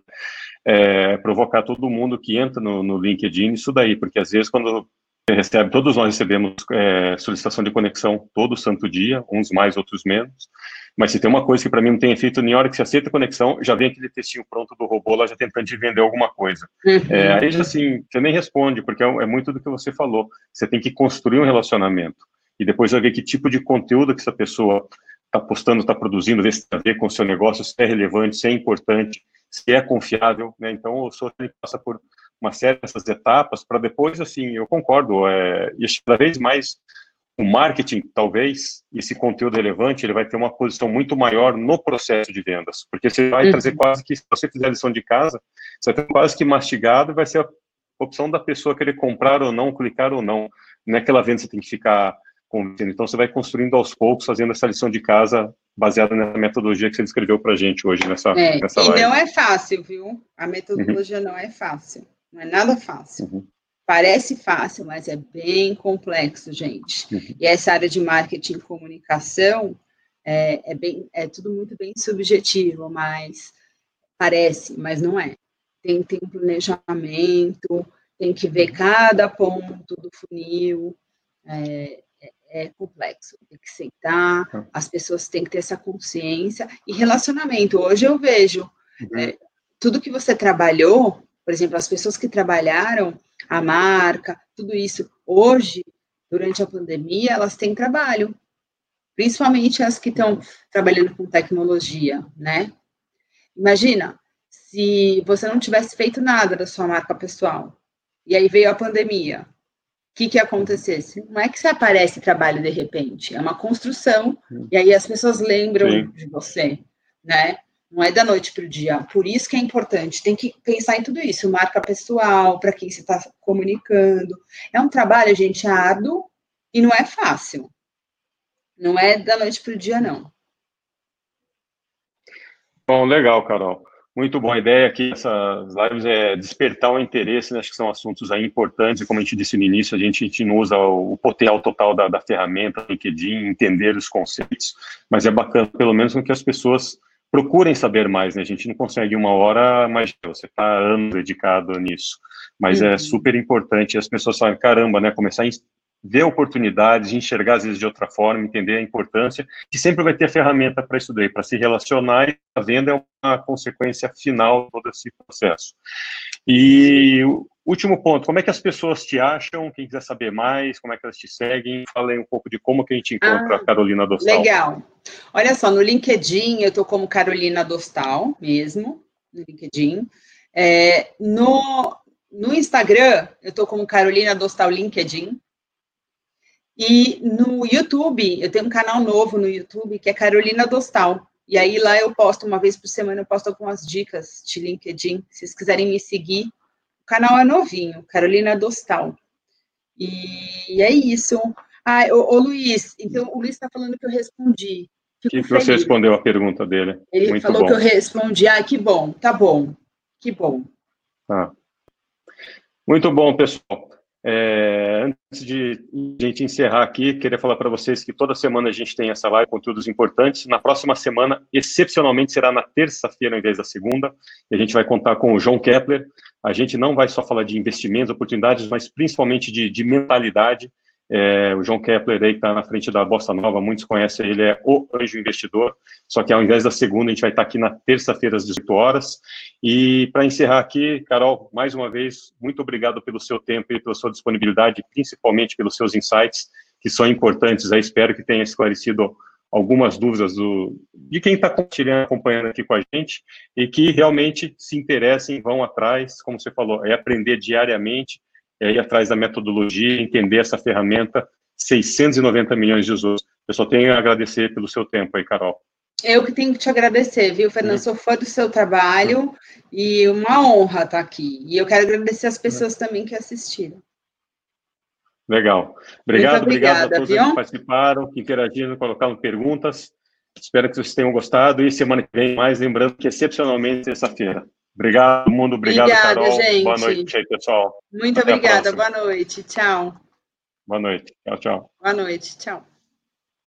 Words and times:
É, 0.65 1.17
provocar 1.17 1.63
todo 1.63 1.89
mundo 1.89 2.19
que 2.19 2.37
entra 2.37 2.61
no, 2.61 2.83
no 2.83 2.99
LinkedIn 2.99 3.55
isso 3.55 3.73
daí, 3.73 3.97
porque 3.97 4.19
às 4.19 4.31
vezes 4.31 4.51
quando 4.51 4.87
recebe, 5.35 5.71
todos 5.71 5.97
nós 5.97 6.07
recebemos 6.15 6.55
é, 6.73 7.17
solicitação 7.19 7.63
de 7.65 7.71
conexão 7.71 8.29
todo 8.35 8.57
santo 8.57 8.89
dia, 8.89 9.25
uns 9.31 9.51
mais, 9.51 9.77
outros 9.77 10.03
menos. 10.05 10.49
Mas 10.97 11.13
se 11.13 11.21
tem 11.21 11.31
uma 11.31 11.45
coisa 11.45 11.65
que 11.65 11.71
para 11.71 11.81
mim 11.81 11.91
não 11.91 11.99
tem 11.99 12.13
efeito, 12.13 12.43
nem 12.43 12.55
hora 12.55 12.69
que 12.69 12.77
você 12.77 12.83
aceita 12.83 13.09
a 13.09 13.13
conexão, 13.13 13.59
já 13.63 13.75
vem 13.75 13.89
aquele 13.89 14.09
textinho 14.09 14.45
pronto 14.49 14.75
do 14.79 14.87
robô 14.87 15.15
lá 15.15 15.27
já 15.27 15.37
tentando 15.37 15.65
te 15.65 15.77
vender 15.77 16.01
alguma 16.01 16.29
coisa. 16.29 16.69
Uhum. 16.85 17.01
É, 17.09 17.33
aí 17.33 17.51
já 17.51 17.63
assim, 17.63 18.05
você 18.11 18.21
nem 18.21 18.33
responde, 18.33 18.83
porque 18.83 19.03
é, 19.03 19.07
é, 19.07 19.27
muito 19.27 19.53
do 19.53 19.61
que 19.61 19.71
você 19.71 19.93
falou. 19.93 20.29
Você 20.53 20.67
tem 20.67 20.81
que 20.81 20.91
construir 20.91 21.41
um 21.41 21.45
relacionamento 21.45 22.27
e 22.59 22.65
depois 22.65 22.93
vai 22.93 23.01
ver 23.01 23.13
que 23.13 23.23
tipo 23.23 23.49
de 23.49 23.61
conteúdo 23.61 24.15
que 24.15 24.21
essa 24.21 24.33
pessoa 24.33 24.87
está 25.25 25.41
postando, 25.41 25.81
está 25.81 25.95
produzindo, 25.95 26.43
ver 26.43 26.53
se 26.53 26.69
tem 26.69 26.79
a 26.79 26.83
ver 26.83 26.97
com 26.97 27.07
o 27.07 27.11
seu 27.11 27.25
negócio, 27.25 27.65
se 27.65 27.75
é 27.79 27.87
relevante, 27.87 28.37
se 28.37 28.49
é 28.49 28.51
importante, 28.51 29.23
se 29.51 29.73
é 29.73 29.81
confiável. 29.81 30.55
Né? 30.59 30.73
Então, 30.73 30.95
o 30.95 31.11
senhor 31.11 31.33
passa 31.61 31.79
por 31.79 32.01
uma 32.41 32.53
série 32.53 32.79
dessas 32.81 33.07
etapas 33.07 33.65
para 33.65 33.79
depois, 33.79 34.21
assim, 34.21 34.57
eu 34.57 34.67
concordo, 34.67 35.27
é, 35.27 35.73
e 35.79 35.87
cada 36.05 36.17
vez 36.17 36.39
mais 36.39 36.79
o 37.39 37.45
marketing, 37.45 38.03
talvez, 38.15 38.83
esse 38.93 39.15
conteúdo 39.15 39.57
relevante, 39.57 40.05
ele 40.05 40.13
vai 40.13 40.27
ter 40.27 40.37
uma 40.37 40.51
posição 40.51 40.89
muito 40.89 41.17
maior 41.17 41.57
no 41.57 41.83
processo 41.83 42.31
de 42.33 42.43
vendas, 42.43 42.87
porque 42.91 43.09
você 43.09 43.31
vai 43.31 43.47
uhum. 43.47 43.53
trazer 43.53 43.73
quase 43.73 44.05
que, 44.05 44.15
se 44.15 44.23
você 44.31 44.49
fizer 44.49 44.67
a 44.67 44.71
lição 44.71 44.93
de 44.93 45.03
casa, 45.03 45.41
você 45.81 45.93
vai 45.93 46.05
ter 46.05 46.13
quase 46.13 46.37
que 46.37 46.45
mastigado, 46.45 47.15
vai 47.15 47.25
ser 47.25 47.41
a 47.41 47.49
opção 47.99 48.31
da 48.31 48.39
pessoa 48.39 48.77
querer 48.77 48.95
comprar 48.95 49.43
ou 49.43 49.53
não, 49.53 49.75
clicar 49.75 50.13
ou 50.13 50.21
não, 50.21 50.51
não 50.87 50.99
é 50.99 51.01
aquela 51.01 51.23
venda 51.23 51.37
que 51.37 51.43
você 51.43 51.49
tem 51.49 51.61
que 51.61 51.69
ficar 51.69 52.15
convencendo, 52.47 52.91
então 52.91 53.07
você 53.07 53.17
vai 53.17 53.29
construindo 53.29 53.75
aos 53.75 53.95
poucos, 53.95 54.27
fazendo 54.27 54.53
essa 54.53 54.67
lição 54.67 54.91
de 54.91 55.01
casa 55.01 55.55
baseada 55.77 56.15
na 56.15 56.37
metodologia 56.37 56.91
que 56.91 56.97
você 56.97 57.03
descreveu 57.03 57.39
para 57.39 57.53
a 57.53 57.57
gente 57.57 57.87
hoje 57.87 58.07
nessa, 58.07 58.31
é, 58.31 58.59
nessa 58.61 58.83
live. 58.83 58.99
E 58.99 59.03
não 59.03 59.15
é 59.15 59.27
fácil, 59.29 59.83
viu? 59.83 60.21
A 60.37 60.47
metodologia 60.47 61.19
uhum. 61.19 61.25
não 61.25 61.39
é 61.39 61.49
fácil. 61.49 62.07
Não 62.33 62.43
é 62.43 62.45
nada 62.45 62.77
fácil. 62.77 63.29
Uhum. 63.33 63.47
Parece 63.87 64.37
fácil, 64.37 64.85
mas 64.85 65.09
é 65.09 65.17
bem 65.17 65.75
complexo, 65.75 66.53
gente. 66.53 67.13
Uhum. 67.13 67.37
E 67.41 67.47
essa 67.47 67.73
área 67.73 67.89
de 67.89 68.01
marketing 68.01 68.55
e 68.55 68.61
comunicação 68.61 69.77
é, 70.25 70.73
é, 70.73 70.75
bem, 70.75 71.09
é 71.13 71.27
tudo 71.27 71.53
muito 71.53 71.77
bem 71.77 71.93
subjetivo, 71.97 72.89
mas 72.89 73.53
parece, 74.17 74.79
mas 74.79 75.01
não 75.01 75.19
é. 75.19 75.35
Tem, 75.83 76.03
tem 76.03 76.21
um 76.23 76.29
planejamento, 76.29 77.87
tem 78.19 78.35
que 78.35 78.49
ver 78.49 78.71
cada 78.71 79.29
ponto 79.29 79.97
do 79.97 80.11
funil, 80.15 80.97
é, 81.47 82.03
é, 82.21 82.33
é 82.51 82.69
complexo, 82.69 83.37
tem 83.49 83.59
que 83.59 83.71
sentar, 83.71 84.49
tá. 84.51 84.69
as 84.73 84.89
pessoas 84.89 85.27
têm 85.27 85.43
que 85.43 85.51
ter 85.51 85.59
essa 85.59 85.77
consciência. 85.77 86.69
E 86.87 86.93
relacionamento, 86.93 87.81
hoje 87.81 88.05
eu 88.05 88.19
vejo, 88.19 88.71
uhum. 89.01 89.19
é, 89.19 89.39
tudo 89.81 90.01
que 90.01 90.11
você 90.11 90.37
trabalhou, 90.37 91.27
por 91.45 91.53
exemplo, 91.53 91.77
as 91.77 91.89
pessoas 91.89 92.17
que 92.17 92.29
trabalharam 92.29 93.19
a 93.49 93.63
marca, 93.63 94.41
tudo 94.55 94.75
isso, 94.75 95.11
hoje, 95.27 95.85
durante 96.31 96.63
a 96.63 96.67
pandemia, 96.67 97.33
elas 97.33 97.57
têm 97.57 97.75
trabalho, 97.75 98.35
principalmente 99.17 99.83
as 99.83 99.99
que 99.99 100.11
estão 100.11 100.41
trabalhando 100.71 101.15
com 101.17 101.27
tecnologia, 101.27 102.25
né? 102.37 102.73
Imagina, 103.57 104.19
se 104.49 105.23
você 105.27 105.49
não 105.49 105.59
tivesse 105.59 105.97
feito 105.97 106.21
nada 106.21 106.57
da 106.57 106.67
sua 106.67 106.87
marca 106.87 107.15
pessoal, 107.15 107.77
e 108.27 108.37
aí 108.37 108.49
veio 108.49 108.71
a 108.71 108.75
pandemia, 108.75 109.43
o 109.43 110.15
que 110.15 110.29
que 110.29 110.39
acontecesse? 110.39 111.25
Não 111.29 111.41
é 111.41 111.49
que 111.49 111.59
você 111.59 111.69
aparece 111.69 112.21
trabalho 112.21 112.63
de 112.63 112.71
repente, 112.71 113.35
é 113.35 113.41
uma 113.41 113.59
construção, 113.59 114.39
e 114.71 114.77
aí 114.77 114.95
as 114.95 115.07
pessoas 115.07 115.41
lembram 115.41 115.91
Sim. 115.91 116.11
de 116.13 116.27
você, 116.27 116.79
né? 117.25 117.59
Não 117.91 118.05
é 118.05 118.13
da 118.13 118.25
noite 118.25 118.53
para 118.53 118.65
o 118.65 118.69
dia. 118.69 119.03
Por 119.13 119.27
isso 119.27 119.49
que 119.49 119.57
é 119.57 119.59
importante, 119.59 120.23
tem 120.23 120.37
que 120.37 120.55
pensar 120.65 120.97
em 120.97 121.03
tudo 121.03 121.19
isso, 121.19 121.51
marca 121.51 121.81
pessoal, 121.81 122.61
para 122.61 122.73
quem 122.73 122.91
você 122.91 123.01
está 123.01 123.21
comunicando. 123.41 124.39
É 124.73 124.81
um 124.81 124.89
trabalho, 124.89 125.35
gente, 125.35 125.67
árduo 125.67 126.25
e 126.73 126.81
não 126.81 126.91
é 126.91 127.05
fácil. 127.05 127.69
Não 128.79 128.99
é 128.99 129.19
da 129.19 129.37
noite 129.37 129.61
para 129.61 129.75
o 129.75 129.79
dia, 129.79 130.01
não. 130.01 130.31
Bom, 132.87 133.05
legal, 133.05 133.45
Carol. 133.45 133.85
Muito 134.17 134.41
boa 134.41 134.59
ideia 134.59 134.89
aqui, 134.89 135.13
essas 135.13 135.73
lives 135.75 136.05
é 136.05 136.35
despertar 136.35 136.91
o 136.91 136.99
interesse, 136.99 137.53
né? 137.53 137.61
acho 137.61 137.71
que 137.71 137.77
são 137.77 137.89
assuntos 137.89 138.33
aí 138.33 138.45
importantes, 138.45 139.01
e 139.01 139.07
como 139.07 139.21
a 139.21 139.23
gente 139.23 139.37
disse 139.37 139.57
no 139.57 139.63
início, 139.63 139.97
a 139.97 140.01
gente, 140.01 140.25
a 140.25 140.27
gente 140.27 140.45
não 140.45 140.57
usa 140.57 140.77
o, 140.77 141.17
potencial 141.17 141.63
total 141.63 141.95
da, 141.95 142.09
da 142.09 142.21
ferramenta, 142.21 142.85
LinkedIn, 142.89 143.47
entender 143.47 143.97
os 143.97 144.09
conceitos, 144.09 144.75
mas 145.09 145.27
é 145.27 145.31
bacana, 145.31 145.69
pelo 145.69 145.95
menos, 145.95 146.13
que 146.13 146.33
as 146.33 146.43
pessoas 146.43 146.99
procurem 147.31 147.75
saber 147.75 148.09
mais, 148.09 148.35
né? 148.35 148.43
A 148.43 148.45
gente 148.45 148.67
não 148.69 148.75
consegue 148.75 149.15
uma 149.15 149.33
hora, 149.33 149.89
mas 149.89 150.15
você 150.25 150.47
está 150.47 150.79
anos 150.79 151.15
dedicado 151.15 151.79
nisso. 151.79 152.19
Mas 152.59 152.83
é 152.83 152.89
uhum. 152.89 152.95
é 152.95 152.99
super 152.99 153.35
importante 153.35 153.97
as 153.97 154.09
pessoas 154.09 154.39
falam, 154.39 154.59
caramba, 154.59 155.01
né? 155.01 155.11
Começar 155.11 155.45
a 155.45 155.49
ver 156.03 156.23
oportunidades, 156.25 157.13
enxergar 157.13 157.57
às 157.57 157.65
vezes 157.65 157.79
de 157.79 157.87
outra 157.87 158.11
forma, 158.11 158.45
entender 158.45 158.79
a 158.79 158.83
importância, 158.83 159.47
que 159.71 159.79
sempre 159.79 160.03
vai 160.03 160.15
ter 160.15 160.31
ferramenta 160.31 160.83
para 160.83 160.97
isso 160.97 161.13
daí, 161.13 161.29
para 161.29 161.43
se 161.43 161.57
relacionar 161.57 162.31
e 162.31 162.39
a 162.55 162.61
venda 162.61 162.93
é 162.93 163.03
uma 163.25 163.39
consequência 163.39 164.11
final 164.17 164.65
de 164.65 164.71
todo 164.71 164.89
esse 164.89 165.13
processo. 165.13 165.75
E 166.47 167.23
último 167.65 168.03
ponto, 168.03 168.27
como 168.27 168.39
é 168.39 168.43
que 168.43 168.51
as 168.51 168.61
pessoas 168.61 169.05
te 169.05 169.19
acham? 169.19 169.71
Quem 169.71 169.87
quiser 169.87 170.03
saber 170.03 170.33
mais, 170.33 170.81
como 170.81 170.93
é 170.93 170.97
que 170.97 171.07
elas 171.07 171.17
te 171.17 171.29
seguem? 171.29 171.85
Fala 171.93 172.13
aí 172.13 172.19
um 172.19 172.25
pouco 172.25 172.51
de 172.51 172.59
como 172.59 172.85
que 172.85 172.95
a 172.95 172.97
gente 172.97 173.15
encontra 173.15 173.55
ah, 173.55 173.57
a 173.57 173.65
Carolina 173.65 174.07
Dostal. 174.07 174.39
Legal. 174.39 174.83
Olha 175.33 175.55
só, 175.55 175.71
no 175.71 175.81
LinkedIn 175.81 176.63
eu 176.63 176.69
estou 176.69 176.85
como 176.85 177.07
Carolina 177.07 177.63
Dostal 177.65 178.37
mesmo, 178.41 179.05
no 179.33 179.45
LinkedIn. 179.47 180.09
É, 180.53 181.13
no, 181.21 181.97
no 182.31 182.53
Instagram 182.55 183.29
eu 183.43 183.51
estou 183.51 183.67
como 183.67 183.87
Carolina 183.87 184.35
Dostal 184.35 184.71
LinkedIn. 184.71 185.41
E 186.77 187.21
no 187.23 187.67
YouTube, 187.67 188.41
eu 188.41 188.51
tenho 188.51 188.65
um 188.65 188.71
canal 188.71 189.01
novo 189.01 189.37
no 189.37 189.47
YouTube, 189.47 189.99
que 189.99 190.09
é 190.09 190.15
Carolina 190.15 190.67
Dostal. 190.67 191.30
E 191.51 191.59
aí 191.59 191.79
lá 191.79 191.99
eu 191.99 192.15
posto, 192.15 192.47
uma 192.47 192.61
vez 192.61 192.77
por 192.77 192.87
semana, 192.87 193.23
eu 193.23 193.27
posto 193.27 193.49
algumas 193.49 193.85
dicas 193.85 194.41
de 194.47 194.61
LinkedIn. 194.61 195.25
Se 195.29 195.41
vocês 195.41 195.53
quiserem 195.53 195.89
me 195.89 195.99
seguir, 195.99 196.45
o 196.47 197.05
canal 197.05 197.37
é 197.41 197.45
novinho, 197.45 198.05
Carolina 198.05 198.57
Dostal. 198.57 199.17
E 199.99 200.81
é 200.81 200.93
isso. 200.93 201.41
Ah, 201.85 202.07
ô, 202.13 202.37
ô 202.37 202.39
Luiz, 202.39 202.95
então 203.01 203.29
o 203.35 203.39
Luiz 203.39 203.57
está 203.57 203.69
falando 203.69 203.99
que 203.99 204.07
eu 204.07 204.11
respondi. 204.11 204.89
Fico 205.21 205.43
que 205.43 205.43
você 205.43 205.73
respondeu 205.73 206.15
a 206.15 206.23
pergunta 206.23 206.65
dele. 206.65 207.03
Ele 207.13 207.31
Muito 207.31 207.43
falou 207.43 207.63
bom. 207.63 207.67
que 207.67 207.73
eu 207.73 207.79
respondi. 207.79 208.47
Ah, 208.47 208.63
que 208.63 208.79
bom, 208.79 209.11
tá 209.11 209.33
bom. 209.33 209.75
Que 210.21 210.31
bom. 210.31 210.63
Tá. 211.27 211.51
Muito 212.87 213.13
bom, 213.13 213.37
pessoal. 213.37 213.90
É, 214.23 215.03
antes 215.05 215.45
de 215.45 215.83
a 216.21 216.27
gente 216.27 216.45
encerrar 216.45 216.83
aqui, 216.83 217.15
queria 217.15 217.39
falar 217.39 217.57
para 217.57 217.71
vocês 217.71 218.05
que 218.05 218.13
toda 218.13 218.35
semana 218.35 218.69
a 218.69 218.73
gente 218.73 218.95
tem 218.95 219.11
essa 219.11 219.29
live, 219.29 219.51
conteúdos 219.51 219.89
importantes. 219.89 220.47
Na 220.47 220.59
próxima 220.59 220.95
semana, 220.95 221.43
excepcionalmente, 221.53 222.33
será 222.33 222.53
na 222.53 222.63
terça-feira 222.63 223.35
ao 223.35 223.39
invés 223.39 223.57
da 223.57 223.65
segunda. 223.65 224.13
E 224.51 224.55
a 224.55 224.59
gente 224.59 224.75
vai 224.75 224.85
contar 224.85 225.17
com 225.17 225.33
o 225.33 225.41
João 225.41 225.59
Kepler. 225.59 226.07
A 226.45 226.53
gente 226.53 226.77
não 226.77 226.95
vai 226.95 227.09
só 227.09 227.23
falar 227.23 227.45
de 227.45 227.59
investimentos, 227.59 228.11
oportunidades, 228.11 228.69
mas 228.69 228.89
principalmente 228.89 229.51
de, 229.51 229.71
de 229.71 229.85
mentalidade. 229.85 230.71
É, 231.13 231.57
o 231.57 231.65
João 231.65 231.83
Kepler 231.83 232.23
aí 232.23 232.35
está 232.35 232.55
na 232.55 232.63
frente 232.63 232.89
da 232.91 233.05
Bossa 233.05 233.35
Nova, 233.35 233.61
muitos 233.61 233.85
conhecem 233.85 234.31
ele, 234.31 234.43
é 234.43 234.61
o 234.65 234.87
anjo 234.95 235.19
investidor, 235.19 235.75
só 236.07 236.23
que 236.23 236.33
ao 236.33 236.41
invés 236.41 236.63
da 236.63 236.71
segunda, 236.71 237.07
a 237.07 237.15
gente 237.15 237.21
vai 237.21 237.31
estar 237.31 237.43
tá 237.43 237.49
aqui 237.49 237.59
na 237.59 237.71
terça-feira 237.71 238.37
às 238.37 238.47
18 238.47 238.73
horas. 238.73 239.21
E 239.61 240.09
para 240.13 240.25
encerrar 240.25 240.61
aqui, 240.61 241.01
Carol, 241.09 241.51
mais 241.53 241.75
uma 241.75 241.91
vez, 241.91 242.33
muito 242.41 242.63
obrigado 242.63 243.03
pelo 243.03 243.19
seu 243.19 243.41
tempo 243.41 243.73
e 243.73 243.81
pela 243.81 243.95
sua 243.95 244.11
disponibilidade, 244.11 244.85
principalmente 244.95 245.57
pelos 245.57 245.75
seus 245.75 245.97
insights, 245.97 246.49
que 246.81 246.89
são 246.89 247.07
importantes. 247.07 247.71
Espero 247.73 248.15
que 248.15 248.23
tenha 248.23 248.45
esclarecido 248.45 249.17
algumas 249.51 249.99
dúvidas 249.99 250.37
do, 250.37 250.81
de 250.95 251.21
quem 251.21 251.35
está 251.35 251.49
acompanhando 252.05 252.47
aqui 252.47 252.63
com 252.63 252.75
a 252.75 252.83
gente 252.95 253.25
e 253.57 253.67
que 253.67 253.91
realmente 253.91 254.55
se 254.57 254.79
interessem, 254.79 255.43
vão 255.43 255.65
atrás, 255.65 256.23
como 256.23 256.39
você 256.39 256.53
falou, 256.53 256.87
é 256.87 256.93
aprender 256.93 257.37
diariamente 257.37 258.21
é 258.61 258.71
ir 258.71 258.79
atrás 258.79 259.09
da 259.09 259.17
metodologia, 259.17 260.01
entender 260.01 260.39
essa 260.39 260.59
ferramenta, 260.59 261.27
690 261.57 262.55
milhões 262.55 262.85
de 262.85 262.93
usuários. 262.93 263.25
Eu 263.49 263.55
só 263.55 263.65
tenho 263.65 263.93
a 263.93 263.99
agradecer 263.99 264.55
pelo 264.55 264.69
seu 264.69 264.85
tempo 264.85 265.17
aí, 265.17 265.25
Carol. 265.25 265.61
Eu 266.03 266.25
que 266.25 266.33
tenho 266.33 266.53
que 266.53 266.59
te 266.59 266.71
agradecer, 266.71 267.33
viu, 267.35 267.51
Fernando? 267.51 267.79
Sou 267.79 267.95
fã 267.95 268.17
do 268.17 268.25
seu 268.25 268.51
trabalho 268.51 269.35
e 269.73 270.09
uma 270.09 270.41
honra 270.41 270.85
estar 270.85 270.99
aqui. 270.99 271.41
E 271.45 271.59
eu 271.59 271.67
quero 271.67 271.87
agradecer 271.87 272.27
as 272.27 272.39
pessoas 272.39 272.75
também 272.75 273.05
que 273.05 273.15
assistiram. 273.15 273.83
Legal. 275.29 275.77
Obrigado, 276.05 276.43
obrigado 276.43 276.93
a 276.93 276.97
todos 276.97 277.09
viu? 277.09 277.25
que 277.25 277.35
participaram, 277.35 278.11
que 278.11 278.21
interagiram, 278.21 278.77
colocaram 278.77 279.17
perguntas. 279.17 279.93
Espero 280.37 280.69
que 280.69 280.75
vocês 280.75 280.95
tenham 280.95 281.13
gostado 281.13 281.65
e 281.65 281.71
semana 281.71 282.03
que 282.03 282.09
vem 282.13 282.35
mais, 282.35 282.61
lembrando 282.61 282.95
que 282.95 283.09
excepcionalmente 283.09 283.85
terça-feira. 283.85 284.47
Obrigado, 284.81 285.31
mundo. 285.31 285.57
Obrigado, 285.57 285.91
obrigada, 285.91 286.15
Carol. 286.15 286.43
Gente. 286.43 286.65
Boa 286.65 286.79
noite 286.79 287.17
aí, 287.19 287.27
pessoal. 287.27 287.83
Muito 287.93 288.21
Até 288.21 288.33
obrigada. 288.33 288.73
Boa 288.73 288.89
noite. 288.89 289.43
Tchau. 289.43 289.95
Boa 290.67 290.81
noite. 290.81 291.15
Tchau, 291.23 291.37
tchau. 291.37 291.71
Boa 291.83 291.93
noite. 291.93 292.39
Tchau. 292.39 292.67